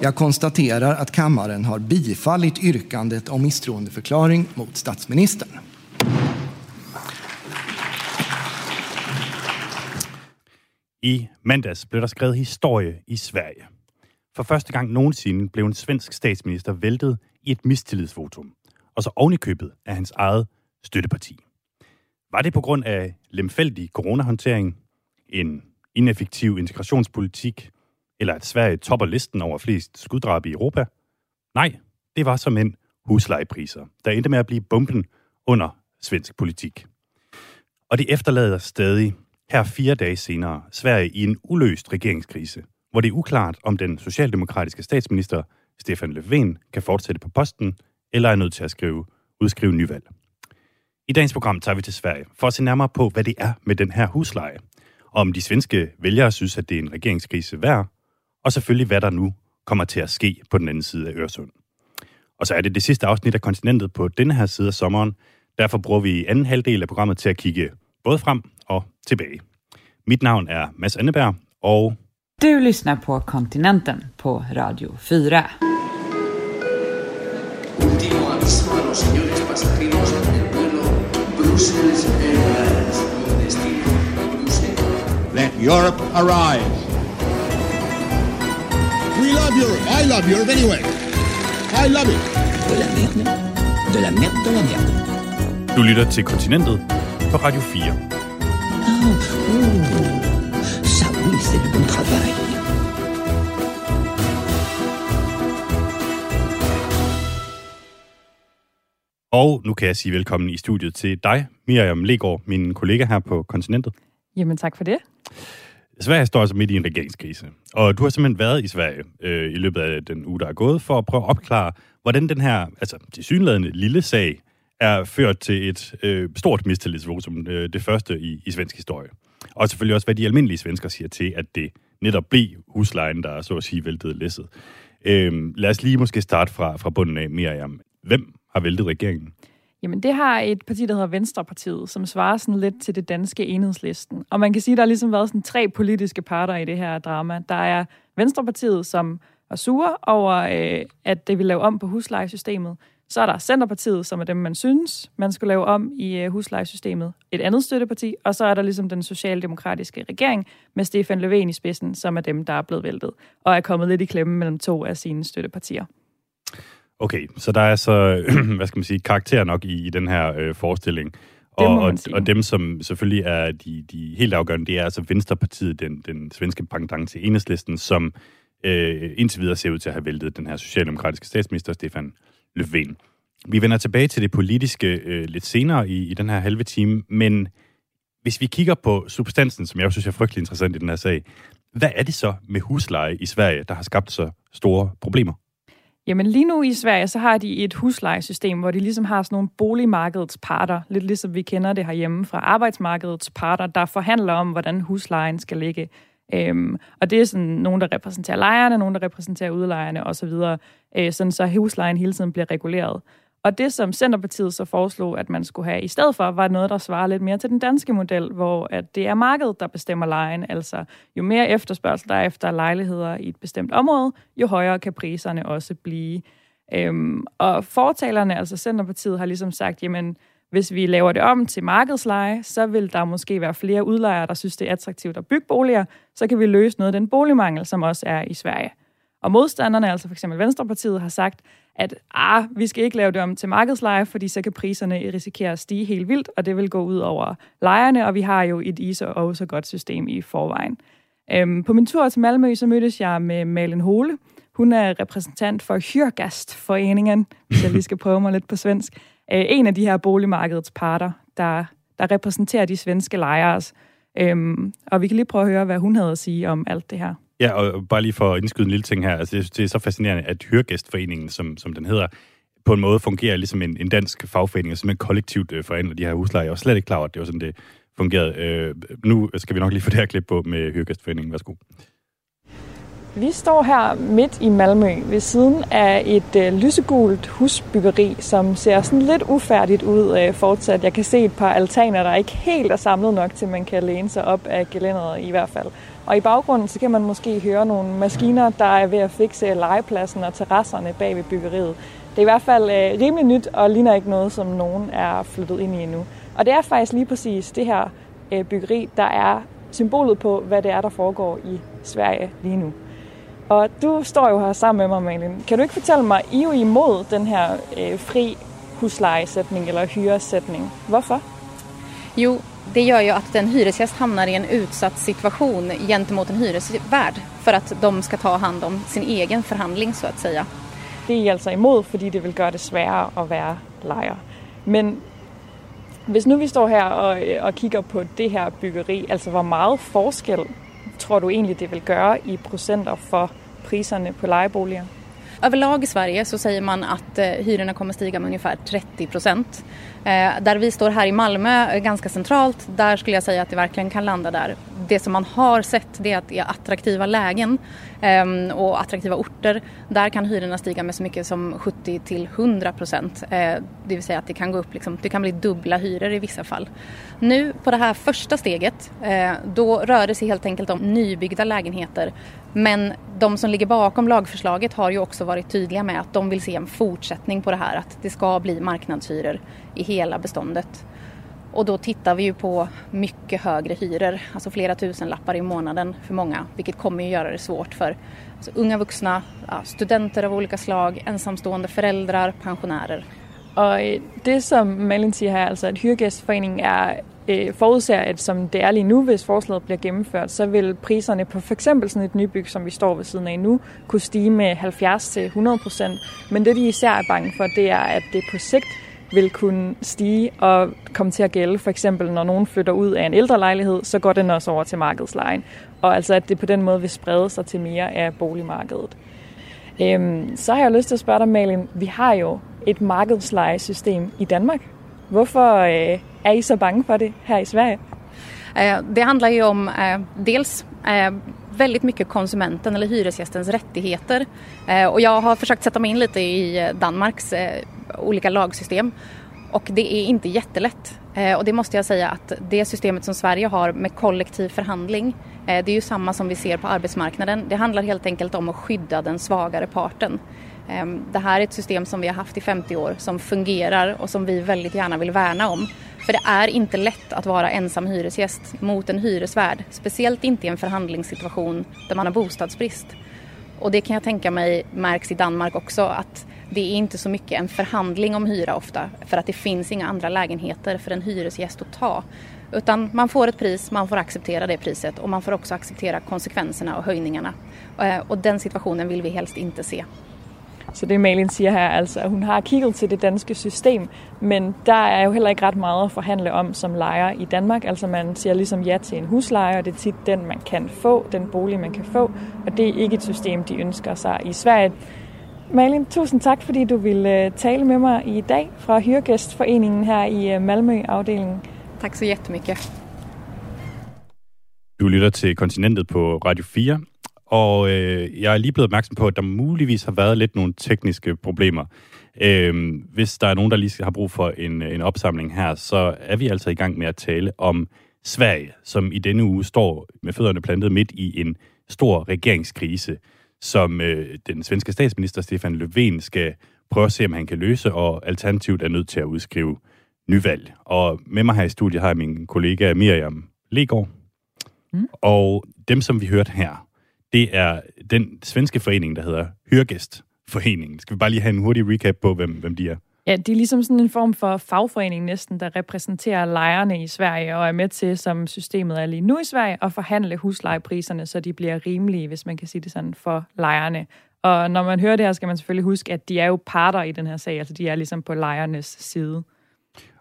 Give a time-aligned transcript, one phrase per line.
[0.00, 5.48] Jag konstaterar att kammaren har bifallit yrkandet om misstroendeförklaring mot statsministern.
[11.02, 13.66] I mandags blev der skrevet historie i Sverige.
[14.36, 18.52] For første gang nogensinde blev en svensk statsminister væltet i et mistillidsvotum,
[18.96, 20.46] og så ovenikøbet af hans eget
[20.84, 21.38] støtteparti.
[22.32, 24.76] Var det på grund af lemfældig coronahåndtering,
[25.28, 25.62] en
[25.94, 27.70] ineffektiv integrationspolitik,
[28.20, 30.84] eller at Sverige topper listen over flest skuddrab i Europa?
[31.54, 31.76] Nej,
[32.16, 35.04] det var som en huslejepriser, der endte med at blive bomben
[35.46, 36.86] under svensk politik.
[37.90, 39.14] Og det efterlader stadig,
[39.50, 43.98] her fire dage senere, Sverige i en uløst regeringskrise, hvor det er uklart, om den
[43.98, 45.42] socialdemokratiske statsminister
[45.80, 47.76] Stefan Löfven kan fortsætte på posten,
[48.12, 49.04] eller er nødt til at skrive,
[49.40, 50.04] udskrive nyvalg.
[51.08, 53.52] I dagens program tager vi til Sverige for at se nærmere på, hvad det er
[53.66, 54.56] med den her husleje,
[55.10, 57.86] og om de svenske vælgere synes, at det er en regeringskrise værd,
[58.44, 59.34] og selvfølgelig hvad der nu
[59.66, 61.50] kommer til at ske på den anden side af Øresund.
[62.40, 65.16] Og så er det det sidste afsnit af kontinentet på denne her side af sommeren.
[65.58, 67.70] Derfor bruger vi anden halvdel af programmet til at kigge
[68.04, 69.40] både frem og tilbage.
[70.06, 71.96] Mit navn er Mads Anneberg, og
[72.42, 75.44] Du lyssnar på Kontinenten på Radio 4.
[77.78, 80.82] Último aviso a los señores pasajeros del vuelo
[81.36, 83.90] Brussels Airlines con destino
[84.32, 85.34] Bruselas.
[85.34, 86.93] Let Europe arise.
[89.44, 89.82] Love Europe.
[90.00, 90.80] I love Europe anyway.
[91.82, 92.22] I love it.
[92.70, 93.22] De la merde,
[93.94, 94.90] de la merde, de la merde.
[95.76, 96.80] du lytter til Kontinentet
[97.30, 97.82] på Radio 4.
[100.96, 102.30] Ça oui, c'est du bon travail.
[109.32, 113.18] Og nu kan jeg sige velkommen i studiet til dig, Miriam Legaard, min kollega her
[113.18, 113.92] på Kontinentet.
[114.36, 114.98] Jamen tak for det.
[116.00, 119.52] Sverige står altså midt i en regeringskrise, og du har simpelthen været i Sverige øh,
[119.52, 122.40] i løbet af den uge, der er gået, for at prøve at opklare, hvordan den
[122.40, 124.40] her altså, tilsyneladende lille sag
[124.80, 129.08] er ført til et øh, stort mistillidsvotum, øh, det første i, i svensk historie.
[129.54, 131.70] Og selvfølgelig også, hvad de almindelige svensker siger til, at det
[132.02, 134.46] netop blev huslejen, der så at sige væltede læsset.
[135.04, 137.80] Øh, lad os lige måske starte fra, fra bunden af, Miriam.
[138.02, 139.28] Hvem har væltet regeringen?
[139.84, 143.46] Jamen, det har et parti, der hedder Venstrepartiet, som svarer sådan lidt til det danske
[143.46, 144.24] enhedslisten.
[144.30, 146.76] Og man kan sige, at der har ligesom været sådan tre politiske parter i det
[146.76, 147.40] her drama.
[147.48, 147.84] Der er
[148.16, 152.76] Venstrepartiet, som var sure over, øh, at det vil lave om på huslejesystemet.
[153.08, 156.32] Så er der Centerpartiet, som er dem, man synes, man skulle lave om i øh,
[156.32, 157.12] huslejesystemet.
[157.32, 158.14] Et andet støtteparti.
[158.24, 162.20] Og så er der ligesom den socialdemokratiske regering med Stefan Löfven i spidsen, som er
[162.20, 163.10] dem, der er blevet væltet.
[163.44, 165.84] Og er kommet lidt i klemme mellem to af sine støttepartier.
[167.04, 168.24] Okay, så der er så,
[168.56, 171.12] hvad skal man sige, karakter nok i, i den her øh, forestilling.
[171.52, 175.80] Og, og, og dem, som selvfølgelig er de, de helt afgørende, det er altså Venstrepartiet,
[175.80, 178.14] den, den svenske pendant til enhedslisten, som
[178.64, 182.12] øh, indtil videre ser ud til at have væltet den her socialdemokratiske statsminister, Stefan
[182.60, 182.94] Löfven.
[183.48, 187.02] Vi vender tilbage til det politiske øh, lidt senere i, i den her halve time,
[187.08, 187.48] men
[188.22, 191.24] hvis vi kigger på substansen, som jeg synes er frygtelig interessant i den her sag,
[191.72, 195.32] hvad er det så med husleje i Sverige, der har skabt så store problemer?
[196.06, 199.36] Jamen lige nu i Sverige, så har de et huslejesystem, hvor de ligesom har sådan
[199.36, 204.50] nogle boligmarkedets parter, lidt ligesom vi kender det herhjemme fra arbejdsmarkedets parter, der forhandler om,
[204.50, 205.88] hvordan huslejen skal ligge.
[206.34, 210.32] Øhm, og det er sådan nogen, der repræsenterer lejerne, nogen, der repræsenterer udlejerne osv.,
[210.96, 213.02] øh, sådan så huslejen hele tiden bliver reguleret.
[213.44, 216.70] Og det, som Centerpartiet så foreslog, at man skulle have i stedet for, var noget,
[216.70, 220.06] der svarer lidt mere til den danske model, hvor at det er markedet, der bestemmer
[220.06, 220.46] lejen.
[220.48, 220.84] Altså,
[221.16, 225.46] jo mere efterspørgsel der er efter lejligheder i et bestemt område, jo højere kan priserne
[225.46, 226.22] også blive.
[226.74, 230.16] Øhm, og fortalerne, altså Centerpartiet, har ligesom sagt, jamen,
[230.50, 234.34] hvis vi laver det om til markedsleje, så vil der måske være flere udlejere, der
[234.34, 235.84] synes, det er attraktivt at bygge boliger,
[236.14, 238.72] så kan vi løse noget af den boligmangel, som også er i Sverige.
[239.22, 240.24] Og modstanderne, altså f.eks.
[240.28, 241.40] Venstrepartiet, har sagt,
[241.76, 245.52] at ah, vi skal ikke lave det om til markedsleje, fordi så kan priserne risikere
[245.52, 248.60] at stige helt vildt, og det vil gå ud over lejerne, og vi har jo
[248.60, 250.78] et ISO og så godt system i forvejen.
[251.32, 254.18] Øhm, på min tur til Malmø, så mødtes jeg med Malin Hole.
[254.52, 258.92] Hun er repræsentant for Hyrgastforeningen, hvis jeg lige skal prøve mig lidt på svensk.
[259.32, 261.64] Øh, en af de her boligmarkedets parter, der,
[261.98, 263.60] der repræsenterer de svenske lejere.
[264.18, 266.90] Øhm, og vi kan lige prøve at høre, hvad hun havde at sige om alt
[266.90, 267.14] det her.
[267.40, 269.16] Ja, og bare lige for at indskyde en lille ting her.
[269.16, 272.06] Altså, jeg synes, det er så fascinerende, at Hyrgæstforeningen, som, som den hedder,
[272.64, 276.04] på en måde fungerer ligesom en, en dansk fagforening, og simpelthen kollektivt øh, forhandler de
[276.04, 276.44] her huslejer.
[276.44, 277.56] Jeg var slet ikke klar over, at det var sådan, det
[277.96, 278.34] fungerede.
[278.36, 281.32] Øh, nu skal vi nok lige få det her klip på med Hyrgæstforeningen.
[281.32, 281.54] Værsgo.
[283.16, 288.82] Vi står her midt i Malmø ved siden af et øh, lysegult husbyggeri, som ser
[288.82, 290.84] sådan lidt ufærdigt ud øh, fortsat.
[290.84, 293.82] Jeg kan se et par altaner, der ikke helt er samlet nok til, man kan
[293.82, 295.66] læne sig op af gelænderet i hvert fald.
[296.06, 299.54] Og i baggrunden så kan man måske høre nogle maskiner, der er ved at fikse
[299.54, 301.74] legepladsen og terrasserne bag ved byggeriet.
[302.10, 305.22] Det er i hvert fald øh, rimelig nyt og ligner ikke noget, som nogen er
[305.22, 306.04] flyttet ind i endnu.
[306.38, 307.90] Og det er faktisk lige præcis det her
[308.32, 312.72] øh, byggeri, der er symbolet på, hvad det er, der foregår i Sverige lige nu.
[313.54, 315.44] Og du står jo her sammen med mig, Malin.
[315.46, 318.36] Kan du ikke fortælle mig, I er jo imod den her øh, fri
[318.80, 320.72] huslejesætning eller hyresætning.
[320.88, 321.20] Hvorfor?
[322.16, 322.38] Jo,
[322.74, 327.52] det gör ju att en hyresgäst hamnar i en utsatt situation gentemot en hyresvärd för
[327.52, 330.46] att de ska ta hand om sin egen förhandling så att säga.
[331.06, 334.16] Det er I altså imod, fordi det vil gøre det sværere at være lejer.
[334.64, 335.02] Men
[336.06, 339.80] hvis nu vi står her og, og kigger på det her byggeri, altså hvor meget
[339.80, 340.40] forskel
[340.98, 343.30] tror du egentlig det vil gøre i procenter for
[343.68, 344.84] priserne på lejeboliger?
[345.42, 349.64] Överlag i Sverige så säger man att eh, hyrorna kommer stiga med ungefär 30 procent.
[350.04, 353.50] Eh, där vi står här i Malmö, eh, ganska centralt, där skulle jag säga att
[353.50, 354.54] det verkligen kan landa där.
[354.88, 357.58] Det som man har sett det är att i attraktiva lägen
[358.00, 362.72] ehm, och attraktiva orter, där kan hyrorna stiga med så mycket som 70 till 100
[362.72, 363.22] procent.
[363.30, 363.54] Eh,
[363.86, 366.18] det vill säga att det kan gå upp, liksom, det kan bli dubbla hyror i
[366.18, 366.68] vissa fall.
[367.18, 371.44] Nu på det här första steget, eh, då rör det sig helt enkelt om nybyggda
[371.44, 372.12] lägenheter.
[372.54, 376.42] Men de som ligger bakom lagförslaget har ju också varit tydliga med att de vill
[376.42, 379.40] se en fortsättning på det här, att det ska bli marknadshyror
[379.74, 380.86] i hela beståndet.
[381.52, 385.96] Och då tittar vi ju på mycket högre hyror, alltså flera tusen lappar i månaden
[386.02, 387.96] för många, vilket kommer ju göra det svårt för
[388.36, 389.22] alltså, unga vuxna,
[389.64, 393.04] studenter av olika slag, ensamstående föräldrar, pensionärer.
[393.56, 398.48] Og øh, det, som Malin siger her, altså at hyresgästföreningen er øh, forudser, at som
[398.48, 402.06] det er lige nu, hvis forslaget bliver gennemført, så vil priserne på for eksempel sådan
[402.06, 405.98] et nybyg, som vi står ved siden af nu, kunne stige med 70-100 procent.
[406.30, 408.66] Men det, de især er bange for, det er, at det på sigt
[409.12, 411.58] vil kunne stige og komme til at gælde.
[411.58, 414.64] For eksempel, når nogen flytter ud af en ældre lejlighed, så går den også over
[414.64, 415.44] til markedslejen.
[415.82, 418.96] Og altså, at det på den måde vil sprede sig til mere af boligmarkedet.
[419.82, 421.68] Øhm, så har jeg lyst til at spørge dig, Malin.
[421.74, 424.60] Vi har jo et markedslejesystem i Danmark.
[425.08, 427.78] Hvorfor øh, er I så bange for det her i Sverige?
[428.54, 431.10] Eh, Det handlar ju om eh, dels eh,
[431.56, 434.26] väldigt mycket konsumenten eller hyresgästens rättigheter.
[434.68, 437.62] Eh, Och jag har försökt sätta mig in lite i Danmarks eh,
[437.98, 438.92] olika lagsystem.
[439.52, 440.98] Och det är inte jättelätt.
[441.14, 445.16] Eh, Och det måste jag säga att det systemet som Sverige har med kollektiv förhandling,
[445.46, 447.44] eh, det är ju samma som vi ser på arbetsmarknaden.
[447.48, 450.18] Det handlar helt enkelt om att skydda den svagare parten.
[450.68, 453.96] Ehm, det här är ett system som vi har haft i 50 år som fungerar
[454.00, 455.66] och som vi väldigt gärna vill värna om.
[456.06, 460.50] För det är inte lätt att vara ensam hyresgäst mot en hyresvärd, speciellt inte i
[460.50, 462.86] en förhandlingssituation där man har bostadsbrist.
[463.58, 467.08] Och det kan jag tänka mig märks i Danmark också att det är inte så
[467.08, 471.02] mycket en förhandling om hyra ofta för att det finns inga andra lägenheter för en
[471.02, 472.02] hyresgäst att ta.
[472.52, 476.00] Utan man får ett pris, man får acceptera det priset och man får också acceptera
[476.00, 477.34] konsekvenserna och höjningarna.
[477.80, 479.84] Eh, Och den situationen vill vi helst inte se.
[480.74, 483.88] Så det Malin siger her, altså at hun har kigget til det danske system,
[484.20, 487.64] men der er jo heller ikke ret meget at forhandle om som lejer i Danmark.
[487.64, 490.68] Altså man siger ligesom ja til en husleje, og det er tit den, man kan
[490.68, 492.10] få, den bolig, man kan få,
[492.46, 494.72] og det er ikke et system, de ønsker sig i Sverige.
[495.52, 500.04] Malin, tusind tak, fordi du ville øh, tale med mig i dag fra Hyregæstforeningen her
[500.04, 501.40] i øh, Malmø-afdelingen.
[501.80, 502.72] Tack så jättemycket.
[504.80, 506.80] Du lytter til Kontinentet på Radio 4,
[507.26, 510.54] og øh, jeg er lige blevet opmærksom på, at der muligvis har været lidt nogle
[510.56, 511.64] tekniske problemer.
[512.20, 515.96] Øh, hvis der er nogen, der lige har brug for en, en opsamling her, så
[516.00, 517.68] er vi altså i gang med at tale om
[518.04, 521.36] Sverige, som i denne uge står med fødderne plantet midt i en
[521.68, 522.96] stor regeringskrise,
[523.40, 526.34] som øh, den svenske statsminister Stefan Löfven skal
[526.70, 529.56] prøve at se, om han kan løse, og alternativt er nødt til at udskrive
[530.08, 530.52] nyvalg.
[530.64, 533.88] Og med mig her i studiet har jeg min kollega Miriam Legaard.
[534.72, 534.88] Mm.
[535.02, 536.63] Og dem, som vi hørte her,
[537.14, 540.78] det er den svenske forening, der hedder Hørgæstforeningen.
[540.78, 542.76] Skal vi bare lige have en hurtig recap på, hvem, hvem de er?
[543.06, 547.36] Ja, det er ligesom sådan en form for fagforening næsten, der repræsenterer lejerne i Sverige
[547.36, 551.20] og er med til, som systemet er lige nu i Sverige, at forhandle huslejepriserne, så
[551.20, 553.86] de bliver rimelige, hvis man kan sige det sådan, for lejerne.
[554.22, 556.82] Og når man hører det her, skal man selvfølgelig huske, at de er jo parter
[556.82, 559.22] i den her sag, altså de er ligesom på lejernes side.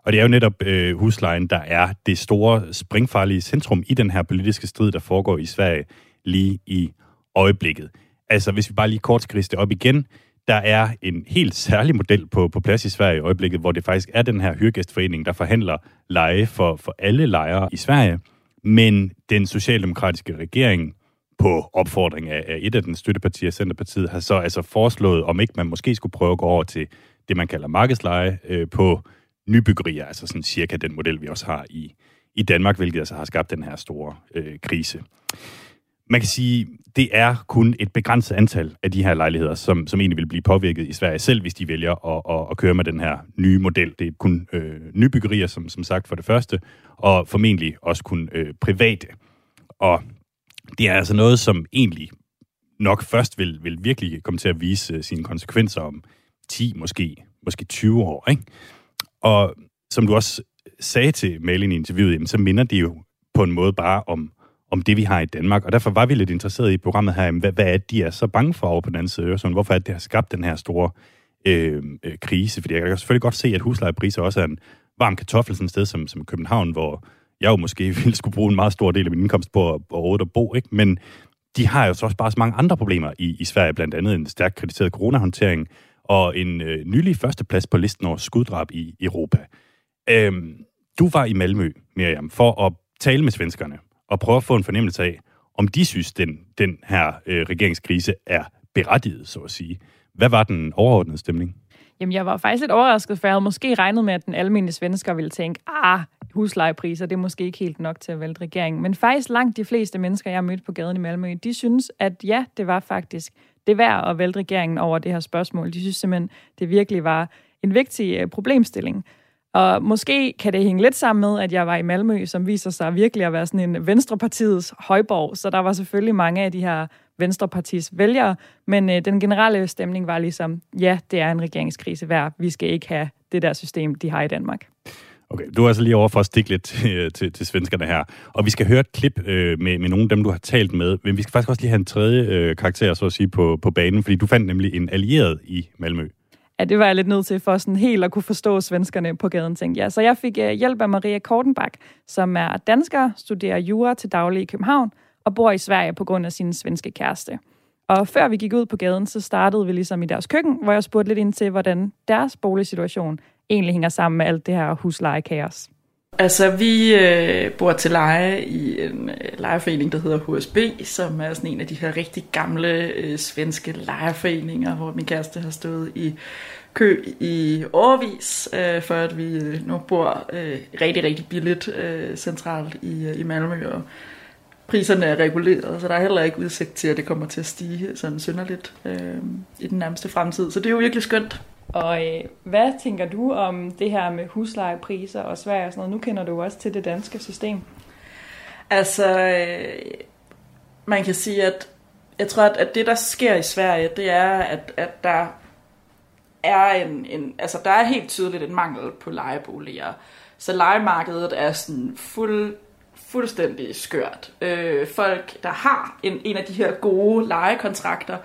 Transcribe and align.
Og 0.05 0.12
det 0.12 0.17
er 0.20 0.22
jo 0.22 0.29
netop 0.29 0.63
øh, 0.63 0.98
huslejen, 0.98 1.48
der 1.48 1.60
er 1.60 1.93
det 2.05 2.17
store 2.17 2.74
springfarlige 2.74 3.41
centrum 3.41 3.84
i 3.88 3.93
den 3.93 4.12
her 4.12 4.24
politiske 4.24 4.67
strid, 4.67 4.91
der 4.91 5.00
foregår 5.00 5.38
i 5.38 5.46
Sverige 5.46 5.86
lige 6.25 6.60
i 6.65 6.91
øjeblikket. 7.35 7.89
Altså, 8.29 8.51
hvis 8.51 8.69
vi 8.69 8.73
bare 8.73 8.87
lige 8.87 8.99
kort 8.99 9.21
skal 9.21 9.41
det 9.41 9.53
op 9.53 9.71
igen, 9.71 10.07
der 10.47 10.55
er 10.55 10.89
en 11.01 11.23
helt 11.27 11.55
særlig 11.55 11.95
model 11.95 12.27
på, 12.27 12.47
på 12.47 12.59
plads 12.59 12.85
i 12.85 12.89
Sverige 12.89 13.17
i 13.17 13.19
øjeblikket, 13.19 13.59
hvor 13.59 13.71
det 13.71 13.83
faktisk 13.83 14.09
er 14.13 14.21
den 14.21 14.41
her 14.41 14.55
hyrgæstforening, 14.55 15.25
der 15.25 15.33
forhandler 15.33 15.77
leje 16.09 16.45
for, 16.45 16.75
for 16.75 16.95
alle 16.99 17.25
lejere 17.25 17.69
i 17.71 17.77
Sverige. 17.77 18.19
Men 18.63 19.11
den 19.29 19.47
socialdemokratiske 19.47 20.37
regering 20.37 20.93
på 21.37 21.69
opfordring 21.73 22.29
af, 22.29 22.43
af 22.47 22.59
et 22.61 22.75
af 22.75 22.83
den 22.83 22.95
støttepartier, 22.95 23.51
Centerpartiet, 23.51 24.09
har 24.09 24.19
så 24.19 24.35
altså 24.35 24.61
foreslået, 24.61 25.23
om 25.23 25.39
ikke 25.39 25.53
man 25.57 25.67
måske 25.67 25.95
skulle 25.95 26.11
prøve 26.11 26.31
at 26.31 26.37
gå 26.37 26.45
over 26.45 26.63
til 26.63 26.87
det, 27.27 27.37
man 27.37 27.47
kalder 27.47 27.67
markedsleje 27.67 28.39
øh, 28.49 28.69
på 28.69 29.01
nybyggerier, 29.47 30.05
altså 30.05 30.27
sådan 30.27 30.43
cirka 30.43 30.77
den 30.77 30.95
model, 30.95 31.21
vi 31.21 31.27
også 31.27 31.45
har 31.45 31.65
i, 31.69 31.93
i 32.35 32.43
Danmark, 32.43 32.77
hvilket 32.77 32.99
altså 32.99 33.15
har 33.15 33.25
skabt 33.25 33.49
den 33.49 33.63
her 33.63 33.75
store 33.75 34.15
øh, 34.35 34.59
krise. 34.61 35.03
Man 36.09 36.21
kan 36.21 36.27
sige, 36.27 36.67
det 36.95 37.09
er 37.12 37.35
kun 37.47 37.75
et 37.79 37.93
begrænset 37.93 38.35
antal 38.35 38.75
af 38.83 38.91
de 38.91 39.03
her 39.03 39.13
lejligheder, 39.13 39.55
som, 39.55 39.88
som 39.88 40.00
egentlig 40.00 40.17
vil 40.17 40.27
blive 40.27 40.41
påvirket 40.41 40.88
i 40.88 40.93
Sverige 40.93 41.19
selv, 41.19 41.41
hvis 41.41 41.53
de 41.53 41.67
vælger 41.67 42.07
at, 42.07 42.39
at, 42.39 42.47
at 42.51 42.57
køre 42.57 42.73
med 42.73 42.83
den 42.83 43.00
her 43.00 43.17
nye 43.38 43.59
model. 43.59 43.95
Det 44.00 44.07
er 44.07 44.12
kun 44.19 44.47
øh, 44.53 44.81
nybyggerier, 44.93 45.47
som, 45.47 45.69
som 45.69 45.83
sagt 45.83 46.07
for 46.07 46.15
det 46.15 46.25
første, 46.25 46.59
og 46.97 47.27
formentlig 47.27 47.75
også 47.81 48.03
kun 48.03 48.29
øh, 48.31 48.53
private. 48.62 49.07
Og 49.79 50.03
det 50.77 50.89
er 50.89 50.93
altså 50.93 51.13
noget, 51.13 51.39
som 51.39 51.65
egentlig 51.73 52.09
nok 52.79 53.03
først 53.03 53.38
vil, 53.38 53.59
vil 53.63 53.77
virkelig 53.81 54.23
komme 54.23 54.38
til 54.38 54.50
at 54.50 54.62
vise 54.62 54.93
øh, 54.93 55.03
sine 55.03 55.23
konsekvenser 55.23 55.81
om 55.81 56.03
10, 56.50 56.73
måske, 56.75 57.15
måske 57.45 57.65
20 57.65 58.03
år. 58.03 58.29
Ikke? 58.29 58.43
Og 59.21 59.55
som 59.91 60.07
du 60.07 60.15
også 60.15 60.41
sagde 60.79 61.12
til 61.12 61.41
Malin 61.41 61.71
i 61.71 61.75
interviewet, 61.75 62.13
jamen, 62.13 62.27
så 62.27 62.38
minder 62.38 62.63
det 62.63 62.81
jo 62.81 63.03
på 63.33 63.43
en 63.43 63.51
måde 63.51 63.73
bare 63.73 64.03
om, 64.07 64.31
om 64.73 64.81
det, 64.81 64.97
vi 64.97 65.03
har 65.03 65.19
i 65.19 65.25
Danmark. 65.25 65.65
Og 65.65 65.71
derfor 65.71 65.89
var 65.89 66.05
vi 66.05 66.15
lidt 66.15 66.29
interesseret 66.29 66.71
i 66.71 66.77
programmet 66.77 67.13
her, 67.13 67.31
hvad, 67.31 67.51
hvad 67.51 67.65
er 67.65 67.77
det, 67.77 67.91
de 67.91 68.03
er 68.03 68.09
så 68.09 68.27
bange 68.27 68.53
for 68.53 68.67
over 68.67 68.81
på 68.81 68.89
den 68.89 68.95
anden 68.95 69.09
side 69.09 69.31
af 69.31 69.51
Hvorfor 69.51 69.73
er 69.73 69.77
det, 69.77 69.87
det 69.87 69.95
har 69.95 69.99
skabt 69.99 70.31
den 70.31 70.43
her 70.43 70.55
store 70.55 70.89
øh, 71.45 71.83
øh, 72.03 72.17
krise? 72.21 72.61
Fordi 72.61 72.73
jeg 72.73 72.83
kan 72.83 72.97
selvfølgelig 72.97 73.21
godt 73.21 73.35
se, 73.35 73.47
at 73.55 73.61
huslejepriser 73.61 74.21
også 74.21 74.39
er 74.39 74.45
en 74.45 74.57
varm 74.99 75.15
kartoffel 75.15 75.55
sådan 75.55 75.65
et 75.65 75.69
sted 75.69 75.85
som, 75.85 76.07
som 76.07 76.25
København, 76.25 76.71
hvor 76.71 77.07
jeg 77.41 77.49
jo 77.49 77.55
måske 77.55 77.83
ville 78.03 78.15
skulle 78.15 78.33
bruge 78.33 78.49
en 78.49 78.55
meget 78.55 78.73
stor 78.73 78.91
del 78.91 79.05
af 79.05 79.11
min 79.11 79.19
indkomst 79.19 79.51
på 79.51 79.73
at, 79.73 79.81
at, 79.95 80.21
at 80.21 80.31
bo, 80.33 80.53
ikke? 80.55 80.67
men 80.71 80.97
de 81.57 81.67
har 81.67 81.85
jo 81.85 81.93
så 81.93 82.05
også 82.05 82.17
bare 82.17 82.31
så 82.31 82.35
mange 82.37 82.55
andre 82.57 82.77
problemer 82.77 83.13
i, 83.19 83.35
i 83.39 83.45
Sverige, 83.45 83.73
blandt 83.73 83.93
andet 83.93 84.15
en 84.15 84.25
stærkt 84.25 84.55
kritiseret 84.55 84.91
coronahåndtering, 84.91 85.67
og 86.03 86.37
en 86.37 86.61
øh, 86.61 86.85
nylig 86.85 87.15
førsteplads 87.15 87.67
på 87.67 87.77
listen 87.77 88.07
over 88.07 88.17
skuddrab 88.17 88.71
i 88.71 88.95
Europa. 89.01 89.37
Øhm, 90.09 90.55
du 90.99 91.09
var 91.09 91.25
i 91.25 91.33
Malmø, 91.33 91.71
Miriam, 91.95 92.29
for 92.29 92.65
at 92.65 92.73
tale 92.99 93.23
med 93.23 93.31
svenskerne 93.31 93.77
og 94.13 94.20
prøve 94.20 94.38
at 94.38 94.43
få 94.43 94.55
en 94.55 94.63
fornemmelse 94.63 95.03
af, 95.03 95.20
om 95.58 95.67
de 95.67 95.86
synes, 95.86 96.13
den, 96.13 96.39
den 96.58 96.77
her 96.84 97.13
øh, 97.25 97.46
regeringskrise 97.50 98.13
er 98.27 98.43
berettiget, 98.74 99.27
så 99.27 99.39
at 99.39 99.51
sige. 99.51 99.79
Hvad 100.13 100.29
var 100.29 100.43
den 100.43 100.74
overordnede 100.75 101.17
stemning? 101.17 101.55
Jamen, 102.00 102.13
jeg 102.13 102.25
var 102.25 102.38
faktisk 102.38 102.62
lidt 102.62 102.72
overrasket, 102.72 103.20
for 103.20 103.27
jeg 103.27 103.34
havde 103.34 103.43
måske 103.43 103.75
regnet 103.75 104.05
med, 104.05 104.13
at 104.13 104.25
den 104.25 104.36
almindelige 104.36 104.74
svensker 104.74 105.13
ville 105.13 105.29
tænke, 105.29 105.60
ah, 105.67 106.00
huslejepriser, 106.34 107.05
det 107.05 107.15
er 107.15 107.20
måske 107.20 107.43
ikke 107.43 107.58
helt 107.58 107.79
nok 107.79 108.00
til 108.00 108.12
at 108.12 108.20
vælte 108.20 108.41
regeringen. 108.41 108.82
Men 108.82 108.96
faktisk 108.96 109.29
langt 109.29 109.58
de 109.58 109.65
fleste 109.65 110.00
mennesker, 110.00 110.32
jeg 110.32 110.43
mødte 110.43 110.63
på 110.63 110.72
gaden 110.72 110.98
i 110.98 111.00
Malmø, 111.00 111.34
de 111.43 111.53
synes, 111.53 111.91
at 112.00 112.24
ja, 112.24 112.46
det 112.58 112.67
var 112.67 112.79
faktisk 112.79 113.34
det 113.67 113.77
værd 113.77 114.10
at 114.10 114.17
vælte 114.17 114.39
regeringen 114.39 114.77
over 114.77 115.00
det 115.00 115.12
her 115.12 115.20
spørgsmål. 115.20 115.74
De 115.74 115.82
synes 115.82 115.96
simpelthen, 115.96 116.29
det 116.60 116.70
virkelig 116.70 117.03
var 117.03 117.29
en 117.63 117.74
vigtig 117.74 118.17
øh, 118.20 118.27
problemstilling. 118.27 119.05
Og 119.53 119.83
måske 119.83 120.33
kan 120.39 120.53
det 120.53 120.63
hænge 120.63 120.81
lidt 120.81 120.95
sammen 120.95 121.22
med, 121.22 121.39
at 121.39 121.53
jeg 121.53 121.67
var 121.67 121.75
i 121.75 121.81
Malmø, 121.81 122.25
som 122.25 122.48
viser 122.48 122.69
sig 122.69 122.95
virkelig 122.95 123.25
at 123.25 123.33
være 123.33 123.45
sådan 123.45 123.75
en 123.75 123.88
Venstrepartiets 123.88 124.74
højborg. 124.79 125.38
Så 125.38 125.50
der 125.50 125.60
var 125.60 125.74
selvfølgelig 125.74 126.15
mange 126.15 126.41
af 126.41 126.51
de 126.51 126.60
her 126.60 126.88
Venstrepartis 127.19 127.89
vælgere, 127.93 128.36
men 128.67 128.89
øh, 128.89 129.01
den 129.05 129.19
generelle 129.19 129.67
stemning 129.67 130.07
var 130.07 130.19
ligesom, 130.19 130.62
ja, 130.79 131.00
det 131.12 131.19
er 131.19 131.31
en 131.31 131.41
regeringskrise 131.41 132.10
værd. 132.10 132.33
Vi 132.39 132.50
skal 132.50 132.69
ikke 132.69 132.88
have 132.88 133.10
det 133.31 133.41
der 133.41 133.53
system, 133.53 133.95
de 133.95 134.10
har 134.10 134.22
i 134.22 134.27
Danmark. 134.27 134.67
Okay, 135.29 135.45
du 135.57 135.63
er 135.63 135.67
altså 135.67 135.83
lige 135.83 135.95
over 135.95 136.07
for 136.07 136.19
at 136.19 136.25
stikke 136.25 136.50
lidt 136.50 136.63
til, 136.63 136.91
øh, 136.91 137.12
til, 137.12 137.33
til 137.33 137.45
svenskerne 137.45 137.86
her. 137.86 138.03
Og 138.33 138.45
vi 138.45 138.50
skal 138.50 138.67
høre 138.67 138.79
et 138.79 138.91
klip 138.91 139.27
øh, 139.27 139.60
med, 139.60 139.77
med 139.77 139.89
nogle 139.89 140.03
af 140.03 140.10
dem, 140.10 140.24
du 140.24 140.29
har 140.29 140.38
talt 140.38 140.74
med. 140.74 140.98
Men 141.03 141.17
vi 141.17 141.22
skal 141.22 141.31
faktisk 141.31 141.50
også 141.50 141.62
lige 141.62 141.69
have 141.69 141.79
en 141.79 141.86
tredje 141.86 142.22
øh, 142.22 142.55
karakter, 142.55 142.93
så 142.93 143.05
at 143.05 143.13
sige, 143.13 143.27
på, 143.27 143.60
på 143.62 143.72
banen, 143.72 144.03
fordi 144.03 144.15
du 144.15 144.27
fandt 144.27 144.48
nemlig 144.48 144.75
en 144.75 144.89
allieret 144.89 145.39
i 145.43 145.69
Malmø. 145.77 146.07
Ja, 146.60 146.63
det 146.63 146.79
var 146.79 146.86
jeg 146.86 146.95
lidt 146.95 147.07
nødt 147.07 147.25
til 147.25 147.39
for 147.39 147.57
sådan 147.57 147.75
helt 147.75 148.03
at 148.03 148.12
kunne 148.12 148.24
forstå 148.24 148.62
svenskerne 148.62 149.17
på 149.17 149.29
gaden, 149.29 149.55
tænkte 149.55 149.81
jeg. 149.81 149.91
Så 149.91 150.01
jeg 150.01 150.17
fik 150.17 150.38
uh, 150.38 150.50
hjælp 150.50 150.81
af 150.81 150.89
Maria 150.89 151.19
Kortenbach, 151.19 151.79
som 152.07 152.38
er 152.38 152.57
dansker, 152.57 153.12
studerer 153.15 153.57
jura 153.57 153.93
til 153.93 154.12
daglig 154.12 154.41
i 154.41 154.45
København 154.45 154.91
og 155.25 155.36
bor 155.36 155.51
i 155.51 155.57
Sverige 155.57 155.93
på 155.93 156.03
grund 156.05 156.25
af 156.25 156.31
sin 156.31 156.53
svenske 156.53 156.91
kæreste. 156.91 157.39
Og 157.88 158.07
før 158.07 158.27
vi 158.27 158.38
gik 158.38 158.53
ud 158.53 158.65
på 158.65 158.77
gaden, 158.77 159.07
så 159.07 159.22
startede 159.22 159.65
vi 159.65 159.72
ligesom 159.72 160.03
i 160.03 160.05
deres 160.05 160.27
køkken, 160.27 160.60
hvor 160.63 160.74
jeg 160.74 160.83
spurgte 160.83 161.10
lidt 161.10 161.19
ind 161.19 161.33
til, 161.33 161.50
hvordan 161.50 161.93
deres 162.07 162.38
boligsituation 162.38 163.19
egentlig 163.50 163.74
hænger 163.74 163.89
sammen 163.89 164.17
med 164.17 164.25
alt 164.25 164.45
det 164.45 164.55
her 164.55 164.74
huslejekaos. 164.74 165.69
Altså, 166.17 166.50
vi 166.50 166.96
øh, 166.96 167.51
bor 167.51 167.74
til 167.74 167.91
leje 167.91 168.41
i 168.41 168.82
en 168.82 169.10
øh, 169.10 169.39
lejeforening, 169.39 169.91
der 169.91 169.98
hedder 169.98 170.38
HSB, 170.38 170.58
som 170.84 171.22
er 171.22 171.34
sådan 171.34 171.50
en 171.50 171.62
af 171.62 171.67
de 171.67 171.75
her 171.75 171.98
rigtig 171.98 172.25
gamle 172.32 172.91
øh, 172.96 173.17
svenske 173.17 173.72
lejeforeninger, 173.72 174.75
hvor 174.75 174.91
min 174.91 175.05
kæreste 175.05 175.39
har 175.39 175.50
stået 175.50 175.91
i 175.96 176.13
kø 176.74 177.03
i 177.20 177.65
årvis, 177.74 178.50
øh, 178.53 178.82
for 178.82 178.96
at 178.96 179.17
vi 179.17 179.36
øh, 179.36 179.67
nu 179.67 179.77
bor 179.77 180.25
øh, 180.34 180.58
rigtig, 180.82 181.03
rigtig 181.03 181.25
billigt 181.29 181.67
øh, 181.67 182.17
centralt 182.17 182.77
i, 182.82 183.05
øh, 183.05 183.20
i 183.20 183.24
Malmø, 183.24 183.67
og 183.67 183.82
priserne 184.67 185.05
er 185.05 185.15
reguleret, 185.15 185.82
så 185.82 185.88
der 185.88 185.96
er 185.96 186.01
heller 186.01 186.22
ikke 186.22 186.39
udsigt 186.39 186.74
til, 186.74 186.88
at 186.88 186.98
det 186.98 187.05
kommer 187.05 187.27
til 187.27 187.39
at 187.39 187.46
stige 187.46 187.89
sådan 187.96 188.20
synderligt 188.20 188.74
øh, 188.86 189.17
i 189.60 189.67
den 189.67 189.79
nærmeste 189.79 190.10
fremtid. 190.10 190.51
Så 190.51 190.60
det 190.60 190.65
er 190.65 190.72
jo 190.72 190.77
virkelig 190.77 191.03
skønt. 191.03 191.41
Og 191.73 192.07
øh, 192.07 192.23
hvad 192.43 192.73
tænker 192.83 193.09
du 193.09 193.33
om 193.33 193.71
det 193.71 193.91
her 193.91 194.09
med 194.09 194.27
huslejepriser 194.27 195.21
og 195.21 195.37
Sverige 195.37 195.65
og 195.65 195.73
sådan 195.73 195.79
noget? 195.79 195.91
Nu 195.91 195.97
kender 195.99 196.23
du 196.23 196.41
også 196.41 196.59
til 196.59 196.73
det 196.73 196.85
danske 196.85 197.19
system. 197.19 197.61
Altså, 198.69 199.19
øh, 199.19 199.91
man 200.85 201.03
kan 201.03 201.13
sige, 201.13 201.43
at 201.43 201.69
jeg 202.19 202.27
tror, 202.27 202.43
at, 202.43 202.57
at 202.57 202.75
det, 202.75 202.85
der 202.85 202.95
sker 202.95 203.35
i 203.35 203.43
Sverige, 203.43 203.89
det 203.95 204.09
er, 204.09 204.37
at, 204.39 204.73
at 204.77 205.03
der 205.03 205.27
er 206.43 206.85
en, 206.85 207.05
en, 207.05 207.35
altså 207.39 207.59
der 207.63 207.71
er 207.71 207.83
helt 207.83 208.09
tydeligt 208.09 208.43
en 208.43 208.55
mangel 208.55 208.91
på 208.91 209.09
lejeboliger. 209.09 209.93
Så 210.37 210.53
lejemarkedet 210.53 211.33
er 211.41 211.51
sådan 211.51 211.93
fuld, 211.97 212.55
fuldstændig 212.95 213.75
skørt. 213.75 214.31
Øh, 214.41 214.87
folk, 214.87 215.43
der 215.43 215.49
har 215.49 215.99
en, 216.03 216.21
en 216.23 216.37
af 216.37 216.45
de 216.45 216.53
her 216.53 216.71
gode 216.71 217.27
lejekontrakter, 217.27 218.17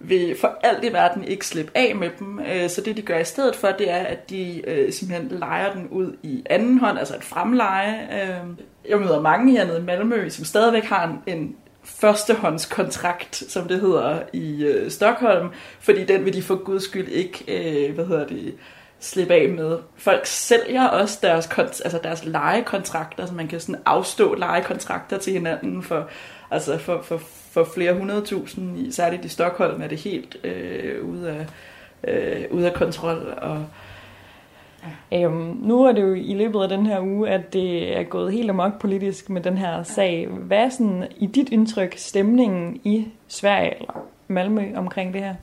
vil 0.00 0.36
for 0.40 0.58
alt 0.62 0.84
i 0.84 0.92
verden 0.92 1.24
ikke 1.24 1.46
slippe 1.46 1.72
af 1.74 1.96
med 1.96 2.10
dem. 2.18 2.38
Øh, 2.38 2.70
så 2.70 2.80
det, 2.80 2.96
de 2.96 3.02
gør 3.02 3.18
i 3.18 3.24
stedet 3.24 3.56
for, 3.56 3.68
det 3.68 3.90
er, 3.90 4.04
at 4.04 4.30
de 4.30 4.62
øh, 4.70 4.92
simpelthen 4.92 5.38
leger 5.38 5.72
den 5.72 5.88
ud 5.88 6.16
i 6.22 6.42
anden 6.50 6.78
hånd, 6.78 6.98
altså 6.98 7.16
et 7.16 7.24
fremleje. 7.24 8.08
Øh, 8.12 8.64
jeg 8.88 8.98
møder 8.98 9.20
mange 9.20 9.52
hernede 9.52 9.78
i 9.78 9.82
Malmø, 9.82 10.28
som 10.28 10.44
stadigvæk 10.44 10.84
har 10.84 11.20
en, 11.26 11.38
en 11.38 11.56
førstehåndskontrakt, 11.84 13.36
som 13.36 13.68
det 13.68 13.80
hedder 13.80 14.22
i 14.32 14.64
øh, 14.64 14.90
Stockholm, 14.90 15.48
fordi 15.80 16.04
den 16.04 16.24
vil 16.24 16.34
de 16.34 16.42
for 16.42 16.64
guds 16.64 16.84
skyld 16.84 17.08
ikke, 17.08 17.44
øh, 17.88 17.94
hvad 17.94 18.06
hedder 18.06 18.26
det, 18.26 18.54
slippe 19.00 19.34
af 19.34 19.48
med. 19.48 19.78
Folk 19.96 20.26
sælger 20.26 20.86
også 20.86 21.18
deres, 21.22 21.80
altså 21.80 22.00
deres 22.02 22.24
lejekontrakter, 22.24 23.26
så 23.26 23.34
man 23.34 23.48
kan 23.48 23.60
sådan 23.60 23.82
afstå 23.86 24.34
lejekontrakter 24.34 25.18
til 25.18 25.32
hinanden 25.32 25.82
for, 25.82 26.08
altså 26.50 26.78
for, 26.78 27.02
for, 27.02 27.20
for 27.50 27.64
flere 27.64 27.92
hundredtusind, 27.92 28.92
særligt 28.92 29.24
i 29.24 29.28
Stockholm 29.28 29.82
er 29.82 29.86
det 29.86 29.98
helt 29.98 30.36
øh, 30.44 31.04
ude, 31.04 31.30
af, 31.30 31.46
øh, 32.04 32.44
ude 32.50 32.66
af 32.66 32.74
kontrol. 32.74 33.38
Og, 33.42 33.66
Øhm, 35.14 35.58
nu 35.62 35.84
er 35.84 35.92
det 35.92 36.02
jo 36.02 36.14
i 36.14 36.34
løbet 36.34 36.62
af 36.62 36.68
den 36.68 36.86
her 36.86 37.00
uge, 37.00 37.28
at 37.28 37.52
det 37.52 37.96
er 37.96 38.02
gået 38.02 38.32
helt 38.32 38.50
amok 38.50 38.80
politisk 38.80 39.30
med 39.30 39.40
den 39.40 39.58
her 39.58 39.82
sag. 39.82 40.28
Hvad 40.28 40.58
er 40.58 40.68
sådan 40.68 41.06
i 41.16 41.26
dit 41.26 41.48
indtryk 41.48 41.94
stemningen 41.96 42.80
i 42.84 43.08
Sverige 43.28 43.74
eller 43.74 44.06
Malmø 44.28 44.62
omkring 44.76 45.12
det 45.14 45.22
her? 45.22 45.34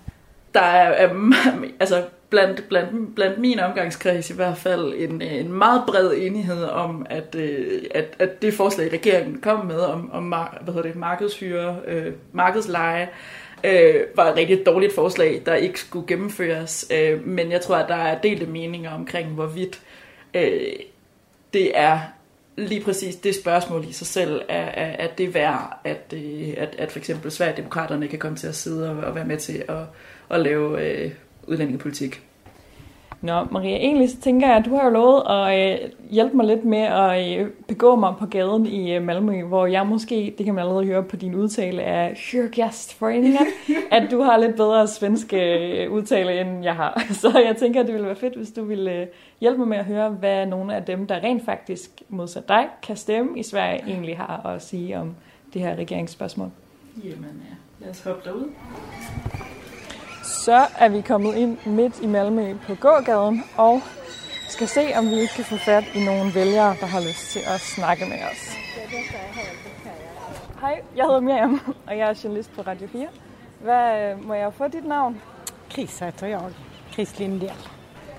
Der 0.54 0.62
er, 0.62 1.12
um, 1.12 1.34
altså 1.80 2.04
blandt, 2.30 2.64
blandt, 2.70 3.16
blandt 3.16 3.40
min 3.40 3.60
omgangskreds 3.60 4.30
i 4.30 4.34
hvert 4.34 4.58
fald 4.58 4.94
en, 4.98 5.22
en 5.22 5.54
meget 5.54 5.84
bred 5.88 6.14
enighed 6.18 6.64
om, 6.64 7.06
at, 7.10 7.36
øh, 7.36 7.84
at, 7.92 8.16
at 8.20 8.42
det 8.42 8.54
forslag, 8.54 8.94
regeringen 8.94 9.42
kom 9.42 9.66
med 9.66 9.80
om, 9.80 10.12
om 10.12 10.24
hvad 10.62 10.74
hedder 10.74 10.82
det, 10.82 10.96
markedshyre, 10.96 11.80
øh, 11.88 12.14
markedsleje, 12.32 13.10
øh, 13.64 13.96
var 14.16 14.32
et 14.32 14.38
rigtig 14.38 14.66
dårligt 14.66 14.96
forslag, 14.96 15.42
der 15.46 15.56
ikke 15.56 15.80
skulle 15.80 16.08
gennemføres. 16.08 16.92
Øh, 16.94 17.28
men 17.28 17.52
jeg 17.52 17.62
tror, 17.62 17.76
at 17.76 17.90
der 17.90 17.96
er 17.96 18.22
delte 18.22 18.46
meninger 18.46 18.92
omkring, 18.92 19.30
hvorvidt 19.30 19.82
øh, 20.34 20.74
det 21.54 21.78
er 21.78 22.00
lige 22.58 22.82
præcis 22.84 23.16
det 23.16 23.36
spørgsmål 23.36 23.86
i 23.90 23.94
sig 23.94 24.08
selv, 24.08 24.42
er, 24.50 24.66
er, 24.66 25.06
er 25.06 25.08
det 25.08 25.34
værd, 25.34 25.80
at, 25.84 26.14
øh, 26.14 26.54
at, 26.58 26.76
at 26.78 26.92
for 26.92 27.00
eksempel 27.00 27.32
Sverigedemokraterne 27.32 28.08
kan 28.08 28.20
komme 28.20 28.38
til 28.38 28.48
at 28.48 28.56
sidde 28.56 28.90
og, 28.90 28.98
og 28.98 29.16
være 29.16 29.26
med 29.26 29.38
til 29.38 29.64
at, 29.70 29.84
at 30.30 30.40
lave 30.40 30.86
øh, 30.86 31.12
udlændingepolitik. 31.48 32.28
Nå, 33.22 33.44
Maria, 33.52 33.76
egentlig 33.76 34.10
så 34.10 34.18
tænker 34.22 34.48
jeg, 34.48 34.58
at 34.58 34.66
du 34.66 34.76
har 34.76 34.84
jo 34.84 34.90
lovet 34.90 35.24
at 35.30 35.84
øh, 35.84 35.90
hjælpe 36.10 36.38
mig 36.38 36.46
lidt 36.46 36.66
med 36.66 36.78
at 36.78 37.40
øh, 37.40 37.50
begå 37.68 37.96
mig 37.96 38.14
på 38.20 38.26
gaden 38.26 38.66
i 38.66 38.94
øh, 38.96 39.04
Malmø, 39.04 39.44
hvor 39.44 39.66
jeg 39.66 39.88
måske, 39.88 40.36
det 40.38 40.46
kan 40.46 40.56
man 40.56 40.64
allerede 40.64 40.86
høre 40.86 41.04
på 41.04 41.16
din 41.16 41.36
udtale 41.36 41.82
af 41.82 42.18
Kyrgyzstforeningen, 42.18 43.48
at 43.92 44.12
du 44.12 44.22
har 44.22 44.38
lidt 44.38 44.56
bedre 44.56 44.88
svenske 44.88 45.38
øh, 45.38 45.92
udtale, 45.92 46.42
end 46.42 46.64
jeg 46.64 46.76
har. 46.76 47.04
Så 47.22 47.44
jeg 47.48 47.56
tænker, 47.56 47.80
at 47.80 47.86
det 47.86 47.94
ville 47.94 48.08
være 48.08 48.16
fedt, 48.16 48.36
hvis 48.36 48.52
du 48.52 48.64
ville 48.64 48.92
øh, 48.92 49.08
hjælpe 49.42 49.60
mig 49.60 49.68
med 49.68 49.78
at 49.78 49.86
høre, 49.86 50.10
hvad 50.10 50.46
nogle 50.46 50.76
af 50.76 50.84
dem, 50.84 51.08
der 51.08 51.16
rent 51.16 51.46
faktisk 51.46 51.90
modsat 52.10 52.48
dig, 52.48 52.68
kan 52.84 52.96
stemme 52.96 53.40
i 53.40 53.44
Sverige, 53.44 53.84
egentlig 53.88 54.18
har 54.18 54.46
at 54.46 54.62
sige 54.62 54.98
om 54.98 55.16
det 55.54 55.62
her 55.62 55.76
regeringsspørgsmål. 55.76 56.52
Jamen, 57.04 57.44
ja. 57.50 57.86
lad 57.86 57.92
os 57.92 58.04
hoppe 58.04 58.30
derud. 58.30 58.48
Så 60.28 60.66
er 60.78 60.90
vi 60.90 61.02
kommet 61.02 61.36
ind 61.36 61.58
midt 61.66 62.00
i 62.02 62.08
Malmø 62.08 62.56
på 62.68 62.76
gågaden, 62.76 63.44
og 63.58 63.82
skal 64.50 64.68
se, 64.68 64.94
om 64.96 65.10
vi 65.10 65.16
ikke 65.16 65.34
kan 65.34 65.46
få 65.46 65.58
fat 65.58 65.84
i 65.96 66.06
nogle 66.06 66.34
vælgere, 66.36 66.76
der 66.80 66.86
har 66.86 67.00
lyst 67.00 67.32
til 67.32 67.40
at 67.40 67.60
snakke 67.60 68.06
med 68.06 68.18
os. 68.32 68.58
Hej, 70.62 70.82
jeg 70.96 71.06
hedder 71.06 71.20
Miriam, 71.20 71.76
og 71.88 71.98
jeg 71.98 72.10
er 72.10 72.20
journalist 72.24 72.52
på 72.56 72.62
Radio 72.62 72.88
4. 72.88 73.08
Hvad, 73.60 74.16
må 74.16 74.34
jeg 74.34 74.54
få 74.54 74.68
dit 74.68 74.86
navn? 74.86 75.22
Chris 75.72 76.00
heter 76.00 76.28
jag. 76.28 76.42
Chris 76.92 77.20
Lindell. 77.20 77.68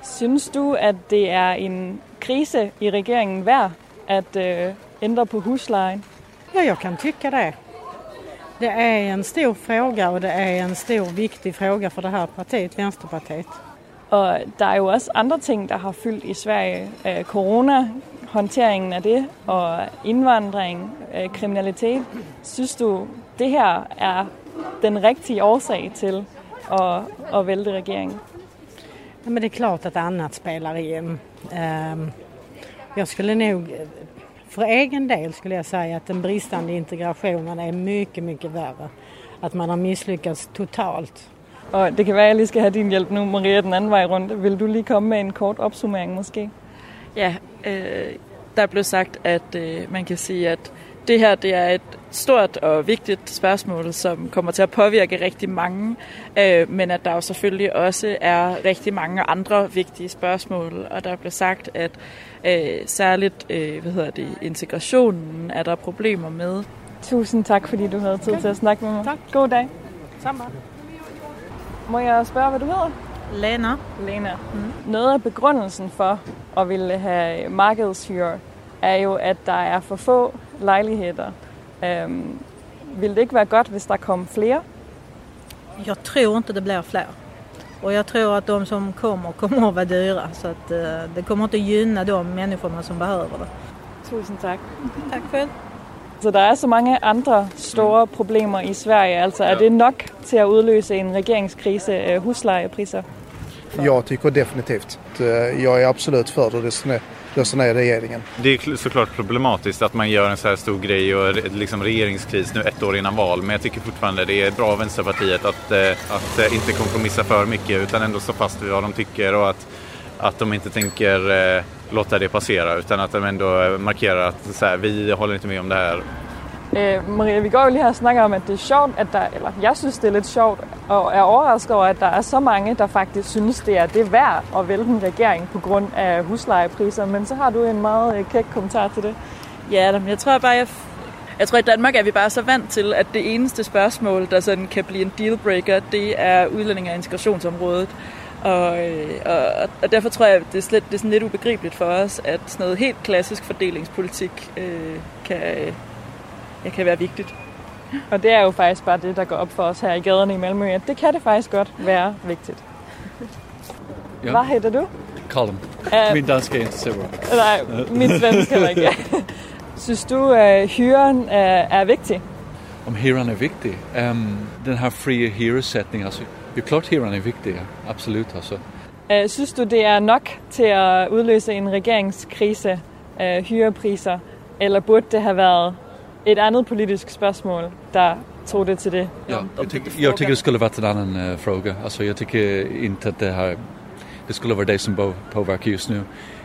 Synes 0.03 0.49
du, 0.49 0.73
at 0.73 0.97
det 1.11 1.31
er 1.31 1.51
en 1.51 2.01
krise 2.21 2.71
i 2.81 2.91
regeringen 2.91 3.47
værd 3.47 3.71
at 4.09 4.37
øh, 4.37 4.75
ændre 5.03 5.27
på 5.27 5.41
huslejen? 5.41 6.05
Ja, 6.55 6.63
jag 6.63 6.79
kan 6.79 6.97
tycka 6.97 7.31
det. 7.31 7.55
Det 8.61 8.67
är 8.67 9.13
en 9.13 9.25
stor 9.25 9.55
fråga 9.55 10.11
och 10.11 10.21
det 10.21 10.33
är 10.33 10.63
en 10.63 10.75
stor 10.75 11.05
viktig 11.05 11.55
fråga 11.55 11.91
för 11.91 12.03
det 12.03 12.09
här 12.09 12.27
partiet, 12.27 12.79
Vänsterpartiet. 12.79 13.47
Og 14.11 14.41
der 14.59 14.67
er 14.67 14.77
jo 14.77 14.87
også 14.87 15.11
andre 15.15 15.39
ting, 15.39 15.69
der 15.69 15.77
har 15.77 15.93
fyldt 15.93 16.25
i 16.25 16.35
Sverige. 16.35 16.89
Øh, 17.07 17.25
corona, 17.25 17.89
håndteringen 18.29 18.93
af 18.93 19.03
det, 19.03 19.27
og 19.47 19.81
indvandring, 20.05 20.91
øh, 21.15 21.29
kriminalitet. 21.29 22.03
Synes 22.43 22.75
du, 22.75 23.07
det 23.39 23.51
her 23.51 23.87
er 23.99 24.27
den 24.83 25.03
rigtige 25.05 25.45
årsag 25.45 25.91
til 25.95 26.25
at, 26.73 27.01
at 27.35 27.47
vælte 27.47 27.73
regeringen? 27.73 28.21
Ja, 29.25 29.31
men 29.31 29.43
det 29.43 29.49
är 29.53 29.57
klart 29.57 29.87
att 29.87 29.97
annat 29.97 30.35
spelar 30.35 30.75
in. 30.77 31.21
Ehm, 31.53 32.13
Jag 32.97 33.09
skulle 33.09 33.35
nog, 33.35 33.67
för 34.49 34.63
egen 34.63 35.09
del 35.09 35.33
skulle 35.33 35.55
jag 35.55 35.67
säga 35.67 35.97
att 35.97 36.07
den 36.07 36.23
bristande 36.23 36.73
integrationen 36.73 37.59
är 37.59 37.73
mycket, 37.73 38.25
mycket 38.25 38.51
värre. 38.51 38.89
Att 39.41 39.55
man 39.55 39.69
har 39.69 39.77
misslyckats 39.77 40.51
totalt. 40.55 41.31
Og 41.73 41.97
det 41.97 42.07
kan 42.07 42.15
være, 42.15 42.25
at 42.25 42.29
jeg 42.29 42.37
lige 42.37 42.47
skal 42.47 42.61
have 42.61 42.75
din 42.75 42.89
hjælp 42.89 43.11
nu, 43.11 43.25
Maria, 43.25 43.61
den 43.61 43.75
anden 43.75 43.91
vej 43.91 44.05
rundt. 44.05 44.43
Vil 44.43 44.61
du 44.61 44.67
lige 44.67 44.83
komme 44.83 45.09
med 45.09 45.21
en 45.21 45.33
kort 45.33 45.59
opsummering 45.59 46.15
måske? 46.15 46.51
Ja, 47.17 47.35
øh, 47.65 48.15
der 48.57 48.67
blev 48.67 48.85
sagt, 48.85 49.21
at 49.25 49.55
øh, 49.57 49.93
man 49.93 50.05
kan 50.05 50.17
sige, 50.17 50.49
at 50.49 50.73
det 51.09 51.19
her 51.19 51.35
det 51.35 51.55
er 51.55 51.69
et 51.69 51.99
stort 52.11 52.57
og 52.57 52.87
vigtigt 52.87 53.31
spørgsmål, 53.31 53.93
som 53.93 54.29
kommer 54.33 54.53
til 54.53 54.63
at 54.63 54.71
påvirke 54.71 55.25
rigtig 55.25 55.51
mange, 55.51 55.97
øh, 56.39 56.71
men 56.71 56.91
at 56.91 57.05
der 57.05 57.15
jo 57.15 57.21
selvfølgelig 57.21 57.77
også 57.77 58.17
er 58.21 58.65
rigtig 58.65 58.95
mange 58.95 59.23
andre 59.23 59.73
vigtige 59.73 60.09
spørgsmål, 60.09 60.87
og 60.91 61.05
der 61.05 61.17
blev 61.17 61.31
sagt, 61.31 61.71
at 61.75 61.91
øh, 62.45 62.87
særligt 62.87 63.47
øh, 63.51 63.83
hvad 63.83 63.93
hedder 63.93 64.11
det, 64.11 64.29
integrationen 64.43 65.51
er 65.55 65.63
der 65.63 65.75
problemer 65.75 66.29
med. 66.29 66.65
Tusind 67.03 67.45
tak, 67.45 67.69
fordi 67.69 67.87
du 67.87 67.99
havde 67.99 68.19
tid 68.19 68.33
okay. 68.33 68.41
til 68.41 68.49
at 68.49 68.57
snakke 68.57 68.85
med 68.85 68.93
mig. 68.93 69.05
Tak. 69.05 69.19
God 69.33 69.49
dag. 69.49 69.69
Samma. 70.21 70.45
Må 71.91 71.99
jeg 71.99 72.27
spørge, 72.27 72.51
hvad 72.51 72.61
du 72.61 72.65
hedder? 72.65 72.91
Lena. 73.35 73.69
Lena. 74.07 74.31
Mm. 74.55 74.93
Noget 74.93 75.13
af 75.13 75.23
begrundelsen 75.23 75.91
for 75.91 76.21
at 76.57 76.69
ville 76.69 76.99
have 76.99 77.49
markedshyre 77.49 78.39
er 78.83 78.97
jo, 78.97 79.15
at 79.15 79.37
der 79.47 79.53
er 79.53 79.81
for 79.81 79.97
få 79.97 80.35
lejligheder. 80.61 81.31
Øhm, 81.85 82.39
vil 82.97 83.11
det 83.11 83.19
ikke 83.19 83.35
være 83.35 83.45
godt, 83.45 83.69
hvis 83.69 83.87
der 83.87 83.97
kom 83.97 84.27
flere? 84.27 84.61
Jag 85.87 86.03
tror 86.03 86.37
inte 86.37 86.53
det 86.53 86.65
blir 86.65 86.83
fler. 86.83 87.07
Och 87.83 87.93
jag 87.93 88.07
tror 88.07 88.37
att 88.37 88.47
de 88.47 88.67
som 88.67 88.93
kommer 88.93 89.33
kommer 89.33 89.69
att 89.69 89.75
vara 89.75 89.85
dyra. 89.85 90.29
Så 90.33 90.49
att, 90.49 90.71
eh, 90.71 91.11
det 91.15 91.23
kommer 91.27 91.45
inte 91.45 91.59
gynna 91.59 92.05
de 92.05 92.27
människorna 92.35 92.83
som 92.83 92.99
behöver 92.99 93.39
det. 93.39 93.49
Tusind 94.11 94.41
tak. 94.41 94.59
Tack 95.11 95.23
själv. 95.31 95.49
Så 96.21 96.31
der 96.31 96.41
er 96.41 96.55
så 96.55 96.67
mange 96.67 97.05
andre 97.05 97.49
store 97.57 98.07
problemer 98.07 98.61
i 98.61 98.75
Sverige. 98.75 99.23
Altså 99.23 99.45
er 99.45 99.59
det 99.59 99.73
nok 99.73 99.95
til 100.25 100.37
at 100.37 100.45
udløse 100.45 100.97
en 100.97 101.15
regeringskrise 101.15 101.93
øh, 101.93 102.23
huslejepriser? 102.23 103.03
Jag 103.85 104.05
tycker 104.05 104.31
definitivt. 104.31 104.99
att, 105.15 105.21
eh, 105.21 105.63
Jag 105.65 105.83
är 105.83 105.87
absolut 105.87 106.31
för 106.31 106.51
det 106.51 106.63
just 107.35 107.51
den 107.51 107.61
här 107.61 107.75
regeringen. 107.75 108.23
Det 108.37 108.49
är 108.49 108.77
såklart 108.77 109.17
problematiskt 109.17 109.83
att 109.83 109.95
man 109.95 110.11
gör 110.11 110.31
en 110.31 110.37
så 110.37 110.49
här 110.49 110.57
stor 110.57 110.79
grej 110.79 111.15
och 111.15 111.35
liksom 111.53 111.83
regeringskris 111.83 112.55
nu 112.55 112.61
ett 112.63 112.83
år 112.83 112.97
innan 112.97 113.17
val. 113.17 113.43
Men 113.43 113.51
jag 113.51 113.63
tycker 113.63 113.81
fortfarande 113.81 114.25
det 114.25 114.43
är 114.43 114.51
bra 114.51 114.67
av 114.67 114.79
Vänsterpartiet 114.79 115.45
att, 115.45 115.71
eh, 115.73 115.91
att 115.91 116.39
eh, 116.39 116.55
inte 116.55 116.73
kompromissa 116.73 117.25
för 117.25 117.47
mycket 117.47 117.83
utan 117.83 118.03
ändå 118.03 118.21
stå 118.21 118.33
fast 118.33 118.63
vid 118.63 118.71
vad 118.71 118.83
de 118.83 118.93
tycker 118.93 119.35
och 119.35 119.51
att, 119.51 119.67
att 120.19 120.39
de 120.39 120.53
inte 120.53 120.71
tänker 120.71 121.57
eh, 121.57 121.63
låta 121.91 122.19
det 122.19 122.29
passera 122.29 122.75
utan 122.75 123.01
att 123.01 123.13
de 123.13 123.25
ändå 123.25 123.79
markerar 123.79 124.29
att 124.29 124.49
så 124.53 124.67
här, 124.67 124.77
vi 124.77 125.13
håller 125.13 125.35
inte 125.35 125.47
med 125.47 125.61
om 125.61 125.69
det 125.69 125.75
här. 125.75 126.03
Øh, 126.77 127.09
Maria, 127.09 127.39
vi 127.39 127.49
går 127.49 127.63
jo 127.63 127.69
lige 127.69 127.83
her 127.83 127.89
og 127.89 127.95
snakker 127.95 128.23
om, 128.23 128.33
at 128.33 128.43
det 128.47 128.53
er 128.53 128.57
sjovt, 128.57 128.93
at 128.99 129.07
der, 129.13 129.27
eller 129.35 129.53
jeg 129.63 129.77
synes, 129.77 129.99
det 129.99 130.09
er 130.09 130.13
lidt 130.13 130.27
sjovt, 130.27 130.61
og 130.89 131.13
er 131.15 131.21
overrasket 131.21 131.71
over, 131.71 131.85
at 131.85 132.01
der 132.01 132.07
er 132.07 132.21
så 132.21 132.41
mange, 132.41 132.75
der 132.75 132.87
faktisk 132.87 133.31
synes, 133.31 133.61
det 133.61 133.79
er 133.79 133.87
det 133.87 134.13
værd 134.13 134.45
at 134.57 134.69
vælte 134.69 134.91
en 134.91 135.03
regering 135.03 135.49
på 135.53 135.59
grund 135.59 135.87
af 135.97 136.25
huslejepriser. 136.25 137.05
Men 137.05 137.27
så 137.27 137.35
har 137.35 137.51
du 137.51 137.65
en 137.65 137.83
meget 137.83 138.19
øh, 138.19 138.25
kæk 138.31 138.47
kommentar 138.53 138.89
til 138.89 139.03
det. 139.03 139.15
Ja, 139.71 139.99
men 139.99 140.09
jeg 140.09 140.19
tror 140.19 140.39
bare, 140.39 140.51
jeg, 140.51 140.69
jeg 141.39 141.49
tror 141.49 141.59
i 141.59 141.63
Danmark 141.63 141.95
er 141.97 142.03
vi 142.03 142.11
bare 142.11 142.31
så 142.31 142.43
vant 142.43 142.71
til, 142.71 142.95
at 142.95 143.07
det 143.15 143.35
eneste 143.35 143.65
spørgsmål, 143.65 144.31
der 144.31 144.41
sådan 144.41 144.67
kan 144.67 144.85
blive 144.85 145.03
en 145.03 145.13
dealbreaker, 145.19 145.81
det 145.93 146.15
er 146.21 146.47
udlænding- 146.47 146.89
og 146.89 146.95
integrationsområdet. 146.95 147.89
Og, 148.45 148.89
øh, 148.89 149.21
og, 149.27 149.69
og 149.83 149.93
derfor 149.93 150.09
tror 150.09 150.27
jeg, 150.27 150.37
at 150.37 150.43
det 150.53 150.59
er, 150.59 150.63
slet, 150.63 150.85
det 150.89 150.95
er 150.95 150.99
sådan 150.99 151.11
lidt 151.11 151.23
ubegribeligt 151.23 151.75
for 151.75 151.85
os, 151.85 152.21
at 152.25 152.41
sådan 152.47 152.65
noget 152.65 152.79
helt 152.79 152.97
klassisk 153.03 153.45
fordelingspolitik 153.45 154.51
øh, 154.57 154.97
kan, 155.25 155.37
øh, 155.37 155.73
ja, 156.71 156.75
kan 156.77 156.87
være 156.87 156.99
vigtigt. 156.99 157.35
Og 158.11 158.23
det 158.23 158.33
er 158.33 158.41
jo 158.41 158.51
faktisk 158.51 158.85
bare 158.85 158.99
det, 159.03 159.17
der 159.17 159.25
går 159.25 159.37
op 159.37 159.51
for 159.51 159.63
os 159.63 159.81
her 159.81 159.93
i 159.93 160.01
gaderne 160.01 160.35
i 160.35 160.37
Malmø, 160.37 160.71
at 160.71 160.83
det 160.87 160.97
kan 160.97 161.15
det 161.15 161.23
faktisk 161.23 161.51
godt 161.51 161.73
være 161.79 162.15
vigtigt. 162.25 162.65
Ja. 164.25 164.31
Hvad 164.31 164.45
hedder 164.45 164.71
du? 164.81 164.87
Colin. 165.29 165.59
Øh, 165.87 166.15
Min 166.15 166.27
dansk 166.27 166.55
er 166.55 166.59
ikke 166.59 166.73
så. 166.73 166.95
Nej, 167.35 167.61
min 167.91 168.19
svensk 168.19 168.51
heller 168.51 168.69
ikke. 168.69 168.89
Synes 169.77 170.05
du, 170.05 170.31
at 170.31 170.69
hyren 170.69 171.29
er, 171.29 171.81
er 171.81 171.85
vigtig? 171.85 172.21
Om 172.87 172.95
hyran 172.95 173.29
er 173.29 173.35
vigtig. 173.35 173.79
Um, 174.11 174.39
den 174.65 174.79
her 174.79 174.91
frie 174.91 175.29
hyressättning, 175.31 176.05
altså, 176.05 176.23
det 176.55 176.63
er 176.63 176.67
klart 176.67 176.89
hyran 176.89 177.15
er 177.15 177.21
vigtig, 177.21 177.53
ja. 177.53 177.91
absolut. 177.91 178.27
Altså. 178.35 178.59
Øh, 179.13 179.29
Synes 179.29 179.53
du, 179.53 179.65
det 179.65 179.85
er 179.85 179.99
nok 179.99 180.31
til 180.51 180.63
at 180.63 181.09
udløse 181.09 181.53
en 181.53 181.73
regeringskrise, 181.73 182.81
øh, 183.21 183.45
hyrepriser, 183.45 184.19
eller 184.61 184.81
burde 184.81 185.07
det 185.13 185.23
have 185.23 185.37
været 185.37 185.75
et 186.33 186.39
andet 186.39 186.67
politisk 186.67 187.11
spørgsmål, 187.11 187.71
der 187.95 188.15
tog 188.47 188.67
det 188.67 188.79
til 188.79 188.93
det? 188.93 189.09
Ja, 189.29 189.39
jag, 189.59 189.69
tycker, 189.71 189.91
jag 189.99 190.17
tycker 190.17 190.31
det 190.33 190.39
skulle 190.39 190.59
varit 190.59 190.79
en 190.79 190.85
annan 190.85 191.17
uh, 191.33 191.39
fråga. 191.39 191.75
Alltså, 191.85 192.05
jag 192.05 192.17
tycker 192.17 192.67
inte 192.85 193.09
att 193.09 193.19
det 193.21 193.31
här 193.33 193.57
det 194.29 194.35
skulle 194.35 194.55
vara 194.55 194.65
det 194.65 194.79
som 194.81 194.95
bo- 194.95 195.15
påverkar 195.33 195.71
just 195.71 195.91
nu. 195.91 196.03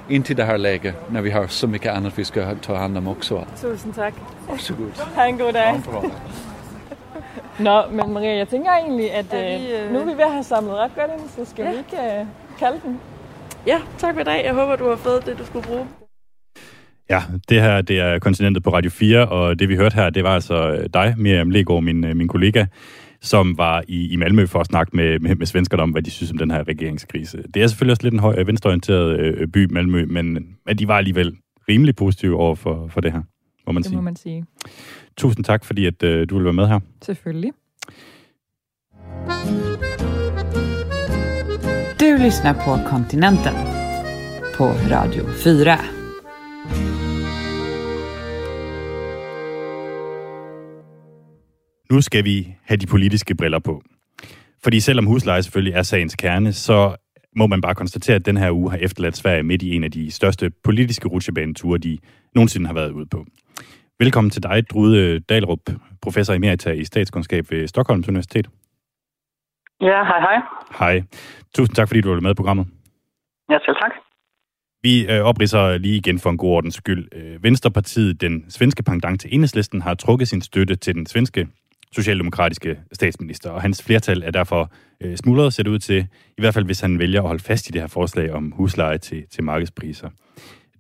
Inte 0.09 0.31
i 0.31 0.35
det 0.35 0.43
här 0.43 0.57
läget 0.57 0.95
när 1.11 1.21
vi 1.21 1.31
har 1.31 1.47
så 1.47 1.67
mycket 1.67 1.93
annat 1.93 2.19
vi 2.19 2.25
ska 2.25 2.55
ta 2.61 2.75
hand 2.75 2.97
om 2.97 3.07
också. 3.07 3.45
Tusind 3.61 3.95
tak. 3.95 4.13
Varsågod. 4.49 4.91
Ha' 5.15 5.25
en 5.27 5.37
god 5.37 5.53
dag. 5.53 5.81
Nå, 7.59 7.83
men 7.91 8.13
Maria, 8.13 8.35
jeg 8.37 8.47
tænker 8.49 8.71
egentlig, 8.71 9.11
at 9.13 9.25
Er 9.31 9.57
vi, 9.57 9.71
øh, 9.75 9.85
øh, 9.85 9.93
nu 9.93 9.99
er 9.99 10.05
vi 10.05 10.11
ved 10.11 10.23
at 10.23 10.31
have 10.31 10.43
samlet 10.43 10.75
ret 10.75 10.91
godt 10.95 11.11
ind, 11.11 11.29
så 11.45 11.51
skal 11.51 11.65
Ja. 11.65 11.71
vi 11.71 11.77
ikke 11.77 12.19
øh, 12.19 12.25
kalde 12.59 12.79
den? 12.85 12.99
Ja, 13.67 13.79
tak 13.97 14.13
for 14.13 14.21
i 14.21 14.23
dag. 14.23 14.45
Jeg 14.45 14.53
håber, 14.53 14.75
du 14.75 14.89
har 14.89 14.95
fået 14.95 15.25
det, 15.25 15.37
du 15.39 15.45
skulle 15.45 15.67
bruge. 15.67 15.87
Ja, 17.13 17.21
det 17.49 17.61
her 17.61 17.81
det 17.81 17.99
er 17.99 18.19
kontinentet 18.19 18.63
på 18.63 18.69
Radio 18.73 18.91
4, 18.91 19.27
og 19.27 19.59
det 19.59 19.69
vi 19.69 19.75
hørte 19.75 19.95
her, 19.95 20.09
det 20.09 20.23
var 20.23 20.29
altså 20.35 20.71
øh, 20.73 20.89
dig, 20.93 21.13
Miriam 21.17 21.49
Legaard, 21.49 21.83
min, 21.83 22.03
øh, 22.03 22.15
min 22.15 22.27
kollega, 22.27 22.65
som 23.21 23.57
var 23.57 23.83
i, 23.87 24.13
i 24.13 24.15
Malmø 24.15 24.45
for 24.45 24.59
at 24.59 24.65
snakke 24.65 24.95
med, 24.95 25.19
med, 25.19 25.35
med 25.35 25.45
svenskerne 25.45 25.83
om, 25.83 25.89
hvad 25.89 26.01
de 26.01 26.11
synes 26.11 26.31
om 26.31 26.37
den 26.37 26.51
her 26.51 26.67
regeringskrise. 26.67 27.43
Det 27.53 27.63
er 27.63 27.67
selvfølgelig 27.67 27.91
også 27.91 28.03
lidt 28.03 28.13
en 28.13 28.19
høj, 28.19 28.43
venstreorienteret 28.43 29.19
øh, 29.19 29.47
by, 29.47 29.65
Malmø, 29.71 30.05
men, 30.09 30.39
men 30.65 30.77
de 30.77 30.87
var 30.87 30.97
alligevel 30.97 31.35
rimelig 31.69 31.95
positive 31.95 32.37
over 32.37 32.55
for, 32.55 32.87
for 32.93 33.01
det 33.01 33.11
her, 33.11 33.21
må 33.67 33.73
man 33.73 33.83
Det 33.83 33.89
sige. 33.89 33.95
må 33.95 34.01
man 34.01 34.15
sige. 34.15 34.45
Tusind 35.17 35.45
tak, 35.45 35.65
fordi 35.65 35.85
at, 35.85 36.03
øh, 36.03 36.29
du 36.29 36.35
vil 36.35 36.43
være 36.43 36.53
med 36.53 36.67
her. 36.67 36.79
Selvfølgelig. 37.01 37.51
Du 41.99 42.23
lyssnar 42.25 42.53
på 42.53 42.89
Kontinenten 42.89 43.53
på 44.57 44.65
Radio 44.91 45.23
4. 45.27 46.02
Nu 51.93 52.01
skal 52.01 52.25
vi 52.25 52.55
have 52.63 52.77
de 52.77 52.87
politiske 52.87 53.35
briller 53.35 53.59
på. 53.59 53.83
Fordi 54.63 54.79
selvom 54.79 55.05
husleje 55.05 55.43
selvfølgelig 55.43 55.73
er 55.73 55.81
sagens 55.81 56.15
kerne, 56.15 56.53
så 56.53 56.95
må 57.35 57.47
man 57.47 57.61
bare 57.61 57.75
konstatere, 57.75 58.15
at 58.15 58.25
den 58.25 58.37
her 58.37 58.51
uge 58.51 58.71
har 58.71 58.77
efterladt 58.77 59.17
Sverige 59.17 59.43
midt 59.43 59.61
i 59.61 59.75
en 59.75 59.83
af 59.83 59.91
de 59.91 60.11
største 60.11 60.51
politiske 60.63 61.07
rutsjebaneture, 61.07 61.77
de 61.77 61.97
nogensinde 62.35 62.67
har 62.67 62.73
været 62.73 62.91
ude 62.91 63.05
på. 63.05 63.25
Velkommen 63.99 64.31
til 64.31 64.43
dig, 64.43 64.69
Drude 64.69 65.19
Dalrup, 65.19 65.59
professor 66.01 66.33
emerita 66.33 66.71
i 66.71 66.83
statskundskab 66.83 67.45
ved 67.51 67.67
Stockholms 67.67 68.07
Universitet. 68.07 68.49
Ja, 69.81 70.03
hej 70.03 70.19
hej. 70.19 70.37
Hej. 70.79 71.03
Tusind 71.55 71.75
tak, 71.75 71.87
fordi 71.87 72.01
du 72.01 72.13
var 72.13 72.19
med 72.19 72.31
i 72.31 72.33
programmet. 72.33 72.67
Ja, 73.49 73.57
selv 73.65 73.75
tak. 73.75 73.91
Vi 74.81 75.07
øh, 75.09 75.21
opridser 75.21 75.77
lige 75.77 75.97
igen 75.97 76.19
for 76.19 76.29
en 76.29 76.37
god 76.37 76.51
ordens 76.51 76.75
skyld. 76.75 77.07
Øh, 77.15 77.43
Venstrepartiet, 77.43 78.21
den 78.21 78.45
svenske 78.49 78.83
pendant 78.83 79.21
til 79.21 79.29
Enhedslisten, 79.33 79.81
har 79.81 79.93
trukket 79.93 80.27
sin 80.27 80.41
støtte 80.41 80.75
til 80.75 80.95
den 80.95 81.05
svenske 81.05 81.47
socialdemokratiske 81.95 82.79
statsminister, 82.93 83.51
og 83.51 83.61
hans 83.61 83.83
flertal 83.83 84.23
er 84.23 84.31
derfor 84.31 84.71
øh, 85.03 85.15
smuldret, 85.15 85.53
ser 85.53 85.63
det 85.63 85.71
ud 85.71 85.79
til, 85.79 86.07
i 86.37 86.41
hvert 86.41 86.53
fald 86.53 86.65
hvis 86.65 86.81
han 86.81 86.99
vælger 86.99 87.21
at 87.21 87.27
holde 87.27 87.43
fast 87.43 87.69
i 87.69 87.71
det 87.71 87.81
her 87.81 87.87
forslag 87.87 88.33
om 88.33 88.51
husleje 88.51 88.97
til, 88.97 89.23
til 89.31 89.43
markedspriser. 89.43 90.09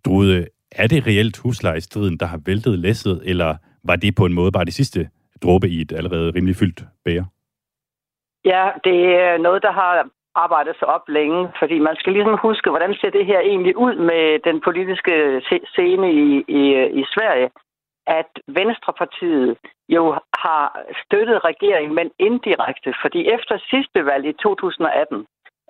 Drude, 0.05 0.47
er 0.71 0.87
det 0.87 1.07
reelt 1.07 1.37
huslejestriden, 1.37 2.17
der 2.17 2.25
har 2.25 2.39
væltet 2.45 2.79
læsset, 2.79 3.21
eller 3.25 3.55
var 3.83 3.95
det 3.95 4.15
på 4.15 4.25
en 4.25 4.33
måde 4.33 4.51
bare 4.51 4.65
det 4.65 4.73
sidste 4.73 5.09
dråbe 5.43 5.69
i 5.69 5.81
et 5.81 5.91
allerede 5.91 6.31
rimelig 6.35 6.55
fyldt 6.55 6.83
bære? 7.05 7.25
Ja, 8.45 8.63
det 8.83 8.99
er 9.25 9.37
noget, 9.37 9.61
der 9.63 9.71
har 9.71 10.07
arbejdet 10.35 10.75
sig 10.79 10.87
op 10.87 11.05
længe, 11.09 11.49
fordi 11.59 11.79
man 11.79 11.95
skal 11.99 12.13
ligesom 12.13 12.37
huske, 12.41 12.69
hvordan 12.69 12.93
ser 12.93 13.09
det 13.09 13.25
her 13.25 13.39
egentlig 13.39 13.77
ud 13.77 13.95
med 14.09 14.23
den 14.47 14.61
politiske 14.67 15.41
scene 15.73 16.07
i, 16.13 16.43
i, 16.59 16.61
i 17.01 17.03
Sverige 17.13 17.49
at 18.07 18.31
Venstrepartiet 18.47 19.57
jo 19.89 20.03
har 20.43 20.79
støttet 21.05 21.45
regeringen, 21.45 21.95
men 21.95 22.11
indirekte, 22.19 22.93
fordi 23.01 23.27
efter 23.35 23.57
sidste 23.69 24.05
valg 24.05 24.25
i 24.25 24.33
2018, 24.33 25.25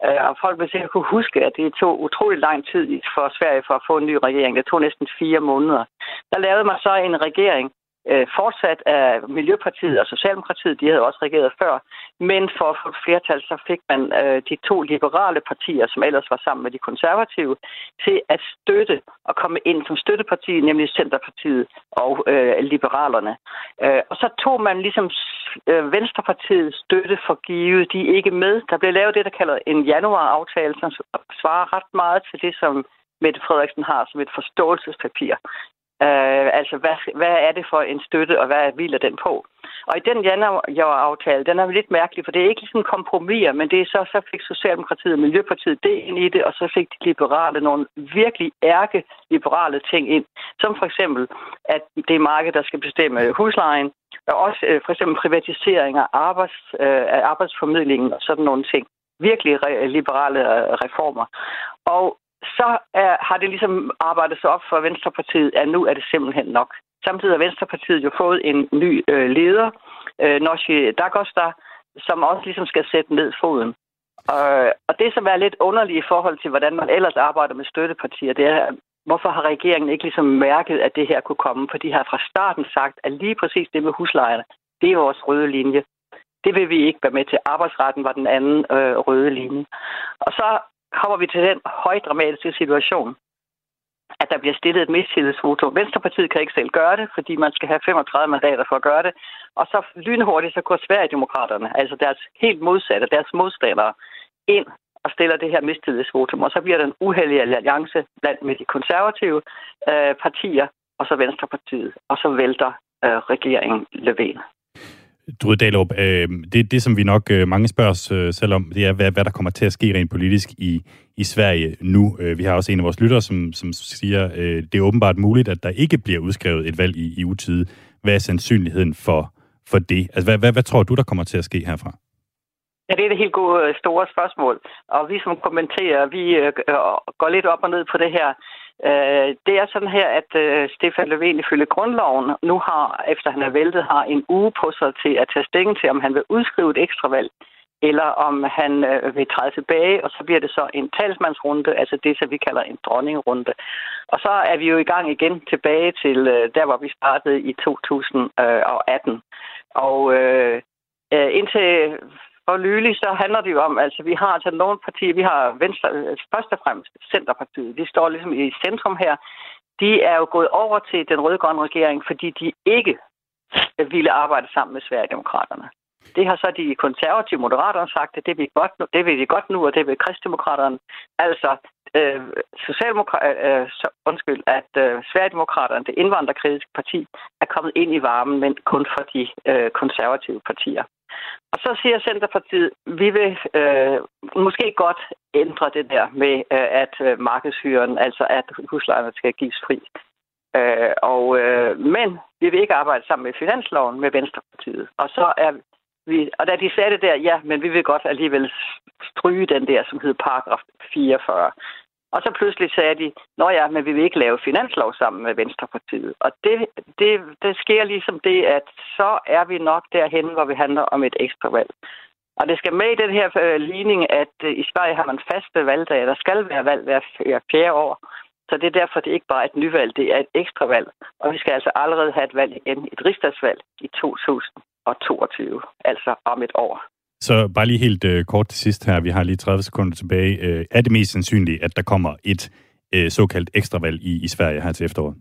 øh, 0.06 0.22
og 0.30 0.38
folk 0.42 0.60
vil 0.60 0.70
sikkert 0.70 0.92
kunne 0.92 1.16
huske, 1.18 1.46
at 1.46 1.54
det 1.58 1.74
tog 1.74 2.02
utrolig 2.02 2.40
lang 2.40 2.66
tid 2.72 3.02
for 3.16 3.26
Sverige 3.38 3.64
for 3.68 3.74
at 3.74 3.86
få 3.88 3.98
en 3.98 4.06
ny 4.06 4.16
regering. 4.28 4.56
Det 4.56 4.66
tog 4.66 4.82
næsten 4.82 5.08
fire 5.20 5.40
måneder. 5.40 5.84
Der 6.32 6.40
lavede 6.40 6.64
man 6.64 6.80
så 6.86 6.94
en 6.96 7.22
regering, 7.28 7.72
øh, 8.12 8.28
fortsat 8.38 8.80
af 8.86 9.30
Miljøpartiet 9.38 10.00
og 10.00 10.06
Socialdemokratiet, 10.06 10.80
de 10.80 10.88
havde 10.88 11.08
også 11.08 11.20
regeret 11.22 11.52
før, 11.62 11.74
men 12.20 12.50
for 12.58 12.68
at 12.70 12.78
få 12.84 12.90
et 12.90 13.02
flertal, 13.06 13.42
så 13.42 13.56
fik 13.68 13.82
man 13.90 14.02
øh, 14.22 14.42
de 14.50 14.56
to 14.70 14.82
liberale 14.82 15.42
partier, 15.52 15.88
som 15.90 16.04
ellers 16.04 16.28
var 16.30 16.40
sammen 16.44 16.64
med 16.64 16.72
de 16.72 16.86
konservative, 16.90 17.56
til 18.04 18.22
at 18.30 18.42
støtte 18.54 19.02
og 19.26 19.36
komme 19.36 19.60
ind 19.66 19.86
som 19.88 19.98
støtteparti, 19.98 20.62
nemlig 20.62 20.90
Centerpartiet 20.90 21.68
og 21.92 22.24
øh, 22.28 22.64
Liberalerne. 22.74 23.34
Øh, 23.84 24.02
og 24.10 24.16
så 24.16 24.28
tog 24.44 24.62
man 24.62 24.82
ligesom 24.82 25.10
øh, 25.68 25.92
Venstrepartiets 25.92 26.78
støtte 26.86 27.18
for 27.28 27.36
givet. 27.48 27.94
De 27.94 28.00
er 28.10 28.16
ikke 28.16 28.32
med. 28.32 28.62
Der 28.70 28.78
blev 28.78 28.94
lavet 28.94 29.16
det, 29.16 29.26
der 29.26 29.38
kalder 29.40 29.58
en 29.68 29.82
januar-aftale, 29.84 30.74
som 30.80 30.92
svarer 31.42 31.74
ret 31.76 31.90
meget 31.94 32.22
til 32.30 32.42
det, 32.42 32.56
som 32.60 32.86
Mette 33.22 33.42
Frederiksen 33.48 33.84
har 33.84 34.02
som 34.12 34.20
et 34.22 34.32
forståelsespapir. 34.36 35.36
Øh, 36.02 36.48
altså, 36.60 36.76
hvad, 36.78 36.98
hvad 37.16 37.36
er 37.48 37.52
det 37.52 37.66
for 37.70 37.82
en 37.82 38.02
støtte, 38.08 38.40
og 38.42 38.48
hvad 38.48 38.72
hviler 38.74 38.98
den 38.98 39.16
på? 39.24 39.46
Og 39.88 39.98
i 39.98 40.06
den 40.10 40.24
januar-aftale, 40.24 41.44
den 41.44 41.60
er 41.60 41.72
lidt 41.72 41.92
mærkelig, 41.92 42.26
for 42.26 42.32
det 42.32 42.42
er 42.42 42.50
ikke 42.50 42.68
sådan 42.68 42.92
kompromis, 42.96 43.48
men 43.54 43.70
det 43.70 43.82
er 43.82 43.86
så, 43.86 44.06
så 44.12 44.22
fik 44.32 44.42
Socialdemokratiet 44.42 45.14
og 45.14 45.20
Miljøpartiet 45.20 45.84
det 45.84 45.96
ind 46.08 46.18
i 46.20 46.30
det, 46.30 46.44
og 46.44 46.54
så 46.54 46.72
fik 46.74 46.88
de 46.90 47.06
liberale 47.06 47.62
nogle 47.62 47.86
virkelig 47.96 48.52
ærke 48.64 49.04
liberale 49.30 49.80
ting 49.92 50.10
ind, 50.16 50.26
som 50.60 50.76
for 50.80 50.86
eksempel, 50.86 51.28
at 51.66 51.82
det 52.08 52.16
er 52.16 52.30
markedet, 52.32 52.54
der 52.54 52.64
skal 52.64 52.80
bestemme 52.80 53.32
huslejen, 53.32 53.92
og 54.28 54.36
også 54.36 54.66
øh, 54.70 54.82
for 54.86 54.92
eksempel 54.92 55.18
privatisering 55.24 55.98
af, 55.98 56.08
arbejds, 56.14 56.58
øh, 56.80 57.06
af 57.16 57.22
arbejdsformidlingen 57.32 58.14
og 58.14 58.22
sådan 58.22 58.46
nogle 58.46 58.64
ting. 58.64 58.88
Virkelig 59.20 59.54
re- 59.66 59.86
liberale 59.86 60.40
øh, 60.40 60.74
reformer. 60.84 61.26
Og 61.86 62.18
så 62.58 62.78
er, 62.94 63.18
har 63.20 63.38
det 63.38 63.50
ligesom 63.50 63.92
arbejdet 64.00 64.38
sig 64.42 64.50
op 64.50 64.64
for 64.70 64.80
Venstrepartiet, 64.80 65.52
at 65.56 65.68
nu 65.68 65.86
er 65.86 65.94
det 65.94 66.04
simpelthen 66.12 66.46
nok. 66.46 66.74
Samtidig 67.06 67.34
har 67.34 67.44
Venstrepartiet 67.46 68.04
jo 68.04 68.12
fået 68.18 68.42
en 68.50 68.70
ny 68.72 69.04
øh, 69.08 69.30
leder, 69.30 69.72
øh, 70.22 70.42
Norsi 70.42 70.92
Dagosta, 70.92 71.52
som 71.98 72.24
også 72.24 72.42
ligesom 72.46 72.66
skal 72.66 72.86
sætte 72.92 73.16
ned 73.16 73.34
foden. 73.42 73.74
Og, 74.28 74.74
og 74.88 74.94
det, 75.00 75.14
som 75.14 75.26
er 75.28 75.38
lidt 75.38 75.56
underligt 75.60 76.06
i 76.06 76.08
forhold 76.08 76.38
til, 76.38 76.50
hvordan 76.50 76.76
man 76.76 76.90
ellers 76.90 77.16
arbejder 77.16 77.54
med 77.54 77.66
støttepartier, 77.66 78.34
det 78.34 78.46
er, 78.46 78.68
hvorfor 79.06 79.30
har 79.30 79.42
regeringen 79.42 79.90
ikke 79.90 80.04
ligesom 80.04 80.26
mærket, 80.26 80.80
at 80.80 80.96
det 80.96 81.08
her 81.08 81.22
kunne 81.22 81.44
komme? 81.46 81.68
For 81.72 81.78
de 81.78 81.94
har 81.94 82.06
fra 82.10 82.20
starten 82.30 82.66
sagt, 82.74 83.00
at 83.04 83.12
lige 83.12 83.36
præcis 83.36 83.68
det 83.74 83.84
med 83.84 83.94
huslejerne, 83.98 84.44
det 84.82 84.92
er 84.92 84.98
vores 84.98 85.28
røde 85.28 85.48
linje. 85.48 85.84
Det 86.44 86.56
vil 86.56 86.70
vi 86.70 86.86
ikke 86.88 87.00
være 87.04 87.18
med 87.20 87.26
til. 87.26 87.40
Arbejdsretten 87.46 88.04
var 88.04 88.14
den 88.14 88.28
anden 88.28 88.66
øh, 88.72 88.98
røde 88.98 89.30
linje. 89.30 89.66
Og 90.20 90.32
så 90.32 90.60
kommer 91.00 91.18
vi 91.18 91.28
til 91.28 91.42
den 91.50 91.60
højdramatiske 91.66 92.54
situation, 92.60 93.16
at 94.22 94.28
der 94.32 94.38
bliver 94.38 94.56
stillet 94.62 94.82
et 94.82 94.96
mistillidsvotum. 94.98 95.76
Venstrepartiet 95.76 96.32
kan 96.32 96.42
ikke 96.42 96.58
selv 96.60 96.70
gøre 96.70 96.96
det, 96.98 97.08
fordi 97.16 97.34
man 97.36 97.52
skal 97.52 97.68
have 97.68 97.86
35 97.86 98.32
mandater 98.32 98.64
for 98.70 98.76
at 98.76 98.88
gøre 98.90 99.04
det. 99.04 99.14
Og 99.56 99.66
så 99.72 99.80
lynhurtigt 99.96 100.54
så 100.54 100.62
går 100.62 100.78
Sverigedemokraterne, 100.86 101.80
altså 101.80 101.96
deres 101.96 102.20
helt 102.44 102.62
modsatte, 102.62 103.08
deres 103.16 103.30
modstandere, 103.34 103.94
ind 104.48 104.68
og 105.04 105.12
stiller 105.12 105.38
det 105.38 105.52
her 105.52 105.62
mistillidsvotum. 105.62 106.42
Og 106.42 106.52
så 106.52 106.62
bliver 106.62 106.78
der 106.78 106.86
en 106.86 107.00
uheldig 107.00 107.42
alliance 107.42 108.06
blandt 108.22 108.42
med 108.42 108.56
de 108.56 108.66
konservative 108.66 109.42
øh, 109.90 110.16
partier 110.16 110.68
og 111.00 111.06
så 111.06 111.16
Venstrepartiet. 111.16 111.94
Og 112.10 112.18
så 112.18 112.30
vælter 112.30 112.72
øh, 113.06 113.18
regeringen 113.34 113.86
Løven. 113.92 114.40
Drude 115.42 115.56
Dalup, 115.56 115.92
øh, 115.98 116.30
det, 116.54 116.72
det 116.72 116.82
som 116.82 116.98
vi 116.98 117.04
nok 117.04 117.32
øh, 117.32 117.48
mange 117.48 117.68
spørger 117.68 117.92
os 117.92 118.12
øh, 118.12 118.34
selv 118.34 118.54
om, 118.54 118.72
det 118.76 118.86
er, 118.86 118.94
hvad, 118.94 119.12
hvad 119.12 119.26
der 119.26 119.32
kommer 119.32 119.52
til 119.52 119.66
at 119.66 119.74
ske 119.74 119.94
rent 119.96 120.12
politisk 120.12 120.50
i, 120.58 120.82
i 121.18 121.24
Sverige 121.24 121.78
nu. 121.82 122.18
Øh, 122.20 122.38
vi 122.38 122.44
har 122.44 122.54
også 122.54 122.72
en 122.72 122.80
af 122.80 122.84
vores 122.84 123.00
lyttere, 123.00 123.22
som, 123.22 123.54
som 123.54 123.74
siger, 123.74 124.30
øh, 124.36 124.64
det 124.64 124.76
er 124.76 124.82
åbenbart 124.82 125.18
muligt, 125.18 125.50
at 125.50 125.64
der 125.64 125.70
ikke 125.70 125.98
bliver 125.98 126.20
udskrevet 126.20 126.68
et 126.68 126.78
valg 126.78 126.96
i, 126.96 127.14
i 127.18 127.26
utide. 127.26 127.66
Hvad 128.04 128.16
er 128.16 128.20
sandsynligheden 128.20 128.94
for, 128.94 129.34
for 129.70 129.80
det? 129.80 130.04
Altså, 130.14 130.32
hvad, 130.32 130.38
hvad, 130.38 130.52
hvad 130.54 130.64
tror 130.64 130.84
du, 130.84 130.96
der 130.96 131.04
kommer 131.04 131.24
til 131.24 131.38
at 131.38 131.46
ske 131.46 131.66
herfra? 131.66 131.92
Ja, 132.90 132.94
det 132.96 133.06
er 133.06 133.10
det 133.10 133.18
helt 133.18 133.40
gode 133.42 133.74
store 133.82 134.06
spørgsmål. 134.14 134.56
Og 134.88 135.10
vi 135.10 135.20
som 135.24 135.38
kommenterer, 135.48 136.02
vi 136.06 136.24
øh, 136.42 136.52
går 137.20 137.30
lidt 137.30 137.46
op 137.46 137.64
og 137.64 137.70
ned 137.70 137.86
på 137.92 137.98
det 137.98 138.12
her. 138.12 138.30
Øh, 138.90 139.30
det 139.46 139.56
er 139.62 139.66
sådan 139.74 139.96
her, 139.98 140.08
at 140.20 140.30
øh, 140.36 140.70
Stefan 140.76 141.12
Löfven 141.12 141.40
ifølge 141.40 141.66
grundloven 141.66 142.36
nu 142.44 142.60
har, 142.60 143.04
efter 143.08 143.32
han 143.32 143.42
er 143.42 143.50
væltet, 143.50 143.84
har 143.84 144.04
en 144.04 144.26
uge 144.30 144.52
på 144.62 144.72
sig 144.80 144.94
til 145.04 145.14
at 145.22 145.30
tage 145.34 145.46
stilling 145.46 145.78
til, 145.80 145.90
om 145.90 146.02
han 146.02 146.14
vil 146.14 146.24
udskrive 146.30 146.72
et 146.72 146.78
ekstra 146.78 147.08
valg, 147.08 147.30
eller 147.82 148.10
om 148.28 148.44
han 148.44 148.84
øh, 148.84 149.16
vil 149.16 149.28
træde 149.36 149.52
tilbage, 149.52 150.04
og 150.04 150.10
så 150.10 150.24
bliver 150.26 150.40
det 150.40 150.50
så 150.50 150.68
en 150.74 150.90
talsmandsrunde, 150.90 151.76
altså 151.76 151.98
det, 152.04 152.18
som 152.18 152.32
vi 152.32 152.38
kalder 152.38 152.62
en 152.62 152.78
dronningrunde. 152.86 153.54
Og 154.08 154.20
så 154.20 154.30
er 154.52 154.58
vi 154.58 154.66
jo 154.70 154.78
i 154.78 154.90
gang 154.94 155.12
igen 155.12 155.40
tilbage 155.50 155.92
til 156.04 156.20
øh, 156.28 156.50
der, 156.56 156.66
hvor 156.66 156.78
vi 156.78 156.90
startede 156.98 157.42
i 157.42 157.54
2018. 157.54 159.14
Øh, 159.14 159.20
og 159.76 160.14
øh, 160.14 160.62
øh 161.14 161.30
indtil 161.40 161.98
for 162.46 162.58
nylig 162.58 162.96
så 162.96 163.10
handler 163.22 163.42
det 163.42 163.52
jo 163.52 163.62
om, 163.62 163.78
altså 163.78 164.04
vi 164.04 164.14
har 164.14 164.32
altså 164.38 164.52
nogle 164.52 164.78
partier, 164.88 165.14
vi 165.14 165.22
har 165.22 165.42
Venstre, 165.64 165.90
øh, 165.90 166.18
først 166.34 166.52
og 166.56 166.60
fremmest 166.64 166.92
Centerpartiet, 167.12 167.78
de 167.78 167.86
står 167.88 168.10
ligesom 168.10 168.34
i 168.34 168.52
centrum 168.66 168.98
her. 169.04 169.16
De 169.80 170.02
er 170.02 170.16
jo 170.22 170.28
gået 170.32 170.50
over 170.50 170.80
til 170.80 171.10
den 171.10 171.20
rødgrønne 171.22 171.62
regering, 171.62 172.04
fordi 172.08 172.28
de 172.40 172.52
ikke 172.66 172.98
ville 173.94 174.12
arbejde 174.12 174.48
sammen 174.54 174.74
med 174.74 174.82
Sverigedemokraterne. 174.82 175.70
Det 176.16 176.26
har 176.28 176.36
så 176.36 176.54
de 176.58 176.76
konservative 176.76 177.40
moderaterne 177.40 177.90
sagt, 177.98 178.18
at 178.18 178.26
det 178.26 178.38
vil, 178.38 178.50
godt 178.56 178.72
nu, 178.80 178.86
det 178.94 179.06
vil 179.06 179.20
de 179.20 179.26
godt 179.26 179.50
nu, 179.50 179.66
og 179.66 179.74
det 179.76 179.88
vil 179.88 179.98
kristdemokraterne. 179.98 180.80
Altså, 181.20 181.50
øh, 181.98 182.22
Socialdemokrat, 182.68 183.38
øh, 183.38 183.62
øh, 183.62 183.70
så, 183.70 183.88
undskyld, 184.06 184.42
at 184.48 184.72
øh, 184.84 185.04
Sverigedemokraterne, 185.10 185.86
det 185.86 185.96
indvandrerkritiske 185.98 186.72
parti, 186.76 187.00
er 187.42 187.46
kommet 187.46 187.72
ind 187.76 187.92
i 187.96 188.02
varmen, 188.02 188.40
men 188.40 188.58
kun 188.72 188.86
for 188.94 189.04
de 189.14 189.24
øh, 189.52 189.70
konservative 189.72 190.42
partier. 190.50 190.84
Og 191.54 191.58
så 191.64 191.80
siger 191.82 192.00
Centerpartiet, 192.00 192.70
vi 192.86 193.10
vil 193.10 193.38
øh, 193.54 194.00
måske 194.36 194.74
godt 194.78 195.02
ændre 195.34 195.72
det 195.74 195.90
der 195.90 196.06
med, 196.14 196.36
øh, 196.56 196.68
at 196.84 196.96
øh, 197.02 197.20
markedshyren, 197.20 197.98
altså 197.98 198.24
at 198.30 198.46
huslejerne 198.70 199.12
skal 199.16 199.34
gives 199.34 199.60
fri. 199.66 199.78
Øh, 200.56 200.94
og, 201.14 201.40
øh, 201.40 201.80
men 201.80 202.20
vi 202.42 202.50
vil 202.50 202.62
ikke 202.62 202.74
arbejde 202.74 203.08
sammen 203.08 203.24
med 203.24 203.34
finansloven 203.40 204.00
med 204.00 204.12
Venstrepartiet. 204.12 204.88
Og 204.98 205.10
så 205.10 205.34
er 205.38 205.52
vi, 206.06 206.30
og 206.40 206.48
da 206.48 206.56
de 206.56 206.72
sagde 206.76 206.92
det 206.92 207.02
der, 207.02 207.16
ja, 207.16 207.40
men 207.44 207.62
vi 207.62 207.70
vil 207.70 207.84
godt 207.84 208.02
alligevel 208.06 208.52
stryge 209.12 209.46
den 209.46 209.68
der, 209.68 209.84
som 209.90 210.00
hedder 210.00 210.24
paragraf 210.24 210.62
44. 210.94 211.52
Og 212.14 212.22
så 212.22 212.32
pludselig 212.40 212.70
sagde 212.72 212.96
de, 212.96 213.12
nå 213.38 213.50
ja, 213.50 213.68
men 213.68 213.86
vi 213.86 213.92
vil 213.94 214.04
ikke 214.04 214.20
lave 214.20 214.46
finanslov 214.48 214.94
sammen 214.94 215.24
med 215.24 215.34
Venstrepartiet. 215.36 216.14
Og 216.20 216.32
det, 216.44 216.56
det, 217.00 217.12
det 217.42 217.54
sker 217.58 217.84
ligesom 217.84 218.20
det, 218.20 218.44
at 218.58 218.68
så 218.98 219.20
er 219.26 219.46
vi 219.46 219.58
nok 219.58 219.84
derhen, 219.94 220.28
hvor 220.34 220.46
vi 220.46 220.56
handler 220.64 220.82
om 220.82 221.04
et 221.04 221.16
ekstra 221.20 221.50
valg. 221.50 221.70
Og 222.40 222.48
det 222.48 222.58
skal 222.58 222.74
med 222.74 222.90
i 222.92 223.02
den 223.04 223.12
her 223.18 223.30
øh, 223.44 223.56
ligning, 223.62 224.12
at 224.12 224.36
øh, 224.44 224.52
i 224.52 224.64
Sverige 224.72 224.96
har 224.96 225.06
man 225.06 225.20
faste 225.32 225.66
valgdage. 225.66 226.06
Der 226.06 226.16
skal 226.16 226.50
være 226.50 226.66
valg 226.66 226.84
hver 226.84 227.00
fjerde 227.52 227.74
år. 227.74 227.94
Så 228.50 228.58
det 228.58 228.68
er 228.68 228.80
derfor, 228.80 229.00
det 229.00 229.10
er 229.10 229.20
ikke 229.20 229.34
bare 229.34 229.44
er 229.44 229.46
et 229.46 229.56
nyvalg, 229.56 229.96
det 229.96 230.14
er 230.14 230.20
et 230.20 230.32
ekstra 230.34 230.66
valg. 230.66 230.88
Og 231.20 231.34
vi 231.34 231.38
skal 231.38 231.54
altså 231.54 231.72
allerede 231.76 232.12
have 232.12 232.26
et 232.26 232.36
valg 232.36 232.54
igen, 232.56 232.90
et 232.92 233.06
rigsdagsvalg 233.06 233.60
i 233.82 233.88
2022, 233.88 235.62
altså 235.86 236.16
om 236.26 236.44
et 236.44 236.52
år. 236.56 236.93
Så 237.28 237.36
bare 237.56 237.66
lige 237.66 237.86
helt 237.88 238.04
øh, 238.12 238.26
kort 238.26 238.48
til 238.48 238.60
sidst 238.66 238.86
her, 238.86 239.00
vi 239.00 239.10
har 239.10 239.24
lige 239.24 239.36
30 239.36 239.64
sekunder 239.64 239.96
tilbage. 239.96 240.32
Øh, 240.46 240.66
er 240.72 240.82
det 240.82 240.92
mest 240.92 241.12
sandsynligt, 241.12 241.64
at 241.64 241.72
der 241.78 241.84
kommer 241.92 242.14
et 242.24 242.44
øh, 242.96 243.10
såkaldt 243.18 243.50
ekstravalg 243.54 243.98
i, 244.12 244.14
i 244.26 244.28
Sverige 244.28 244.62
her 244.62 244.72
til 244.72 244.86
efteråret? 244.86 245.16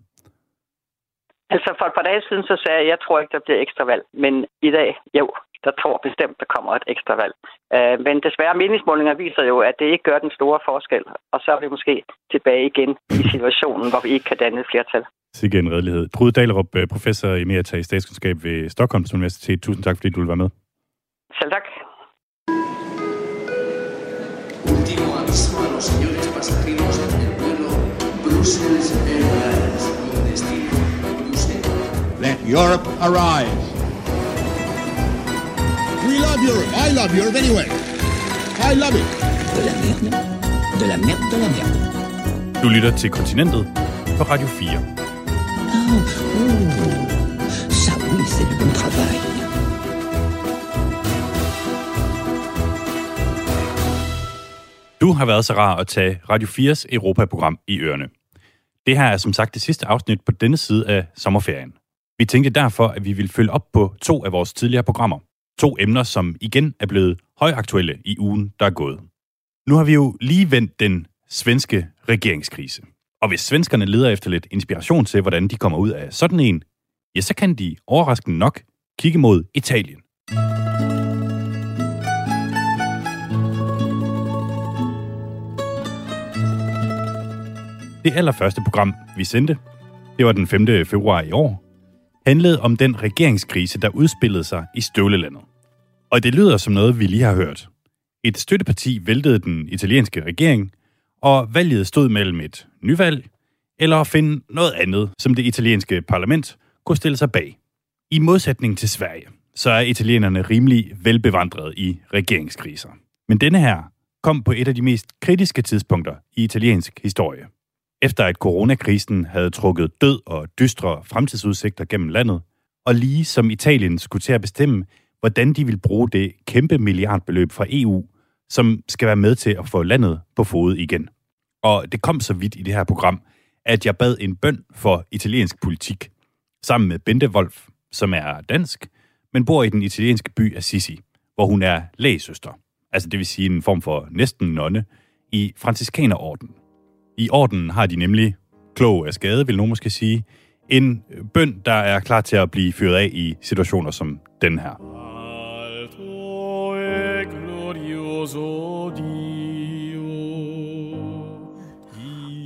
Altså 1.54 1.70
for 1.78 1.86
et 1.86 1.94
par 1.98 2.06
dage 2.08 2.22
siden, 2.28 2.42
så 2.50 2.54
sagde 2.62 2.78
jeg, 2.78 2.86
at 2.86 2.92
jeg 2.92 2.98
tror 3.04 3.20
ikke, 3.20 3.34
der 3.36 3.44
bliver 3.46 3.60
ekstravalg. 3.64 4.02
Men 4.24 4.34
i 4.68 4.70
dag, 4.78 4.90
jo, 5.20 5.26
der 5.64 5.72
tror 5.82 5.96
bestemt, 6.08 6.36
der 6.40 6.48
kommer 6.54 6.72
et 6.80 6.86
ekstra 6.94 7.14
valg. 7.22 7.34
Øh, 7.76 7.96
men 8.06 8.14
desværre, 8.26 8.54
meningsmålinger 8.62 9.14
viser 9.24 9.44
jo, 9.52 9.56
at 9.68 9.74
det 9.80 9.86
ikke 9.94 10.06
gør 10.10 10.18
den 10.24 10.32
store 10.38 10.58
forskel. 10.68 11.04
Og 11.32 11.38
så 11.44 11.48
er 11.56 11.60
vi 11.64 11.68
måske 11.74 11.94
tilbage 12.34 12.64
igen 12.72 12.90
i 13.18 13.22
situationen, 13.34 13.86
hvor 13.92 14.02
vi 14.06 14.10
ikke 14.16 14.26
kan 14.30 14.38
danne 14.44 14.60
et 14.60 14.68
flertal. 14.72 15.02
Sikke 15.40 15.58
en 15.58 15.72
redelighed. 15.74 16.04
Trude 16.08 16.32
Dalerup, 16.38 16.70
øh, 16.78 16.86
professor 16.94 17.30
i 17.42 17.44
Merita 17.44 17.76
i 17.76 17.88
statskundskab 17.88 18.36
ved 18.46 18.58
Stockholms 18.76 19.14
Universitet. 19.14 19.62
Tusind 19.62 19.84
tak, 19.84 19.96
fordi 19.96 20.10
du 20.10 20.20
vil 20.20 20.32
være 20.32 20.42
med. 20.44 20.50
Selv 21.40 21.52
tak. 21.56 21.66
Pasajeros 26.42 26.98
del 26.98 27.30
vuelo 27.38 27.68
Brussels 28.24 28.92
Airlines 29.06 29.82
con 30.10 30.24
destino 30.28 30.70
Bruselas. 31.28 32.20
Let 32.20 32.38
Europe 32.44 32.88
arise. 33.00 33.46
We 36.04 36.18
love 36.18 36.42
Europe. 36.42 36.66
I 36.74 36.90
love 36.92 37.14
Europe 37.14 37.36
anyway. 37.36 37.68
I 38.58 38.74
love 38.74 38.96
it. 38.96 39.06
De 39.54 39.64
la 39.64 39.72
merde. 39.84 40.10
De 40.80 40.86
la 40.88 40.96
merde, 40.96 41.30
de 41.30 41.38
la 41.38 41.48
merde. 41.48 42.60
Du 42.60 42.68
lytter 42.68 42.90
til 42.96 43.10
Kontinentet 43.10 43.66
på 44.18 44.24
Radio 44.24 44.46
4. 44.46 44.80
Oh, 45.88 46.02
ça 47.70 47.92
oui, 48.00 48.24
c'est 48.26 48.48
du 48.48 48.54
bon 48.56 48.72
travail. 48.72 49.31
Du 55.02 55.12
har 55.12 55.26
været 55.26 55.44
så 55.44 55.54
rar 55.54 55.76
at 55.76 55.86
tage 55.86 56.20
Radio 56.30 56.48
4's 56.48 56.84
Europaprogram 56.92 57.58
i 57.68 57.78
ørerne. 57.78 58.08
Det 58.86 58.96
her 58.96 59.04
er 59.04 59.16
som 59.16 59.32
sagt 59.32 59.54
det 59.54 59.62
sidste 59.62 59.86
afsnit 59.86 60.20
på 60.20 60.32
denne 60.32 60.56
side 60.56 60.88
af 60.88 61.06
sommerferien. 61.14 61.72
Vi 62.18 62.24
tænkte 62.24 62.50
derfor, 62.50 62.88
at 62.88 63.04
vi 63.04 63.12
ville 63.12 63.28
følge 63.28 63.50
op 63.50 63.72
på 63.72 63.94
to 64.02 64.24
af 64.24 64.32
vores 64.32 64.52
tidligere 64.52 64.82
programmer. 64.82 65.18
To 65.58 65.76
emner, 65.80 66.02
som 66.02 66.36
igen 66.40 66.74
er 66.80 66.86
blevet 66.86 67.20
højaktuelle 67.40 67.98
i 68.04 68.18
ugen, 68.18 68.52
der 68.60 68.66
er 68.66 68.70
gået. 68.70 69.00
Nu 69.68 69.76
har 69.76 69.84
vi 69.84 69.92
jo 69.92 70.16
lige 70.20 70.50
vendt 70.50 70.80
den 70.80 71.06
svenske 71.28 71.86
regeringskrise. 72.08 72.82
Og 73.22 73.28
hvis 73.28 73.40
svenskerne 73.40 73.84
leder 73.84 74.10
efter 74.10 74.30
lidt 74.30 74.46
inspiration 74.50 75.04
til, 75.04 75.20
hvordan 75.20 75.48
de 75.48 75.56
kommer 75.56 75.78
ud 75.78 75.90
af 75.90 76.12
sådan 76.12 76.40
en, 76.40 76.62
ja, 77.16 77.20
så 77.20 77.34
kan 77.34 77.54
de 77.54 77.76
overraskende 77.86 78.38
nok 78.38 78.62
kigge 78.98 79.18
mod 79.18 79.44
Italien. 79.54 79.98
Det 88.04 88.12
allerførste 88.16 88.60
program, 88.64 88.94
vi 89.16 89.24
sendte, 89.24 89.56
det 90.18 90.26
var 90.26 90.32
den 90.32 90.46
5. 90.46 90.66
februar 90.86 91.22
i 91.22 91.32
år, 91.32 91.64
handlede 92.26 92.60
om 92.60 92.76
den 92.76 93.02
regeringskrise, 93.02 93.80
der 93.80 93.88
udspillede 93.88 94.44
sig 94.44 94.66
i 94.74 94.80
støvlelandet. 94.80 95.42
Og 96.10 96.22
det 96.22 96.34
lyder 96.34 96.56
som 96.56 96.72
noget, 96.72 96.98
vi 96.98 97.06
lige 97.06 97.22
har 97.22 97.34
hørt. 97.34 97.68
Et 98.24 98.38
støtteparti 98.38 99.06
væltede 99.06 99.38
den 99.38 99.68
italienske 99.68 100.24
regering, 100.24 100.72
og 101.22 101.54
valget 101.54 101.86
stod 101.86 102.08
mellem 102.08 102.40
et 102.40 102.66
nyvalg 102.82 103.26
eller 103.78 103.96
at 103.96 104.06
finde 104.06 104.44
noget 104.50 104.72
andet, 104.72 105.10
som 105.18 105.34
det 105.34 105.46
italienske 105.46 106.02
parlament 106.02 106.56
kunne 106.86 106.96
stille 106.96 107.16
sig 107.16 107.32
bag. 107.32 107.58
I 108.10 108.18
modsætning 108.18 108.78
til 108.78 108.88
Sverige, 108.88 109.26
så 109.54 109.70
er 109.70 109.80
italienerne 109.80 110.42
rimelig 110.42 110.92
velbevandrede 111.02 111.74
i 111.76 112.00
regeringskriser. 112.14 112.88
Men 113.28 113.38
denne 113.38 113.60
her 113.60 113.82
kom 114.22 114.42
på 114.42 114.52
et 114.52 114.68
af 114.68 114.74
de 114.74 114.82
mest 114.82 115.06
kritiske 115.20 115.62
tidspunkter 115.62 116.14
i 116.36 116.44
italiensk 116.44 117.00
historie. 117.02 117.46
Efter 118.04 118.24
at 118.24 118.36
coronakrisen 118.36 119.24
havde 119.24 119.50
trukket 119.50 120.00
død 120.00 120.20
og 120.26 120.48
dystre 120.58 121.04
fremtidsudsigter 121.04 121.84
gennem 121.84 122.08
landet, 122.08 122.42
og 122.86 122.94
lige 122.94 123.24
som 123.24 123.50
Italien 123.50 123.98
skulle 123.98 124.20
til 124.20 124.32
at 124.32 124.40
bestemme, 124.40 124.84
hvordan 125.20 125.52
de 125.52 125.66
vil 125.66 125.78
bruge 125.78 126.10
det 126.10 126.32
kæmpe 126.46 126.78
milliardbeløb 126.78 127.52
fra 127.52 127.66
EU, 127.68 128.06
som 128.50 128.80
skal 128.88 129.06
være 129.06 129.16
med 129.16 129.34
til 129.34 129.56
at 129.58 129.68
få 129.68 129.82
landet 129.82 130.20
på 130.36 130.44
fod 130.44 130.76
igen. 130.76 131.08
Og 131.62 131.92
det 131.92 132.02
kom 132.02 132.20
så 132.20 132.34
vidt 132.34 132.54
i 132.56 132.62
det 132.62 132.74
her 132.74 132.84
program, 132.84 133.22
at 133.64 133.86
jeg 133.86 133.96
bad 133.96 134.16
en 134.20 134.36
bøn 134.36 134.64
for 134.74 135.04
italiensk 135.10 135.62
politik, 135.62 136.10
sammen 136.62 136.88
med 136.88 136.98
Bente 136.98 137.30
Wolf, 137.30 137.68
som 137.92 138.14
er 138.14 138.40
dansk, 138.40 138.86
men 139.32 139.44
bor 139.44 139.62
i 139.62 139.68
den 139.68 139.82
italienske 139.82 140.30
by 140.36 140.56
Assisi, 140.56 141.00
hvor 141.34 141.46
hun 141.46 141.62
er 141.62 141.82
lægesøster, 141.98 142.58
altså 142.92 143.08
det 143.08 143.18
vil 143.18 143.26
sige 143.26 143.46
en 143.46 143.62
form 143.62 143.82
for 143.82 144.08
næsten 144.10 144.54
nonne, 144.54 144.84
i 145.32 145.52
franciskanerorden. 145.56 146.61
I 147.18 147.28
orden 147.32 147.70
har 147.70 147.86
de 147.86 147.96
nemlig, 147.96 148.34
klog 148.76 149.06
af 149.06 149.14
skade 149.14 149.46
vil 149.46 149.56
nogen 149.56 149.68
måske 149.68 149.90
sige, 149.90 150.24
en 150.68 151.02
bøn, 151.34 151.56
der 151.64 151.72
er 151.72 152.00
klar 152.00 152.20
til 152.20 152.36
at 152.36 152.50
blive 152.50 152.72
fyret 152.72 152.94
af 152.94 153.10
i 153.12 153.34
situationer 153.42 153.90
som 153.90 154.18
den 154.42 154.58
her. 154.58 154.80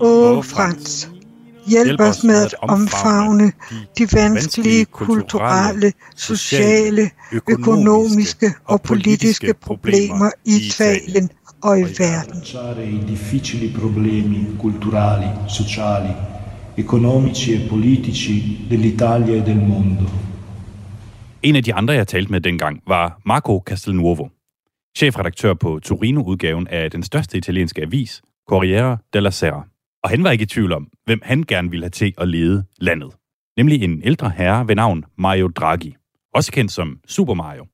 Åh, 0.01 0.45
Frans, 0.45 1.11
hjælp 1.67 2.01
os 2.01 2.25
med 2.25 2.45
at 2.45 2.55
omfavne 2.63 3.53
de 3.99 4.09
vanskelige 4.13 4.85
kulturelle, 4.85 5.93
sociale, 6.17 7.11
økonomiske 7.49 8.53
og 8.65 8.83
politiske 8.83 9.55
problemer 9.55 10.31
i 10.45 10.57
Italien 10.67 11.31
og 11.63 11.81
i 11.81 11.83
verden. 11.83 12.41
i 12.95 13.07
difficili 13.09 13.73
problemi 13.81 14.47
culturali, 14.61 15.27
sociali, 15.49 16.13
economici 16.77 17.55
e 17.55 17.69
politici 17.69 18.67
dell'Italia 18.71 19.33
e 19.33 19.47
del 19.47 19.57
mondo. 19.57 20.05
En 21.43 21.57
af 21.57 21.63
de 21.63 21.75
andre, 21.75 21.95
jeg 21.95 22.09
talte 22.09 22.33
med 22.33 22.41
dengang, 22.41 22.83
var 22.87 23.21
Marco 23.27 23.63
Castelnuovo, 23.67 24.29
chefredaktør 24.99 25.55
på 25.55 25.81
Torino-udgaven 25.83 26.69
af 26.69 26.91
den 26.91 27.03
største 27.03 27.39
italienske 27.39 27.83
avis, 27.83 28.23
Corriere 28.49 28.99
della 29.13 29.31
Sera. 29.31 29.67
Og 30.05 30.11
han 30.11 30.25
var 30.25 30.31
ikke 30.31 30.43
i 30.43 30.47
tvivl 30.47 30.73
om, 30.73 30.89
hvem 31.05 31.21
han 31.23 31.43
gerne 31.43 31.71
ville 31.71 31.85
have 31.85 31.91
til 31.91 32.15
at 32.19 32.29
lede 32.29 32.65
landet. 32.81 33.13
Nemlig 33.57 33.83
en 33.83 34.03
ældre 34.05 34.31
herre 34.37 34.69
ved 34.69 34.75
navn 34.75 35.05
Mario 35.19 35.49
Draghi, 35.49 35.97
også 36.35 36.53
kendt 36.53 36.73
som 36.73 36.99
Super 37.07 37.35
Mario. 37.35 37.67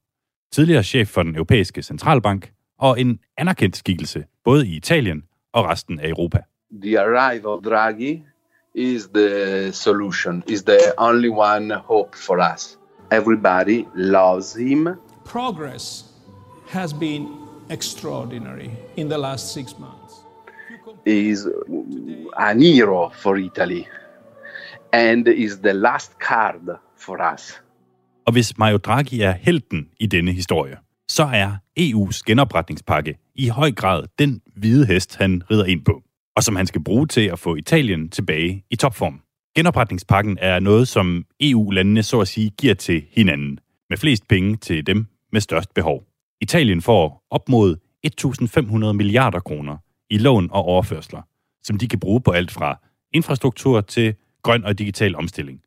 Tidligere 0.53 0.83
chef 0.83 1.09
for 1.09 1.23
den 1.23 1.35
europæiske 1.35 1.83
centralbank 1.83 2.51
og 2.83 3.01
en 3.01 3.19
anerkendt 3.39 3.77
skikkelse 3.77 4.25
både 4.45 4.67
i 4.67 4.77
Italien 4.77 5.23
og 5.53 5.65
resten 5.65 6.01
af 6.01 6.09
Europa. 6.09 6.43
the 6.81 6.97
arrival 6.97 7.53
of 7.55 7.63
Draghi 7.63 8.25
is 8.75 9.09
the 9.09 9.71
solution, 9.73 10.43
is 10.47 10.65
the 10.65 10.95
only 10.99 11.29
one 11.29 11.71
hope 11.71 12.17
for 12.17 12.41
us. 12.41 12.79
Everybody 13.11 13.87
loves 13.95 14.55
him. 14.55 14.89
Progress 15.25 16.05
has 16.69 16.93
been 16.95 17.29
extraordinary 17.71 18.71
in 18.97 19.09
the 19.09 19.19
last 19.19 19.53
six 19.53 19.79
months. 19.79 20.25
He 21.05 21.29
is 21.29 21.47
an 22.39 22.61
hero 22.61 23.11
for 23.11 23.37
Italy 23.37 23.87
and 24.93 25.29
is 25.29 25.59
the 25.61 25.75
last 25.75 26.19
card 26.19 26.79
for 26.97 27.21
us. 27.35 27.61
Og 28.27 28.33
hvis 28.33 28.59
Mario 28.59 28.77
Draghi 28.77 29.21
er 29.21 29.33
helten 29.33 29.89
i 30.01 30.07
denne 30.07 30.33
historie, 30.33 30.77
så 31.13 31.23
er 31.23 31.57
EU's 31.81 32.23
genopretningspakke 32.27 33.19
i 33.35 33.49
høj 33.49 33.73
grad 33.73 34.05
den 34.19 34.41
hvide 34.57 34.87
hest, 34.87 35.17
han 35.17 35.43
rider 35.51 35.65
ind 35.65 35.85
på, 35.85 36.03
og 36.37 36.43
som 36.43 36.57
han 36.57 36.67
skal 36.67 36.85
bruge 36.85 37.07
til 37.07 37.21
at 37.21 37.39
få 37.39 37.57
Italien 37.57 38.09
tilbage 38.09 38.65
i 38.71 38.77
topform. 38.77 39.21
Genopretningspakken 39.57 40.39
er 40.41 40.61
noget, 40.61 40.89
som 40.89 41.25
EU-landene 41.41 42.03
så 42.03 42.21
at 42.21 42.29
sige 42.29 42.51
giver 42.51 42.75
til 42.75 43.05
hinanden, 43.11 43.59
med 43.91 43.99
flest 43.99 44.29
penge 44.29 44.57
til 44.57 44.87
dem 44.87 45.07
med 45.33 45.41
størst 45.41 45.75
behov. 45.75 46.05
Italien 46.41 46.83
får 46.83 47.23
op 47.31 47.49
mod 47.49 47.77
1.500 48.87 48.93
milliarder 48.93 49.41
kroner 49.41 49.77
i 50.11 50.19
lån 50.19 50.49
og 50.53 50.65
overførsler, 50.65 51.23
som 51.63 51.79
de 51.79 51.89
kan 51.89 52.01
bruge 52.01 52.21
på 52.21 52.31
alt 52.31 52.51
fra 52.51 52.79
infrastruktur 53.13 53.81
til 53.81 54.15
grøn 54.43 54.65
og 54.65 54.79
digital 54.79 55.17
omstilling. 55.17 55.61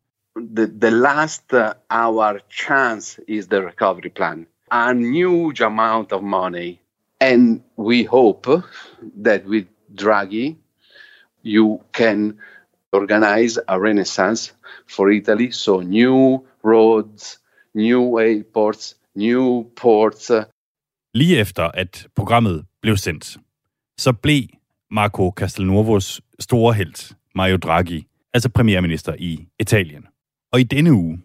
The, 0.55 0.67
the 0.81 0.89
last 0.89 1.53
uh, 1.53 1.59
our 1.89 2.39
chance 2.51 3.21
is 3.27 3.47
the 3.47 3.67
recovery 3.67 4.11
plan. 4.15 4.45
A 4.71 4.93
huge 4.93 5.61
amount 5.61 6.11
of 6.11 6.23
money. 6.23 6.79
And 7.21 7.61
we 7.77 8.03
hope 8.03 8.63
that 9.23 9.45
with 9.45 9.67
Draghi, 9.95 10.55
you 11.43 11.81
can 11.93 12.39
organize 12.91 13.59
a 13.67 13.79
renaissance 13.79 14.53
for 14.87 15.09
Italy. 15.09 15.51
So 15.51 15.81
new 15.81 16.45
roads, 16.63 17.39
new 17.73 18.19
airports, 18.19 18.95
new 19.15 19.65
ports. 19.75 20.31
Lige 21.13 21.39
efter 21.39 21.63
at 21.63 22.07
programmet 22.15 22.65
blev 22.81 22.97
sendt, 22.97 23.37
så 23.97 24.13
blev 24.13 24.43
Marco 24.91 25.31
Castelnuovos 25.31 26.21
store 26.39 26.73
held, 26.73 27.15
Mario 27.35 27.57
Draghi, 27.57 28.07
altså 28.33 28.49
premierminister 28.49 29.15
i 29.19 29.47
Italien. 29.59 30.05
Og 30.51 30.59
i 30.59 30.63
denne 30.63 30.93
uge 30.93 31.21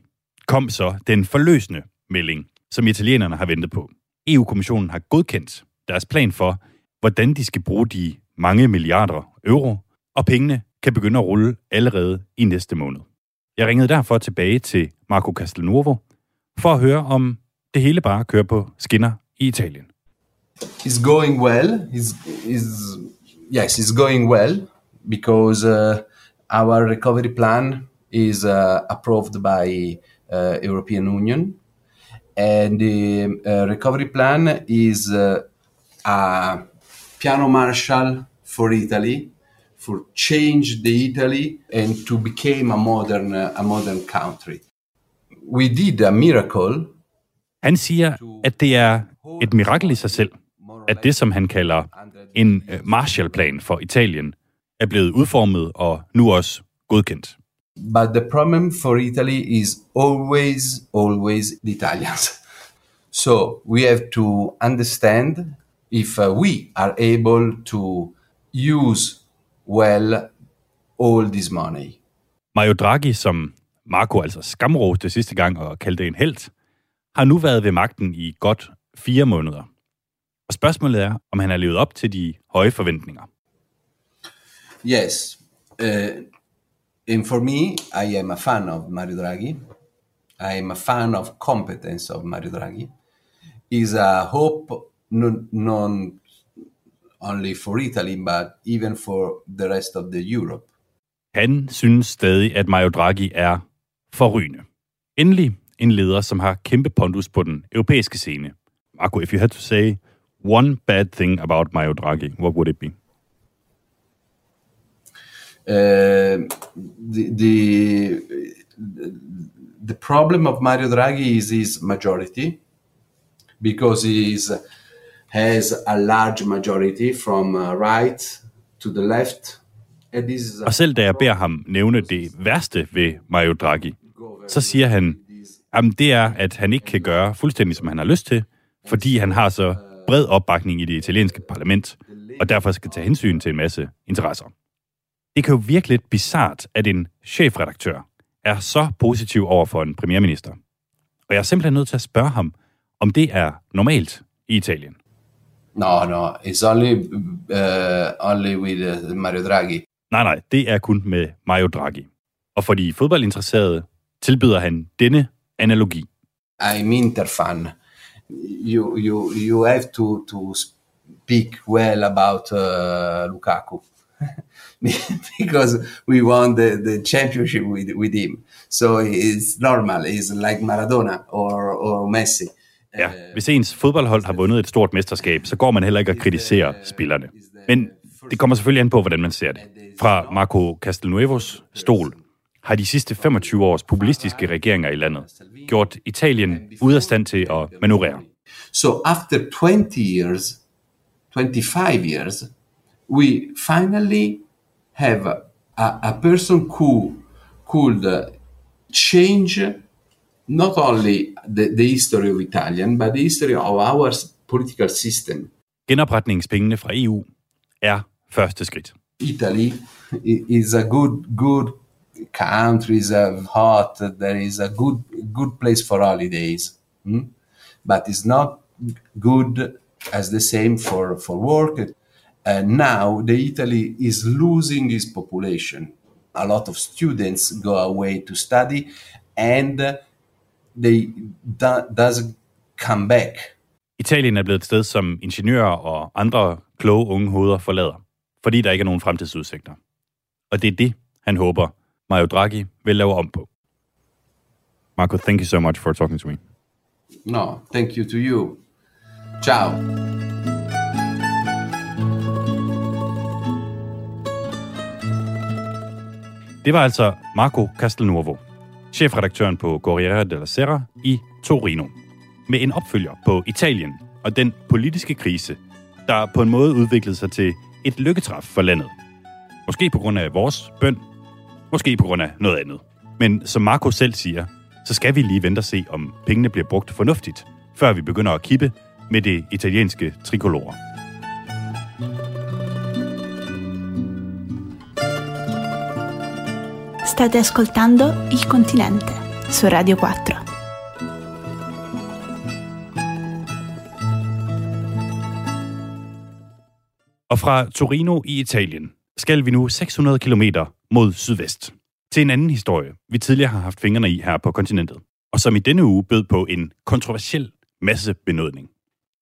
kom 0.46 0.68
så 0.68 0.94
den 1.06 1.24
forløsende 1.24 1.82
melding, 2.10 2.46
som 2.72 2.86
italienerne 2.86 3.36
har 3.36 3.46
ventet 3.46 3.70
på. 3.70 3.90
EU-kommissionen 4.26 4.90
har 4.90 4.98
godkendt 4.98 5.64
deres 5.88 6.06
plan 6.06 6.32
for, 6.32 6.62
hvordan 7.00 7.34
de 7.34 7.44
skal 7.44 7.62
bruge 7.62 7.86
de 7.86 8.16
mange 8.38 8.68
milliarder 8.68 9.32
euro, 9.46 9.76
og 10.16 10.26
pengene 10.26 10.62
kan 10.82 10.94
begynde 10.94 11.18
at 11.18 11.24
rulle 11.24 11.56
allerede 11.70 12.22
i 12.36 12.44
næste 12.44 12.76
måned. 12.76 13.00
Jeg 13.58 13.66
ringede 13.66 13.88
derfor 13.88 14.18
tilbage 14.18 14.58
til 14.58 14.90
Marco 15.10 15.32
Castelnuovo 15.32 15.94
for 16.58 16.72
at 16.72 16.80
høre 16.80 17.06
om 17.06 17.38
det 17.74 17.82
hele 17.82 18.00
bare 18.00 18.24
kører 18.24 18.42
på 18.42 18.70
skinner 18.78 19.12
i 19.38 19.48
Italien. 19.48 19.84
It's 20.62 21.02
going 21.02 21.42
well. 21.42 21.88
It's, 21.92 22.14
it's, 22.26 22.98
yes, 23.56 23.78
it's 23.78 23.96
going 23.96 24.30
well 24.30 24.68
because 25.10 25.64
uh, 25.64 25.98
our 26.50 26.88
recovery 26.90 27.34
plan 27.34 27.88
is 28.12 28.44
uh, 28.44 28.80
approved 28.90 29.42
by 29.42 29.96
uh, 30.32 30.58
European 30.62 31.08
Union, 31.08 31.54
and 32.36 32.80
the 32.80 33.26
uh, 33.46 33.66
recovery 33.68 34.08
plan 34.08 34.64
is 34.68 35.10
uh, 35.10 35.38
a 36.04 36.58
piano 37.20 37.48
Marshall 37.48 38.24
for 38.44 38.72
Italy 38.72 39.30
for 39.80 40.04
change 40.14 40.82
the 40.82 41.10
Italy 41.10 41.58
and 41.72 42.06
to 42.06 42.18
become 42.18 42.70
a 42.70 42.76
modern 42.76 43.34
uh, 43.34 43.52
a 43.56 43.62
modern 43.62 44.00
country. 44.06 44.58
We 45.52 45.68
did 45.68 46.00
a 46.00 46.10
miracle. 46.10 46.86
Han 47.62 47.76
siger, 47.76 48.16
at 48.44 48.60
det 48.60 48.76
er 48.76 49.00
et 49.42 49.54
mirakel 49.54 49.90
i 49.90 49.94
sig 49.94 50.10
selv, 50.10 50.32
at 50.88 51.04
det, 51.04 51.16
som 51.16 51.32
han 51.32 51.48
kalder 51.48 51.82
en 52.34 52.62
øh, 52.70 52.80
Marshallplan 52.84 53.60
for 53.60 53.78
Italien, 53.80 54.34
er 54.80 54.86
blevet 54.86 55.10
udformet 55.10 55.72
og 55.74 56.02
nu 56.14 56.32
også 56.32 56.62
godkendt. 56.88 57.36
But 57.80 58.12
the 58.12 58.20
problem 58.30 58.70
for 58.72 58.98
Italy 58.98 59.60
is 59.60 59.80
always, 59.94 60.82
always 60.92 61.54
the 61.64 61.72
Italians. 61.72 62.30
So 63.12 63.60
we 63.64 63.82
have 63.82 64.10
to 64.10 64.54
understand 64.60 65.56
if 65.90 66.18
uh, 66.18 66.32
we 66.32 66.70
are 66.76 66.94
able 66.98 67.56
to 67.64 68.14
use 68.52 69.24
well 69.66 70.28
all 70.98 71.28
this 71.30 71.50
money. 71.50 71.98
Mario 72.54 72.72
Draghi, 72.72 73.12
som 73.12 73.54
Marco 73.86 74.20
altså 74.20 74.42
skamroste 74.42 75.10
sidste 75.10 75.34
gang 75.34 75.58
og 75.58 75.78
kaldte 75.78 76.06
en 76.06 76.14
held, 76.14 76.50
har 77.16 77.24
nu 77.24 77.38
været 77.38 77.64
ved 77.64 77.72
magten 77.72 78.14
i 78.14 78.36
godt 78.40 78.70
fire 78.96 79.26
måneder. 79.26 79.62
Og 80.48 80.54
spørgsmålet 80.54 81.02
er, 81.02 81.14
om 81.32 81.38
han 81.38 81.50
har 81.50 81.56
levet 81.56 81.76
op 81.76 81.94
til 81.94 82.12
de 82.12 82.34
høje 82.54 82.70
forventninger. 82.70 83.22
Yes. 84.86 85.38
Uh, 85.82 86.24
and 87.10 87.26
for 87.26 87.40
me, 87.40 87.76
I 87.92 88.04
am 88.18 88.30
a 88.30 88.36
fan 88.36 88.68
of 88.68 88.88
Mario 88.88 89.16
Draghi. 89.16 89.56
I 90.38 90.58
am 90.58 90.70
a 90.70 90.74
fan 90.74 91.14
of 91.14 91.38
competence 91.38 92.08
of 92.10 92.24
Mario 92.24 92.50
Draghi. 92.50 92.88
Is 93.70 93.94
a 93.94 94.24
hope 94.24 94.92
non, 95.10 95.48
non 95.52 96.20
only 97.20 97.54
for 97.54 97.78
Italy, 97.78 98.16
but 98.16 98.46
even 98.64 98.96
for 98.96 99.42
the 99.56 99.68
rest 99.68 99.96
of 99.96 100.12
the 100.12 100.22
Europe. 100.22 100.66
Han 101.34 101.68
synes 101.68 102.06
stadig, 102.06 102.56
at 102.56 102.68
Mario 102.68 102.88
Draghi 102.88 103.30
er 103.34 103.58
forrygende. 104.12 104.58
Endelig 105.16 105.56
en 105.78 105.92
leder, 105.92 106.20
som 106.20 106.40
har 106.40 106.54
kæmpe 106.64 106.90
pondus 106.90 107.28
på 107.28 107.42
den 107.42 107.64
europæiske 107.72 108.18
scene. 108.18 108.50
Marco, 109.00 109.20
if 109.20 109.32
you 109.32 109.40
had 109.40 109.48
to 109.48 109.60
say 109.60 109.94
one 110.44 110.76
bad 110.86 111.04
thing 111.04 111.40
about 111.40 111.74
Mario 111.74 111.92
Draghi, 111.92 112.30
what 112.40 112.54
would 112.54 112.68
it 112.68 112.78
be? 112.78 112.90
Uh, 115.68 115.74
the, 117.12 117.24
the 117.38 118.20
the 119.86 119.94
problem 119.94 120.46
of 120.46 120.62
Mario 120.62 120.88
Draghi 120.88 121.36
is 121.36 121.50
his 121.50 121.82
majority 121.82 122.58
because 123.62 124.02
he 124.02 124.32
is, 124.34 124.52
has 125.28 125.74
a 125.86 125.98
large 125.98 126.44
majority 126.44 127.12
from 127.12 127.54
uh, 127.54 127.74
right 127.74 128.40
to 128.80 128.92
the 128.92 129.02
left. 129.02 129.56
Og 130.66 130.74
selv 130.74 130.94
da 130.94 131.02
jeg 131.02 131.14
beder 131.18 131.34
ham 131.34 131.64
nævne 131.68 132.00
det 132.00 132.32
værste 132.38 132.88
ved 132.92 133.12
Mario 133.28 133.52
Draghi, 133.52 133.94
så 134.48 134.60
siger 134.60 134.86
han, 134.86 135.16
at 135.72 135.84
det 135.98 136.12
er, 136.12 136.32
at 136.36 136.56
han 136.56 136.72
ikke 136.72 136.86
kan 136.86 137.00
gøre 137.00 137.34
fuldstændig, 137.34 137.76
som 137.76 137.86
han 137.86 137.98
har 137.98 138.04
lyst 138.04 138.26
til, 138.26 138.44
fordi 138.88 139.16
han 139.16 139.32
har 139.32 139.48
så 139.48 139.74
bred 140.06 140.24
opbakning 140.24 140.80
i 140.80 140.84
det 140.84 140.94
italienske 140.94 141.40
parlament, 141.48 141.96
og 142.40 142.48
derfor 142.48 142.72
skal 142.72 142.90
tage 142.90 143.04
hensyn 143.04 143.40
til 143.40 143.50
en 143.50 143.56
masse 143.56 143.88
interesser. 144.06 144.44
Det 145.36 145.44
kan 145.44 145.54
jo 145.54 145.62
virke 145.66 145.88
lidt 145.88 146.10
bizart, 146.10 146.66
at 146.74 146.86
en 146.86 147.08
chefredaktør 147.26 148.08
er 148.44 148.60
så 148.60 148.88
positiv 148.98 149.46
over 149.46 149.66
for 149.66 149.82
en 149.82 149.94
premierminister. 149.94 150.50
Og 151.28 151.34
jeg 151.34 151.38
er 151.38 151.42
simpelthen 151.42 151.74
nødt 151.74 151.88
til 151.88 151.96
at 151.96 152.00
spørge 152.00 152.28
ham, 152.28 152.54
om 153.00 153.10
det 153.10 153.36
er 153.36 153.52
normalt 153.74 154.22
i 154.48 154.56
Italien. 154.56 154.96
No, 155.74 156.04
no, 156.04 156.28
it's 156.28 156.66
only 156.66 156.92
uh, 156.92 158.30
only 158.30 158.56
with 158.56 159.04
uh, 159.10 159.16
Mario 159.16 159.44
Draghi. 159.48 159.84
Nej, 160.10 160.22
nej, 160.22 160.40
det 160.52 160.70
er 160.70 160.78
kun 160.78 161.02
med 161.04 161.28
Mario 161.46 161.66
Draghi. 161.66 162.06
Og 162.56 162.64
for 162.64 162.74
de 162.74 162.92
fodboldinteresserede 162.92 163.82
tilbyder 164.22 164.58
han 164.58 164.90
denne 164.98 165.28
analogi. 165.58 166.04
I'm 166.62 166.92
Inter-fan. 166.92 167.68
You, 168.74 168.98
you, 168.98 169.32
you 169.36 169.64
have 169.64 169.84
to, 169.94 170.26
to 170.26 170.54
speak 170.54 171.46
well 171.68 172.04
about 172.04 172.52
uh, 172.52 173.32
Lukaku 173.32 173.78
because 175.38 175.78
we 176.08 176.22
won 176.22 176.56
the, 176.56 176.76
the 176.76 177.02
championship 177.04 177.62
with, 177.62 177.88
with 177.96 178.14
him. 178.14 178.38
So 178.70 178.98
it's 178.98 179.58
normal. 179.60 180.04
It's 180.06 180.30
like 180.34 180.60
Maradona 180.60 181.24
or, 181.28 181.72
or 181.72 182.08
Messi. 182.08 182.46
Ja, 182.98 183.10
hvis 183.32 183.48
ens 183.48 183.74
fodboldhold 183.74 184.24
har 184.24 184.32
vundet 184.32 184.58
et 184.58 184.68
stort 184.68 184.92
mesterskab, 184.92 185.46
så 185.46 185.56
går 185.56 185.70
man 185.70 185.82
heller 185.82 186.00
ikke 186.00 186.12
og 186.12 186.18
kritiserer 186.18 186.72
spillerne. 186.84 187.28
Men 187.68 187.88
det 188.30 188.38
kommer 188.38 188.56
selvfølgelig 188.56 188.80
an 188.80 188.90
på, 188.90 189.00
hvordan 189.00 189.20
man 189.20 189.30
ser 189.30 189.52
det. 189.52 189.62
Fra 190.00 190.30
Marco 190.32 190.78
Castelnuevos 190.82 191.64
stol 191.74 192.14
har 192.62 192.74
de 192.74 192.86
sidste 192.86 193.14
25 193.14 193.64
års 193.64 193.82
populistiske 193.82 194.46
regeringer 194.46 194.90
i 194.90 194.96
landet 194.96 195.24
gjort 195.68 195.96
Italien 196.06 196.58
ude 196.80 196.96
af 196.96 197.02
stand 197.02 197.26
til 197.26 197.46
at 197.50 197.80
manøvrere. 197.80 198.20
So 198.72 199.00
after 199.04 199.38
20 199.50 199.86
years, 199.96 200.60
25 201.34 202.04
years, 202.04 202.44
we 203.10 203.50
finally 203.56 204.40
have 204.92 205.26
a, 205.26 205.42
a 205.76 206.18
person 206.22 206.68
who 206.70 207.22
could 207.66 208.04
change 208.92 209.60
not 210.46 210.78
only 210.78 211.34
the, 211.46 211.74
the 211.74 211.88
history 211.88 212.30
of 212.30 212.40
Italian, 212.40 212.96
but 212.96 213.12
the 213.12 213.22
history 213.22 213.54
of 213.54 213.78
our 213.78 214.12
political 214.46 214.88
system. 214.88 215.50
Genopretningspengene 215.88 216.76
fra 216.76 216.94
EU 216.94 217.22
er 217.82 218.00
første 218.28 218.64
skridt. 218.64 218.94
Italy 219.20 219.72
is 220.58 220.74
a 220.74 220.82
good, 220.82 221.36
good 221.36 221.72
country, 222.32 222.96
is 222.96 223.10
a 223.10 223.42
hot, 223.54 223.98
there 224.18 224.40
is 224.40 224.58
a 224.60 224.68
good, 224.68 225.02
good 225.34 225.50
place 225.60 225.82
for 225.88 226.00
holidays. 226.00 226.78
hmm? 227.04 227.20
But 227.84 228.02
it's 228.08 228.24
not 228.24 228.60
good 229.18 229.78
as 230.12 230.30
the 230.30 230.40
same 230.40 230.78
for, 230.78 231.18
for 231.18 231.36
work. 231.36 231.94
And 232.44 232.68
now 232.68 233.20
the 233.26 233.34
Italy 233.34 233.94
is 234.00 234.24
losing 234.24 234.90
its 234.92 235.04
population. 235.14 235.92
A 236.34 236.46
lot 236.46 236.68
of 236.68 236.76
students 236.76 237.52
go 237.62 237.74
away 237.76 238.22
to 238.28 238.34
study 238.34 238.88
and 239.36 239.80
they 240.82 241.08
do, 241.60 241.86
doesn't 241.96 242.34
come 242.78 243.08
back. 243.08 243.34
Italien 243.98 244.36
er 244.36 244.42
blevet 244.42 244.58
et 244.58 244.64
sted, 244.64 244.82
som 244.82 245.18
ingeniører 245.22 245.76
og 245.76 246.10
andre 246.14 246.56
kloge 246.78 247.06
unge 247.06 247.30
hoveder 247.30 247.58
forlader, 247.58 248.02
fordi 248.42 248.60
der 248.60 248.70
ikke 248.70 248.82
er 248.82 248.84
nogen 248.84 249.00
fremtidsudsigter. 249.00 249.72
Og 250.50 250.62
det 250.62 250.68
er 250.68 250.76
det, 250.76 250.94
han 251.24 251.36
håber, 251.36 251.68
Mario 252.10 252.26
Draghi 252.26 252.64
vil 252.84 252.96
lave 252.96 253.14
om 253.14 253.30
på. 253.30 253.48
Marco, 254.96 255.16
thank 255.16 255.40
you 255.40 255.46
so 255.46 255.60
much 255.60 255.80
for 255.80 255.92
talking 255.92 256.20
to 256.20 256.28
me. 256.28 256.36
No, 257.24 257.58
thank 257.72 257.96
you 257.96 258.04
to 258.04 258.16
you. 258.16 258.56
Ciao. 259.42 260.29
Det 266.64 266.74
var 266.74 266.82
altså 266.82 267.12
Marco 267.36 267.68
Castelnuovo, 267.78 268.36
chefredaktøren 268.92 269.56
på 269.56 269.80
Corriere 269.82 270.24
della 270.24 270.46
Sera 270.46 270.80
i 271.04 271.18
Torino, 271.44 271.84
med 272.48 272.62
en 272.62 272.72
opfølger 272.72 273.12
på 273.26 273.42
Italien 273.46 273.92
og 274.24 274.36
den 274.36 274.54
politiske 274.68 275.14
krise, 275.14 275.56
der 276.08 276.26
på 276.34 276.42
en 276.42 276.48
måde 276.48 276.74
udviklede 276.74 277.16
sig 277.16 277.30
til 277.30 277.52
et 277.84 278.00
lykketræf 278.00 278.44
for 278.44 278.62
landet. 278.62 278.88
Måske 279.66 279.90
på 279.90 279.98
grund 279.98 280.18
af 280.18 280.34
vores 280.34 280.72
bøn, 280.80 280.98
måske 281.72 281.96
på 281.96 282.04
grund 282.04 282.22
af 282.22 282.30
noget 282.40 282.58
andet. 282.58 282.80
Men 283.20 283.46
som 283.46 283.62
Marco 283.62 283.90
selv 283.90 284.14
siger, 284.14 284.46
så 284.86 284.94
skal 284.94 285.14
vi 285.14 285.22
lige 285.22 285.42
vente 285.42 285.60
og 285.60 285.64
se, 285.64 285.84
om 285.90 286.14
pengene 286.26 286.48
bliver 286.48 286.66
brugt 286.68 286.90
fornuftigt, 286.90 287.44
før 287.76 287.92
vi 287.92 288.02
begynder 288.02 288.32
at 288.32 288.42
kippe 288.42 288.72
med 289.10 289.22
det 289.22 289.44
italienske 289.52 290.14
tricolore. 290.24 290.74
State 297.10 297.38
ascoltando 297.38 298.04
Il 298.32 298.46
Continente 298.48 299.12
su 299.50 299.68
Radio 299.68 299.96
4. 299.96 300.06
Og 307.30 307.38
fra 307.38 307.70
Torino 307.70 308.22
i 308.24 308.40
Italien 308.40 308.92
skal 309.16 309.46
vi 309.46 309.50
nu 309.50 309.68
600 309.68 310.18
km 310.18 310.42
mod 310.90 311.12
sydvest. 311.12 311.74
Til 312.12 312.20
en 312.20 312.30
anden 312.30 312.50
historie, 312.50 312.92
vi 313.08 313.18
tidligere 313.18 313.50
har 313.50 313.60
haft 313.60 313.80
fingrene 313.80 314.10
i 314.10 314.20
her 314.20 314.38
på 314.38 314.52
kontinentet. 314.52 314.96
Og 315.32 315.40
som 315.40 315.56
i 315.56 315.58
denne 315.58 315.84
uge 315.84 316.04
bød 316.04 316.24
på 316.24 316.46
en 316.46 316.72
kontroversiel 316.86 317.50
massebenødning. 317.82 318.68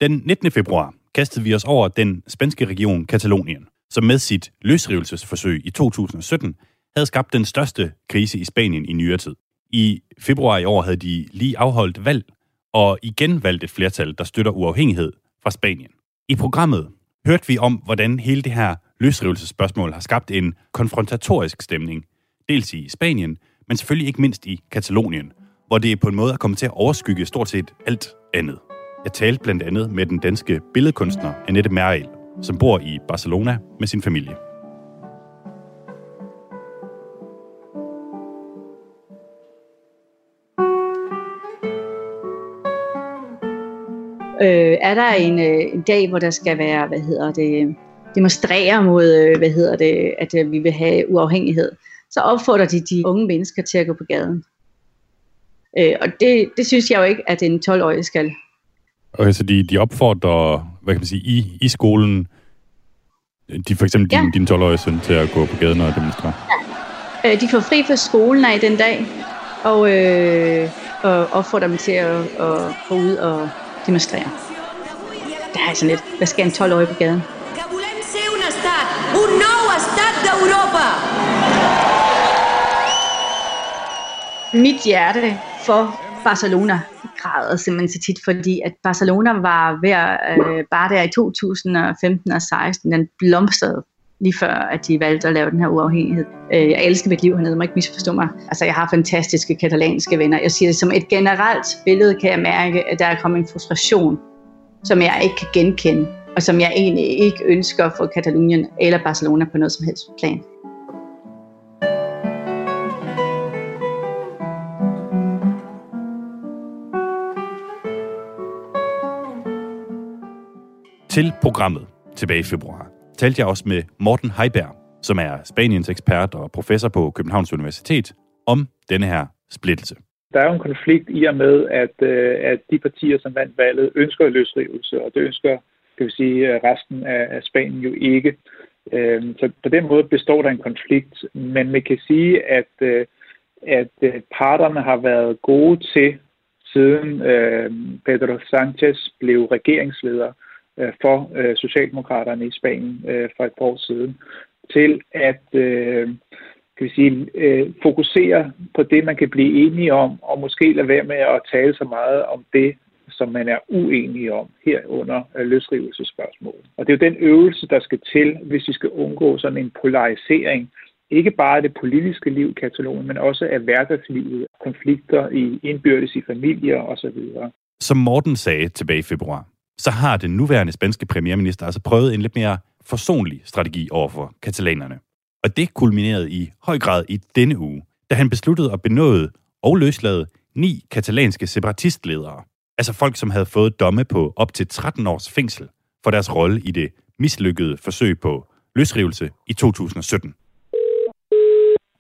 Den 0.01 0.23
19. 0.25 0.51
februar 0.51 0.95
kastede 1.15 1.45
vi 1.45 1.55
os 1.55 1.65
over 1.65 1.89
den 1.89 2.23
spanske 2.27 2.65
region 2.65 3.05
Katalonien, 3.05 3.67
som 3.91 4.05
med 4.05 4.19
sit 4.19 4.53
løsrivelsesforsøg 4.63 5.61
i 5.65 5.71
2017 5.71 6.55
havde 6.99 7.07
skabt 7.07 7.33
den 7.33 7.45
største 7.45 7.93
krise 8.09 8.39
i 8.39 8.45
Spanien 8.45 8.85
i 8.85 8.93
nyere 8.93 9.19
tid. 9.19 9.35
I 9.71 10.01
februar 10.21 10.59
i 10.59 10.65
år 10.65 10.83
havde 10.83 10.97
de 10.97 11.29
lige 11.33 11.59
afholdt 11.59 12.05
valg, 12.05 12.25
og 12.73 12.99
igen 13.03 13.43
valgt 13.43 13.65
et 13.65 13.71
flertal, 13.71 14.15
der 14.19 14.25
støtter 14.25 14.53
uafhængighed 14.53 15.13
fra 15.43 15.51
Spanien. 15.51 15.91
I 16.29 16.37
programmet 16.37 16.89
hørte 17.27 17.47
vi 17.47 17.59
om, 17.59 17.75
hvordan 17.75 18.19
hele 18.19 18.43
det 18.43 18.53
her 18.53 18.77
løsrivelsesspørgsmål 19.01 19.93
har 19.93 20.01
skabt 20.01 20.31
en 20.31 20.55
konfrontatorisk 20.73 21.63
stemning, 21.63 22.05
dels 22.49 22.75
i 22.75 22.89
Spanien, 22.89 23.39
men 23.69 23.77
selvfølgelig 23.77 24.07
ikke 24.07 24.21
mindst 24.21 24.47
i 24.47 24.61
Katalonien, 24.71 25.33
hvor 25.67 25.79
det 25.79 26.01
på 26.01 26.09
en 26.09 26.15
måde 26.15 26.33
er 26.33 26.37
kommet 26.37 26.59
til 26.59 26.67
at 26.67 26.73
overskygge 26.73 27.27
stort 27.27 27.49
set 27.49 27.75
alt 27.87 28.09
andet. 28.35 28.59
Jeg 29.05 29.13
talte 29.13 29.43
blandt 29.43 29.63
andet 29.63 29.91
med 29.91 30.07
den 30.07 30.19
danske 30.19 30.61
billedkunstner 30.75 31.33
Annette 31.49 31.71
Merriel, 31.71 32.09
som 32.43 32.59
bor 32.59 32.79
i 32.79 32.99
Barcelona 33.09 33.59
med 33.81 33.89
sin 33.89 34.03
familie. 34.03 34.48
Er 44.91 44.95
der 44.95 45.13
en, 45.13 45.39
øh, 45.39 45.75
en 45.75 45.83
dag, 45.83 46.09
hvor 46.09 46.19
der 46.19 46.31
skal 46.31 46.59
være, 46.59 46.87
hvad 46.87 47.01
hedder 47.01 47.33
det, 47.33 47.77
demonstrere 48.15 48.85
mod, 48.85 49.15
øh, 49.15 49.39
hvad 49.39 49.51
hedder 49.51 49.77
det, 49.77 50.15
at 50.19 50.35
øh, 50.35 50.53
vi 50.53 50.59
vil 50.59 50.73
have 50.73 51.11
uafhængighed, 51.11 51.73
så 52.11 52.21
opfordrer 52.21 52.67
de 52.67 52.81
de 52.81 53.07
unge 53.07 53.27
mennesker 53.27 53.63
til 53.63 53.79
at 53.79 53.87
gå 53.87 53.93
på 53.93 54.05
gaden. 54.09 54.45
Øh, 55.79 55.95
og 56.01 56.09
det, 56.21 56.51
det 56.57 56.67
synes 56.67 56.91
jeg 56.91 56.99
jo 56.99 57.03
ikke, 57.03 57.31
at 57.31 57.43
en 57.43 57.61
12-årig 57.71 58.05
skal. 58.05 58.33
Okay, 59.13 59.33
så 59.33 59.43
de, 59.43 59.63
de 59.63 59.79
opfordrer, 59.79 60.77
hvad 60.83 60.95
kan 60.95 61.01
man 61.01 61.07
sige, 61.07 61.23
i, 61.25 61.59
i 61.61 61.69
skolen, 61.69 62.27
de 63.69 63.77
for 63.77 63.85
eksempel 63.85 64.09
ja. 64.13 64.21
din, 64.21 64.47
din 64.47 64.57
12-årige 64.57 64.79
søn 64.79 65.01
til 65.01 65.13
at 65.13 65.31
gå 65.35 65.47
på 65.47 65.57
gaden 65.61 65.81
og 65.81 65.95
demonstrere? 65.95 66.33
Ja. 67.25 67.33
Øh, 67.33 67.41
de 67.41 67.49
får 67.49 67.61
fri 67.61 67.83
fra 67.87 67.97
skolen 67.97 68.45
af 68.45 68.61
den 68.61 68.77
dag, 68.77 69.07
og, 69.65 69.97
øh, 69.97 70.71
og 71.03 71.27
opfordrer 71.27 71.69
dem 71.69 71.77
til 71.77 71.93
at, 71.93 72.21
at 72.21 72.75
gå 72.89 72.95
ud 72.95 73.15
og 73.15 73.49
demonstrere. 73.87 74.31
Det 75.53 75.61
er 75.69 75.75
sådan 75.75 75.89
lidt, 75.89 76.05
hvad 76.17 76.27
skal 76.27 76.45
en 76.45 76.53
12-årig 76.53 76.89
på 76.89 76.95
gaden? 76.95 77.23
un 78.35 78.43
estat, 78.51 78.87
un 79.23 79.31
nou 79.45 79.63
estat 79.79 80.15
d'Europa! 80.25 80.87
Mit 84.55 84.81
hjerte 84.85 85.39
for 85.67 86.01
Barcelona 86.25 86.81
græder 87.23 87.57
simpelthen 87.57 87.89
så 87.89 87.99
tit, 88.07 88.19
fordi 88.25 88.61
at 88.65 88.73
Barcelona 88.83 89.33
var 89.33 89.79
ved 89.83 89.91
øh, 89.91 90.65
bare 90.71 90.89
der 90.95 91.03
i 91.03 91.09
2015 91.09 92.33
og 92.33 92.43
16, 92.43 92.93
den 92.93 93.09
blomstrede 93.19 93.85
lige 94.21 94.39
før, 94.41 94.55
at 94.55 94.87
de 94.89 95.01
valgte 95.01 95.29
at 95.29 95.35
lave 95.35 95.51
den 95.51 95.61
her 95.61 95.69
uafhængighed. 95.69 96.25
Øh, 96.53 96.71
jeg 96.71 96.85
elsker 96.85 97.09
mit 97.09 97.23
liv 97.23 97.37
hernede, 97.37 97.57
må 97.57 97.63
ikke 97.63 97.75
misforstå 97.75 98.13
mig. 98.13 98.29
Altså, 98.49 98.65
jeg 98.65 98.75
har 98.75 98.89
fantastiske 98.91 99.55
katalanske 99.55 100.19
venner. 100.19 100.39
Jeg 100.43 100.53
siger 100.53 100.69
det 100.69 100.77
som 100.77 100.91
et 100.93 101.09
generelt 101.09 101.67
billede, 101.85 102.15
kan 102.21 102.31
jeg 102.31 102.39
mærke, 102.39 102.89
at 102.89 102.99
der 102.99 103.07
er 103.07 103.21
kommet 103.21 103.39
en 103.39 103.49
frustration, 103.53 104.19
som 104.85 104.99
jeg 105.03 105.21
ikke 105.23 105.37
kan 105.37 105.49
genkende, 105.55 106.09
og 106.37 106.43
som 106.43 106.61
jeg 106.61 106.73
egentlig 106.77 107.19
ikke 107.19 107.45
ønsker 107.45 107.91
for 107.97 108.07
Katalonien 108.07 108.67
eller 108.81 109.03
Barcelona 109.05 109.45
på 109.45 109.59
noget 109.59 109.73
som 109.73 109.85
helst 109.87 110.11
plan. 110.19 110.43
Til 121.09 121.33
programmet 121.43 121.87
tilbage 122.17 122.41
i 122.41 122.43
februar 122.43 122.87
talte 123.19 123.41
jeg 123.41 123.47
også 123.47 123.65
med 123.67 123.83
Morten 124.01 124.31
Heiberg, 124.31 124.77
som 125.03 125.19
er 125.19 125.39
Spaniens 125.45 125.89
ekspert 125.89 126.35
og 126.35 126.53
professor 126.53 126.89
på 126.89 127.11
Københavns 127.11 127.53
Universitet, 127.53 128.13
om 128.47 128.69
denne 128.89 129.07
her 129.07 129.27
splittelse. 129.51 129.95
Der 130.33 130.41
er 130.41 130.47
jo 130.47 130.53
en 130.53 130.69
konflikt 130.69 131.09
i 131.09 131.25
og 131.25 131.35
med, 131.35 131.69
at, 131.69 132.03
øh, 132.03 132.37
at 132.41 132.61
de 132.71 132.79
partier, 132.79 133.19
som 133.19 133.35
vandt 133.35 133.59
valget, 133.59 133.93
ønsker 133.95 134.29
løsrivelse, 134.29 135.03
og 135.05 135.11
det 135.15 135.21
ønsker 135.21 135.59
kan 135.99 136.07
vi 136.07 136.11
sige, 136.11 136.55
øh, 136.55 136.61
resten 136.65 137.07
af, 137.07 137.43
Spanien 137.43 137.81
jo 137.81 137.95
ikke. 138.01 138.37
Øh, 138.93 139.23
så 139.39 139.51
på 139.63 139.69
den 139.69 139.89
måde 139.89 140.05
består 140.05 140.43
der 140.43 140.51
en 140.51 140.67
konflikt, 140.69 141.25
men 141.35 141.71
man 141.71 141.83
kan 141.83 141.99
sige, 142.07 142.45
at, 142.45 143.03
at 143.67 143.91
parterne 144.39 144.81
har 144.81 144.97
været 144.97 145.43
gode 145.43 145.81
til, 145.97 146.19
siden 146.73 147.19
Pedro 148.07 148.39
Sanchez 148.51 149.09
blev 149.21 149.45
regeringsleder, 149.45 150.33
for 151.03 151.31
Socialdemokraterne 151.55 152.47
i 152.47 152.51
Spanien 152.51 153.01
for 153.37 153.45
et 153.45 153.53
par 153.59 153.65
år 153.65 153.77
siden, 153.77 154.19
til 154.73 155.01
at 155.11 155.43
kan 156.79 156.87
vi 156.87 156.93
sige, 156.95 157.27
øh, 157.35 157.67
fokusere 157.83 158.53
på 158.77 158.83
det, 158.83 159.05
man 159.05 159.17
kan 159.17 159.31
blive 159.31 159.67
enige 159.67 159.95
om, 159.95 160.23
og 160.23 160.41
måske 160.41 160.73
lade 160.73 160.89
være 160.89 161.03
med 161.03 161.17
at 161.17 161.41
tale 161.53 161.75
så 161.75 161.85
meget 161.85 162.25
om 162.25 162.45
det, 162.53 162.75
som 163.11 163.29
man 163.29 163.49
er 163.49 163.59
uenige 163.69 164.35
om 164.35 164.47
herunder 164.65 165.21
øh, 165.39 165.47
løsrivelsespørgsmål. 165.47 166.61
Og 166.77 166.87
det 166.87 166.93
er 166.93 166.97
jo 166.97 167.11
den 167.11 167.17
øvelse, 167.21 167.67
der 167.67 167.81
skal 167.81 168.01
til, 168.13 168.37
hvis 168.43 168.69
vi 168.69 168.73
skal 168.73 168.91
undgå 168.91 169.39
sådan 169.39 169.59
en 169.59 169.73
polarisering, 169.83 170.71
ikke 171.11 171.31
bare 171.31 171.57
af 171.57 171.63
det 171.63 171.75
politiske 171.81 172.31
liv 172.31 172.51
i 172.51 172.61
Katalonien, 172.61 173.07
men 173.07 173.19
også 173.19 173.49
af 173.53 173.61
hverdagslivet, 173.61 174.47
konflikter 174.65 175.29
i 175.29 175.61
indbyrdes 175.63 176.17
i 176.17 176.23
familier 176.27 176.81
osv. 176.83 177.19
Som 177.81 177.97
Morten 177.97 178.37
sagde 178.37 178.69
tilbage 178.69 178.99
i 178.99 179.03
februar, 179.03 179.45
så 179.79 179.91
har 179.91 180.17
den 180.17 180.31
nuværende 180.37 180.73
spanske 180.73 181.07
premierminister 181.07 181.67
altså 181.67 181.81
prøvet 181.81 182.15
en 182.15 182.23
lidt 182.23 182.37
mere 182.37 182.59
forsonlig 182.87 183.41
strategi 183.45 183.89
over 183.91 184.09
for 184.09 184.35
katalanerne. 184.43 184.99
Og 185.45 185.57
det 185.57 185.75
kulminerede 185.75 186.31
i 186.31 186.51
høj 186.63 186.79
grad 186.79 187.05
i 187.09 187.17
denne 187.37 187.59
uge, 187.59 187.83
da 188.11 188.15
han 188.15 188.31
besluttede 188.31 188.73
at 188.73 188.83
benåde 188.83 189.31
og 189.63 189.77
løslade 189.77 190.27
ni 190.55 190.85
katalanske 190.91 191.47
separatistledere. 191.47 192.43
Altså 192.79 192.93
folk, 192.93 193.17
som 193.17 193.31
havde 193.31 193.47
fået 193.47 193.81
domme 193.81 194.05
på 194.05 194.33
op 194.37 194.55
til 194.55 194.67
13 194.69 195.07
års 195.07 195.31
fængsel 195.31 195.69
for 196.05 196.11
deres 196.11 196.35
rolle 196.35 196.61
i 196.65 196.71
det 196.71 196.93
mislykkede 197.19 197.77
forsøg 197.77 198.21
på 198.21 198.47
løsrivelse 198.77 199.31
i 199.47 199.53
2017. 199.53 200.35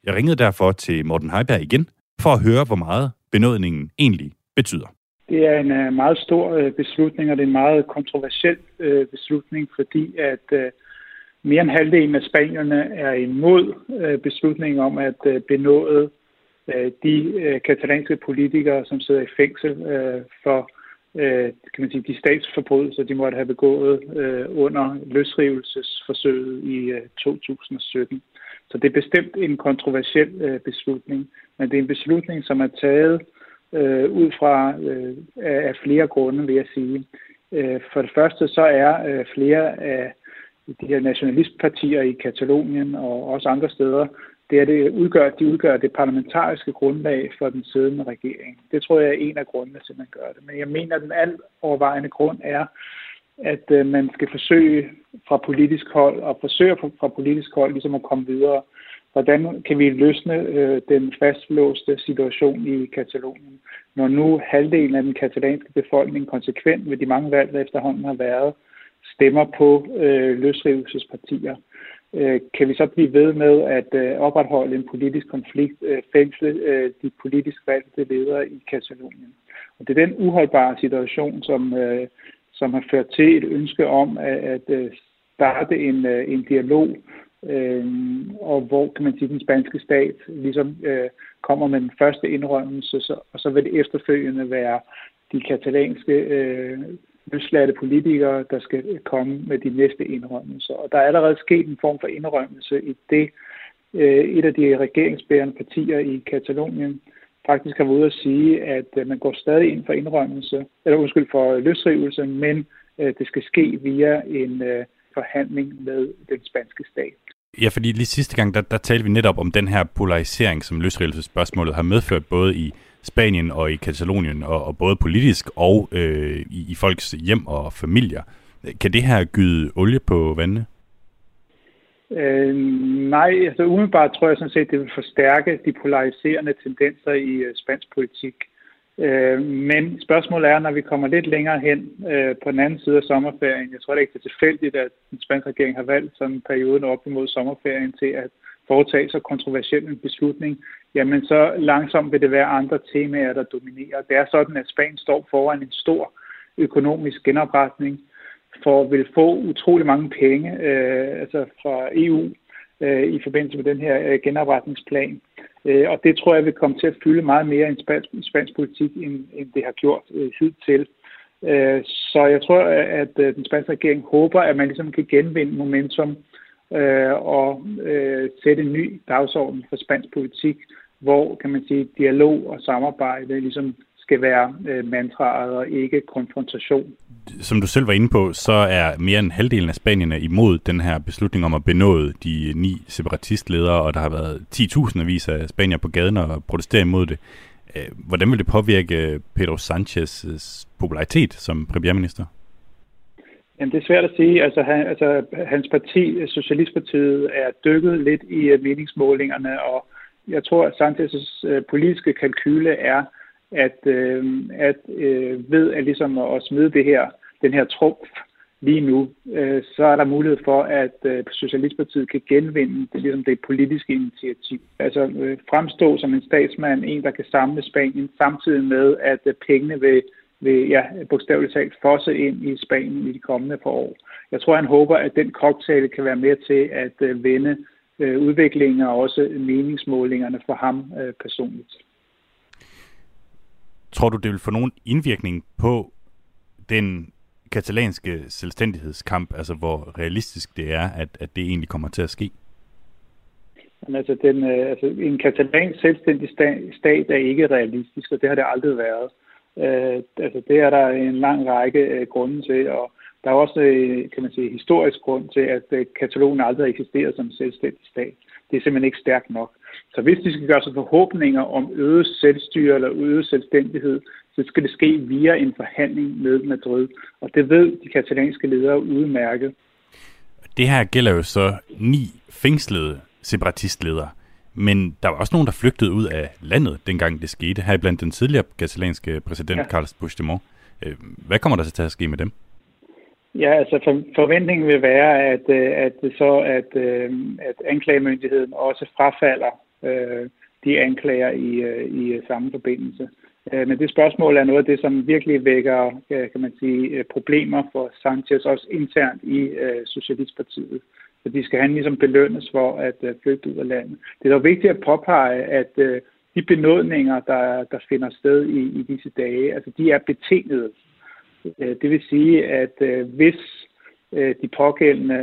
Jeg 0.05 0.15
ringede 0.15 0.37
derfor 0.37 0.73
til 0.73 1.07
Morten 1.07 1.31
Heiberg 1.31 1.63
igen, 1.63 1.89
for 2.21 2.31
at 2.31 2.43
høre, 2.43 2.65
hvor 2.65 2.77
meget 2.77 3.11
benådningen 3.33 3.91
egentlig 3.99 4.33
betyder. 4.57 4.87
Det 5.29 5.47
er 5.47 5.59
en 5.59 5.71
øh, 5.71 5.93
meget 5.93 6.19
stor 6.19 6.55
øh, 6.55 6.73
beslutning, 6.73 7.31
og 7.31 7.37
det 7.37 7.43
er 7.43 7.47
en 7.47 7.53
meget 7.53 7.87
kontroversiel 7.87 8.57
øh, 8.79 9.07
beslutning, 9.07 9.69
fordi 9.77 10.17
at 10.17 10.73
mere 11.43 11.63
end 11.63 11.71
halvdelen 11.71 12.15
af 12.15 12.23
spanierne 12.23 12.95
er 12.95 13.13
imod 13.13 13.75
øh, 14.01 14.19
beslutningen 14.19 14.81
om 14.81 14.99
at 14.99 15.21
øh, 15.27 15.41
benåde 15.41 16.11
øh, 16.75 16.93
de 17.03 17.61
katalanske 17.65 18.17
politikere, 18.17 18.85
som 18.85 19.01
sidder 19.01 19.21
i 19.21 19.35
fængsel 19.37 19.77
for 20.43 20.71
kan 21.75 21.79
man 21.79 21.91
sige, 21.91 22.13
de 22.13 22.19
statsforbrydelser, 22.19 23.03
de 23.03 23.15
måtte 23.15 23.35
have 23.35 23.47
begået 23.47 24.01
under 24.49 24.97
løsrivelsesforsøget 25.07 26.65
i 26.65 26.93
2017. 27.25 28.23
Så 28.71 28.79
det 28.79 28.89
er 28.89 29.01
bestemt 29.01 29.37
en 29.37 29.57
kontroversiel 29.57 30.61
beslutning, 30.65 31.31
men 31.59 31.71
det 31.71 31.77
er 31.77 31.83
en 31.83 31.95
beslutning, 31.95 32.45
som 32.45 32.61
er 32.61 32.67
taget 32.67 33.21
øh, 33.73 34.11
ud 34.11 34.31
fra 34.39 34.75
øh, 34.79 35.17
af 35.37 35.75
flere 35.83 36.07
grunde, 36.07 36.47
vil 36.47 36.55
jeg 36.55 36.67
sige. 36.75 37.05
Øh, 37.53 37.81
for 37.93 38.03
det 38.03 38.11
første 38.15 38.49
så 38.49 38.63
er 38.63 39.07
øh, 39.09 39.25
flere 39.35 39.83
af 39.83 40.13
de 40.81 40.87
her 40.87 41.01
nationalistpartier 41.01 42.03
i 42.03 42.13
Katalonien 42.13 42.95
og 42.95 43.29
også 43.29 43.49
andre 43.49 43.71
steder, 43.71 44.07
det 44.51 44.61
er 44.61 44.65
det 44.65 44.91
udgør, 44.91 45.31
de 45.31 45.47
udgør 45.47 45.77
det 45.77 45.93
parlamentariske 45.93 46.73
grundlag 46.73 47.31
for 47.39 47.51
den 47.51 47.65
siddende 47.65 48.05
regering. 48.05 48.61
Det 48.71 48.83
tror 48.83 49.01
jeg 49.01 49.09
er 49.09 49.19
en 49.19 49.39
af 49.39 49.47
grundene 49.47 49.79
til, 49.87 49.93
at 49.93 49.99
man 49.99 50.07
gør 50.11 50.33
det. 50.35 50.47
Men 50.47 50.59
jeg 50.59 50.69
mener, 50.69 50.97
at 50.97 51.03
den 51.03 51.13
alt 51.13 51.41
overvejende 51.63 52.09
grund 52.09 52.39
er, 52.45 52.67
at 53.45 53.65
øh, 53.71 53.87
man 53.87 54.11
skal 54.15 54.29
forsøge 54.31 54.91
fra 55.29 55.37
politisk 55.37 55.89
hold, 55.89 56.21
og 56.21 56.39
forsøge 56.41 56.77
fra 57.01 57.09
politisk 57.09 57.55
hold 57.55 57.73
ligesom 57.73 57.95
at 57.95 58.03
komme 58.03 58.27
videre 58.27 58.63
hvordan 59.13 59.63
kan 59.63 59.79
vi 59.79 59.91
løsne 59.91 60.35
øh, 60.35 60.83
den 60.89 61.15
fastlåste 61.19 61.99
situation 61.99 62.67
i 62.67 62.87
Katalonien, 62.87 63.61
når 63.95 64.09
nu 64.09 64.41
halvdelen 64.45 64.95
af 64.95 65.03
den 65.03 65.15
katalanske 65.15 65.73
befolkning 65.73 66.27
konsekvent 66.27 66.91
ved 66.91 66.97
de 66.97 67.07
mange 67.07 67.31
valg, 67.31 67.53
der 67.53 67.61
efterhånden 67.61 68.05
har 68.05 68.15
været, 68.15 68.55
stemmer 69.19 69.45
på 69.59 69.87
øh, 69.97 70.39
løsrivelsespartier. 70.39 71.57
Øh, 72.15 72.41
kan 72.55 72.69
vi 72.69 72.75
så 72.75 72.87
blive 72.87 73.13
ved 73.13 73.33
med 73.33 73.63
at 73.63 73.91
øh, 73.93 74.21
opretholde 74.21 74.77
en 74.77 74.89
politisk 74.91 75.29
konflikt, 75.29 75.83
øh, 75.83 76.03
fængsle 76.13 76.49
øh, 76.49 76.91
de 77.03 77.11
politisk 77.23 77.59
valgte 77.67 78.05
ledere 78.05 78.49
i 78.49 78.63
Katalonien? 78.71 79.35
Og 79.79 79.89
det 79.89 79.99
er 79.99 80.07
den 80.07 80.15
uholdbare 80.19 80.77
situation, 80.81 81.43
som, 81.43 81.75
øh, 81.75 82.07
som 82.53 82.75
har 82.75 82.85
ført 82.91 83.07
til 83.17 83.37
et 83.37 83.45
ønske 83.45 83.87
om 83.87 84.19
at, 84.19 84.39
at 84.39 84.67
øh, 84.69 84.91
starte 85.35 85.79
en, 85.79 86.07
øh, 86.07 86.33
en 86.33 86.43
dialog 86.43 86.89
øh, 87.43 87.87
og 88.41 88.61
hvor 88.61 88.93
kan 88.97 89.05
man 89.05 89.19
sige, 89.19 89.29
den 89.29 89.41
spanske 89.41 89.79
stat 89.79 90.15
ligesom 90.29 90.77
øh, 90.85 91.09
kommer 91.43 91.67
med 91.67 91.81
den 91.81 91.91
første 91.99 92.29
indrømmelse, 92.29 93.01
så, 93.01 93.21
og 93.33 93.41
så 93.41 93.51
vil 93.51 93.65
det 93.65 93.81
efterfølgende 93.81 94.51
være 94.51 94.81
de 95.33 95.41
katalanske 95.41 96.13
øh, 96.13 96.79
løsladte 97.33 97.75
politikere, 97.79 98.45
der 98.51 98.61
skal 98.61 98.99
komme 99.05 99.39
med 99.47 99.59
de 99.59 99.71
næste 99.71 100.05
indrømmelser. 100.05 100.75
Og 100.75 100.89
der 100.93 100.99
er 100.99 101.07
allerede 101.07 101.37
sket 101.41 101.67
en 101.67 101.79
form 101.81 101.99
for 102.01 102.07
indrømmelse 102.07 102.83
i 102.83 102.97
det, 103.11 103.31
øh, 103.95 104.25
et 104.39 104.45
af 104.45 104.55
de 104.55 104.77
regeringsbærende 104.77 105.55
partier 105.55 105.99
i 105.99 106.23
Katalonien 106.27 107.01
faktisk 107.47 107.77
har 107.77 107.85
været 107.85 107.97
ude 107.97 108.07
at 108.07 108.13
sige, 108.13 108.63
at 108.63 108.91
øh, 108.97 109.07
man 109.07 109.19
går 109.19 109.35
stadig 109.37 109.73
ind 109.73 109.87
for 109.87 109.93
indrømmelse, 109.93 110.67
eller 110.85 110.99
undskyld 110.99 111.27
for 111.31 111.55
øh, 111.55 111.65
løsrivelse, 111.65 112.25
men 112.27 112.67
det 113.19 113.27
skal 113.27 113.43
ske 113.43 113.79
via 113.83 114.23
en 114.27 114.63
forhandling 115.15 115.85
med 115.85 116.01
den 116.29 116.45
spanske 116.45 116.85
stat. 116.93 117.15
Ja, 117.63 117.69
fordi 117.69 117.93
lige 117.93 118.07
sidste 118.07 118.37
gang, 118.37 118.55
der, 118.55 118.61
der 118.61 118.79
talte 118.79 119.05
vi 119.05 119.11
netop 119.11 119.39
om 119.39 119.51
den 119.53 119.69
her 119.69 119.85
polarisering, 119.85 120.65
som 120.65 120.81
løsrivelsesspørgsmålet 120.81 121.75
har 121.75 121.83
medført 121.83 122.27
både 122.27 122.57
i 122.57 122.73
Spanien 123.03 123.51
og 123.51 123.73
i 123.73 123.77
Katalonien, 123.77 124.43
og, 124.43 124.65
og 124.65 124.79
både 124.79 124.97
politisk 124.97 125.51
og 125.57 125.89
øh, 125.93 126.41
i, 126.51 126.67
i 126.69 126.75
folks 126.75 127.11
hjem 127.11 127.47
og 127.47 127.73
familier. 127.73 128.23
Kan 128.81 128.93
det 128.93 129.03
her 129.03 129.25
gyde 129.25 129.71
olie 129.77 130.01
på 130.01 130.35
vandene? 130.37 130.67
Øh, 132.11 132.55
nej, 133.17 133.31
altså 133.49 133.63
umiddelbart 133.65 134.13
tror 134.13 134.29
jeg 134.29 134.37
sådan 134.37 134.51
set, 134.51 134.71
det 134.71 134.81
vil 134.81 134.91
forstærke 134.95 135.61
de 135.65 135.73
polariserende 135.83 136.55
tendenser 136.63 137.13
i 137.13 137.35
øh, 137.47 137.55
spansk 137.55 137.87
politik. 137.95 138.35
Øh, 138.99 139.41
men 139.43 140.01
spørgsmålet 140.01 140.51
er, 140.51 140.59
når 140.59 140.71
vi 140.71 140.81
kommer 140.81 141.09
lidt 141.09 141.27
længere 141.27 141.61
hen 141.61 141.79
øh, 142.13 142.35
på 142.43 142.51
den 142.51 142.61
anden 142.61 142.79
side 142.79 142.97
af 142.97 143.03
sommerferien, 143.03 143.73
jeg 143.73 143.81
tror 143.81 143.95
det 143.95 144.01
ikke, 144.01 144.13
det 144.13 144.25
er 144.25 144.29
tilfældigt, 144.29 144.77
at 144.77 144.91
den 145.11 145.21
spanske 145.21 145.51
regering 145.51 145.77
har 145.77 145.83
valgt 145.83 146.19
sådan 146.19 146.41
perioden 146.41 146.85
op 146.85 147.03
imod 147.07 147.29
sommerferien 147.29 147.93
til 147.93 148.07
at 148.07 148.31
foretage 148.69 149.09
så 149.09 149.19
kontroversiel 149.19 149.85
en 149.85 149.99
beslutning, 149.99 150.59
jamen 150.95 151.25
så 151.25 151.55
langsomt 151.59 152.13
vil 152.13 152.21
det 152.21 152.31
være 152.31 152.45
andre 152.45 152.79
temaer, 152.93 153.33
der 153.33 153.43
dominerer. 153.43 154.03
Det 154.09 154.17
er 154.17 154.27
sådan, 154.31 154.57
at 154.57 154.69
Spanien 154.69 154.99
står 154.99 155.29
foran 155.31 155.63
en 155.63 155.73
stor 155.73 156.13
økonomisk 156.59 157.23
genopretning, 157.23 158.01
for 158.63 158.85
vil 158.85 159.07
få 159.15 159.37
utrolig 159.37 159.87
mange 159.87 160.11
penge 160.11 160.51
øh, 160.61 161.21
altså 161.21 161.45
fra 161.63 161.89
EU 161.93 162.31
øh, 162.81 163.03
i 163.03 163.21
forbindelse 163.23 163.57
med 163.57 163.65
den 163.65 163.81
her 163.81 164.13
øh, 164.13 164.19
genopretningsplan. 164.25 165.21
Øh, 165.65 165.91
og 165.91 166.01
det 166.05 166.19
tror 166.19 166.35
jeg 166.35 166.45
vil 166.45 166.53
komme 166.53 166.79
til 166.79 166.87
at 166.87 166.99
fylde 167.05 167.23
meget 167.23 167.47
mere 167.47 167.73
i 167.73 167.77
spansk, 167.81 168.09
spansk 168.23 168.53
politik, 168.57 168.97
end, 168.97 169.25
end 169.33 169.53
det 169.55 169.63
har 169.65 169.73
gjort 169.73 170.03
øh, 170.15 170.31
hidtil. 170.41 170.87
Øh, 171.43 171.85
så 171.85 172.27
jeg 172.27 172.43
tror, 172.43 172.61
at 173.03 173.13
øh, 173.19 173.35
den 173.35 173.45
spanske 173.45 173.73
regering 173.73 174.05
håber, 174.11 174.41
at 174.41 174.57
man 174.57 174.69
ligesom 174.69 174.93
kan 174.93 175.07
genvinde 175.11 175.57
momentum 175.57 176.17
øh, 176.73 177.13
og 177.13 177.67
øh, 177.83 178.31
sætte 178.43 178.63
en 178.63 178.73
ny 178.73 179.01
dagsorden 179.09 179.65
for 179.69 179.77
spansk 179.77 180.09
politik, 180.15 180.57
hvor 180.99 181.35
kan 181.35 181.51
man 181.51 181.65
sige 181.69 181.89
dialog 181.99 182.47
og 182.47 182.61
samarbejde 182.61 183.41
ligesom 183.41 183.75
skal 183.97 184.23
være 184.23 184.55
øh, 184.69 184.85
mantraet 184.87 185.53
og 185.53 185.69
ikke 185.69 186.03
konfrontation. 186.15 186.93
Som 187.41 187.61
du 187.61 187.67
selv 187.67 187.87
var 187.87 187.93
inde 187.93 188.09
på, 188.09 188.33
så 188.33 188.53
er 188.53 188.99
mere 188.99 189.19
end 189.19 189.33
halvdelen 189.33 189.69
af 189.69 189.75
spanierne 189.75 190.21
imod 190.21 190.59
den 190.59 190.81
her 190.81 190.99
beslutning 190.99 191.45
om 191.45 191.55
at 191.55 191.65
benåde 191.65 192.13
de 192.25 192.53
ni 192.55 192.83
separatistledere, 192.87 193.83
og 193.83 193.95
der 193.95 194.01
har 194.01 194.09
været 194.09 194.47
10.000 194.55 195.05
vis 195.05 195.29
af 195.29 195.49
spanier 195.49 195.79
på 195.79 195.89
gaden 195.89 196.17
og 196.17 196.45
protesterer 196.45 196.83
imod 196.83 197.07
det. 197.07 197.19
Øh, 197.77 197.83
hvordan 198.09 198.31
vil 198.31 198.39
det 198.39 198.47
påvirke 198.47 199.21
Pedro 199.35 199.55
Sanchez' 199.55 200.67
popularitet 200.79 201.35
som 201.35 201.67
premierminister? 201.67 202.25
Jamen, 203.61 203.73
det 203.73 203.83
er 203.83 203.87
svært 203.87 204.05
at 204.05 204.17
sige. 204.17 204.43
Altså, 204.43 204.63
han, 204.63 204.87
altså, 204.87 205.25
hans 205.47 205.69
parti, 205.71 206.27
Socialistpartiet, 206.27 207.31
er 207.35 207.51
dykket 207.65 208.01
lidt 208.01 208.23
i 208.23 208.41
øh, 208.49 208.63
meningsmålingerne, 208.63 209.63
og 209.63 209.87
jeg 210.29 210.45
tror, 210.45 210.67
at 210.67 210.73
Sanchez' 210.73 211.49
øh, 211.49 211.63
politiske 211.71 212.13
kalkyle 212.13 212.71
er, 212.71 213.05
at, 213.53 213.79
øh, 213.87 214.25
at 214.55 214.77
øh, 214.89 215.53
ved 215.53 215.73
at, 215.73 215.85
ligesom 215.85 216.19
at 216.19 216.43
smide 216.43 216.71
det 216.71 216.85
her, 216.85 217.11
den 217.43 217.53
her 217.53 217.65
trumf 217.65 218.09
lige 218.61 218.81
nu, 218.81 219.09
øh, 219.33 219.63
så 219.77 219.85
er 219.85 219.97
der 219.97 220.05
mulighed 220.05 220.39
for, 220.45 220.63
at 220.63 220.97
øh, 221.05 221.25
Socialistpartiet 221.33 222.11
kan 222.11 222.23
genvinde 222.29 222.89
det, 222.93 223.03
ligesom 223.03 223.25
det 223.25 223.41
politiske 223.47 223.93
initiativ. 223.93 224.61
Altså 224.79 225.13
øh, 225.19 225.39
fremstå 225.51 225.99
som 225.99 226.15
en 226.15 226.23
statsmand, 226.23 226.85
en 226.85 227.03
der 227.03 227.11
kan 227.11 227.25
samle 227.31 227.63
Spanien, 227.63 228.11
samtidig 228.19 228.65
med, 228.65 228.97
at 229.01 229.21
øh, 229.27 229.35
pengene 229.47 229.81
vil, 229.81 230.03
vil 230.41 230.69
ja, 230.69 230.83
bogstaveligt 231.11 231.53
talt 231.53 231.75
fosse 231.83 232.19
ind 232.19 232.49
i 232.49 232.57
Spanien 232.57 233.07
i 233.09 233.13
de 233.13 233.19
kommende 233.19 233.57
par 233.57 233.71
år. 233.71 233.97
Jeg 234.33 234.41
tror, 234.41 234.57
han 234.57 234.67
håber, 234.67 234.97
at 234.97 235.13
den 235.17 235.33
cocktail 235.33 235.89
kan 235.89 236.05
være 236.05 236.17
med 236.17 236.37
til 236.47 236.71
at 236.73 236.93
øh, 237.01 237.25
vende 237.25 237.57
øh, 237.99 238.21
udviklingen 238.21 238.81
og 238.81 238.97
også 238.97 239.29
meningsmålingerne 239.39 240.41
for 240.47 240.55
ham 240.55 240.93
øh, 241.01 241.13
personligt. 241.23 241.73
Tror 243.93 244.09
du, 244.09 244.17
det 244.17 244.31
vil 244.31 244.39
få 244.39 244.51
nogen 244.51 244.73
indvirkning 244.85 245.45
på 245.59 245.93
den 246.69 247.13
katalanske 247.53 248.25
selvstændighedskamp, 248.29 249.35
altså 249.37 249.55
hvor 249.55 249.99
realistisk 249.99 250.57
det 250.57 250.73
er, 250.73 250.89
at, 250.89 251.09
at 251.21 251.37
det 251.37 251.45
egentlig 251.45 251.69
kommer 251.69 251.89
til 251.89 252.03
at 252.03 252.11
ske? 252.11 252.31
Jamen, 253.83 253.97
altså, 253.97 254.17
den, 254.23 254.45
altså, 254.45 254.87
en 254.87 255.19
katalansk 255.19 255.81
selvstændig 255.81 256.31
stat 256.73 257.11
er 257.11 257.17
ikke 257.17 257.47
realistisk, 257.47 258.13
og 258.13 258.21
det 258.21 258.29
har 258.29 258.35
det 258.35 258.45
aldrig 258.47 258.77
været. 258.77 259.11
Øh, 259.65 260.03
altså, 260.17 260.43
det 260.49 260.57
er 260.61 260.71
der 260.71 260.89
en 260.89 261.19
lang 261.27 261.49
række 261.49 261.79
øh, 261.79 262.07
grunde 262.07 262.43
til, 262.43 262.71
og 262.71 262.93
der 263.25 263.31
er 263.31 263.35
også, 263.35 263.61
øh, 263.61 264.11
kan 264.11 264.23
man 264.23 264.33
sige, 264.33 264.51
historisk 264.53 265.01
grund 265.01 265.29
til, 265.29 265.41
at 265.41 265.67
øh, 265.71 265.87
Katalonien 266.01 266.41
aldrig 266.41 266.65
har 266.65 266.71
eksisteret 266.71 267.17
som 267.17 267.31
selvstændig 267.31 267.87
stat. 267.91 268.15
Det 268.51 268.57
er 268.57 268.61
simpelthen 268.61 268.85
ikke 268.91 269.05
stærkt 269.07 269.31
nok. 269.31 269.51
Så 269.95 270.03
hvis 270.03 270.19
de 270.25 270.33
skal 270.33 270.47
gøre 270.47 270.63
sig 270.63 270.75
forhåbninger 270.75 271.43
om 271.43 271.73
øget 271.75 272.07
selvstyre 272.07 272.75
eller 272.75 272.91
øget 272.93 273.27
selvstændighed, 273.27 274.01
så 274.35 274.45
skal 274.47 274.63
det 274.63 274.71
ske 274.71 274.99
via 274.99 275.35
en 275.35 275.55
forhandling 275.57 276.23
med 276.23 276.39
Madrid. 276.43 276.89
Og 277.21 277.31
det 277.35 277.51
ved 277.51 277.67
de 277.83 277.89
katalanske 277.89 278.47
ledere 278.47 278.83
udmærket. 278.83 279.55
Det 280.57 280.69
her 280.69 280.85
gælder 280.85 281.13
jo 281.13 281.23
så 281.23 281.55
ni 281.79 282.05
fængslede 282.31 283.01
separatistledere. 283.23 284.09
Men 284.59 284.97
der 285.03 285.09
var 285.09 285.17
også 285.17 285.35
nogen, 285.35 285.47
der 285.47 285.59
flygtede 285.61 285.93
ud 285.93 286.05
af 286.05 286.27
landet, 286.43 286.81
dengang 286.87 287.21
det 287.21 287.31
skete. 287.31 287.63
Her 287.63 287.77
blandt 287.77 288.01
den 288.01 288.11
tidligere 288.11 288.45
katalanske 288.59 289.21
præsident, 289.21 289.59
ja. 289.59 289.65
Carles 289.65 289.95
Puigdemont. 289.95 290.43
Øh, 290.87 290.95
hvad 291.29 291.39
kommer 291.39 291.57
der 291.57 291.65
så 291.65 291.73
til 291.73 291.83
at 291.83 291.91
ske 291.91 292.09
med 292.09 292.19
dem? 292.19 292.31
Ja, 293.35 293.53
altså 293.55 293.81
for, 293.85 294.03
forventningen 294.15 294.67
vil 294.67 294.83
være, 294.83 295.27
at, 295.27 295.45
øh, 295.49 295.71
at, 295.87 295.93
så, 296.19 296.39
at, 296.39 296.77
øh, 296.77 297.11
at 297.39 297.55
anklagemyndigheden 297.65 298.53
også 298.55 298.87
frafalder 298.97 299.53
øh, 299.83 300.31
de 300.65 300.81
anklager 300.81 301.31
i, 301.31 301.51
i 301.87 302.21
samme 302.27 302.51
forbindelse. 302.51 303.09
Men 303.53 303.79
det 303.79 303.91
spørgsmål 303.91 304.37
er 304.37 304.45
noget 304.45 304.59
af 304.59 304.65
det, 304.65 304.81
som 304.81 305.07
virkelig 305.07 305.45
vækker 305.45 305.91
kan 306.09 306.41
man 306.41 306.53
sige, 306.59 307.05
problemer 307.05 307.63
for 307.73 307.91
Sanchez, 308.03 308.45
også 308.45 308.67
internt 308.71 309.23
i 309.23 309.51
Socialistpartiet. 309.85 310.81
Så 311.23 311.29
de 311.29 311.45
skal 311.45 311.61
han 311.61 311.75
ligesom 311.75 311.97
belønnes 311.97 312.51
for 312.51 312.79
at 312.79 312.97
øh, 313.03 313.15
flygte 313.23 313.51
ud 313.51 313.57
af 313.57 313.69
landet. 313.69 313.99
Det 314.23 314.29
er 314.29 314.33
dog 314.33 314.45
vigtigt 314.45 314.71
at 314.71 314.81
påpege, 314.81 315.43
at 315.43 315.73
øh, 315.77 316.01
de 316.35 316.43
benådninger, 316.43 317.21
der, 317.21 317.65
der 317.65 317.79
finder 317.89 318.11
sted 318.11 318.47
i, 318.47 318.61
i 318.81 318.83
disse 318.83 319.11
dage, 319.17 319.55
altså 319.55 319.71
de 319.79 319.91
er 319.91 319.99
betingede. 319.99 320.71
Øh, 321.59 321.77
det 321.83 321.91
vil 321.91 322.03
sige, 322.09 322.47
at 322.47 322.75
øh, 322.81 323.09
hvis 323.15 323.67
øh, 324.13 324.35
de 324.43 324.49
pågældende 324.49 325.21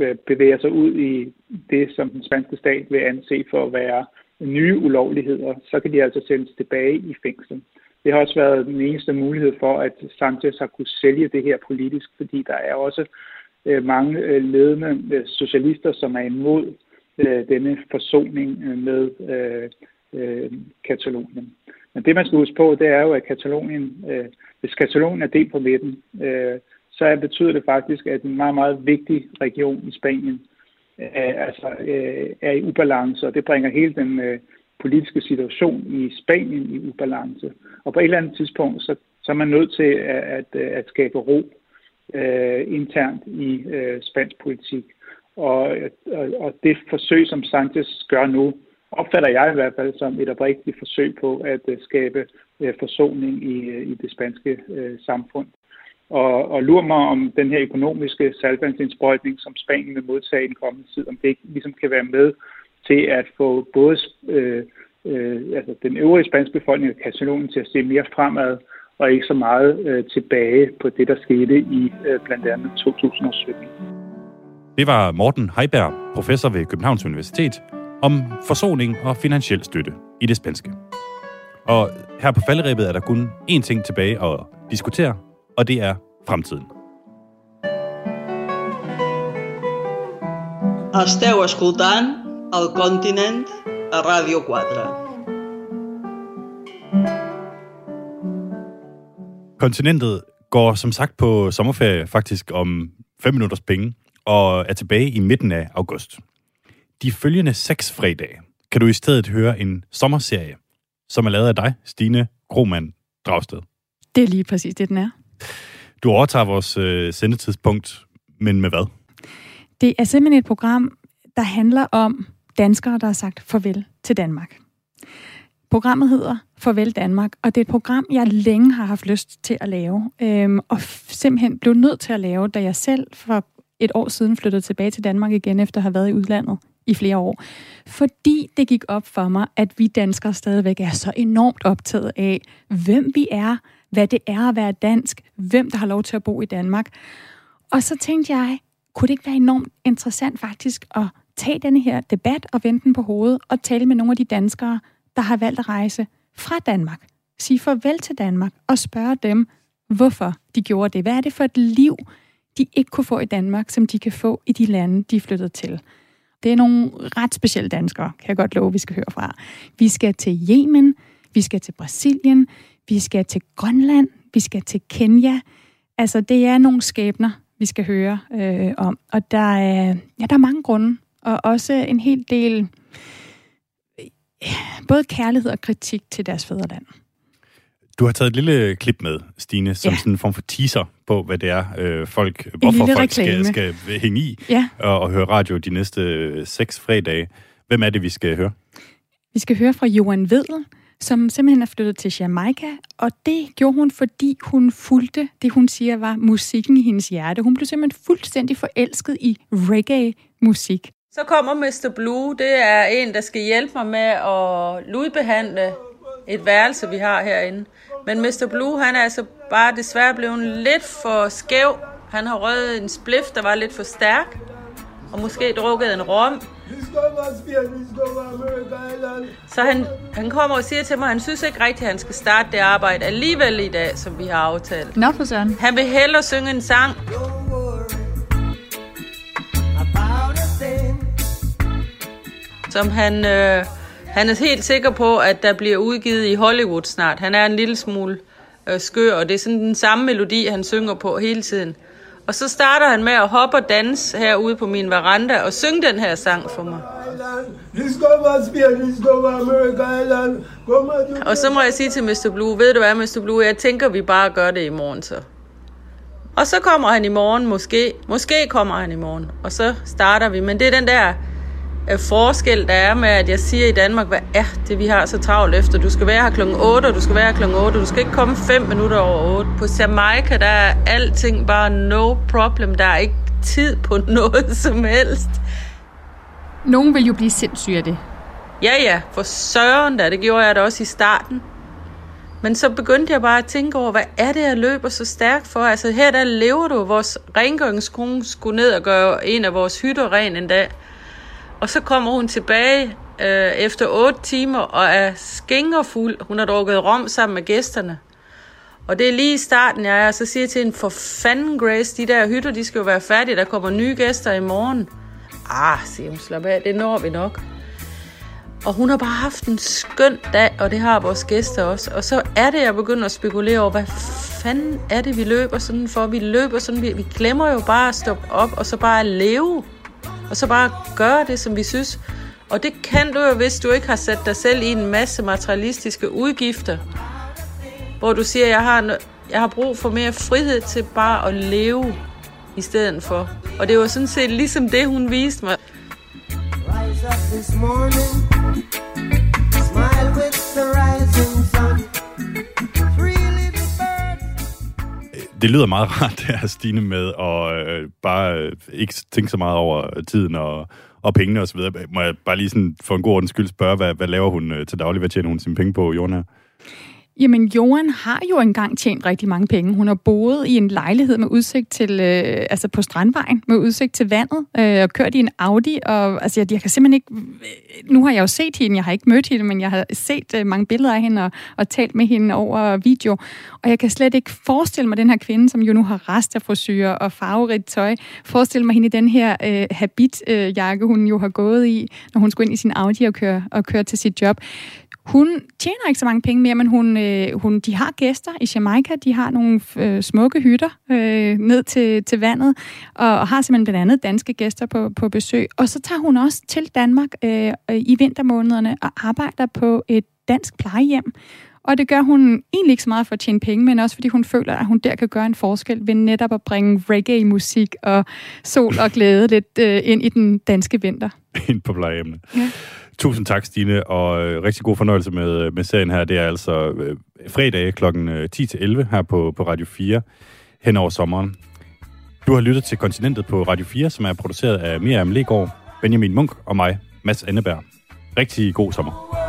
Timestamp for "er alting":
280.46-281.46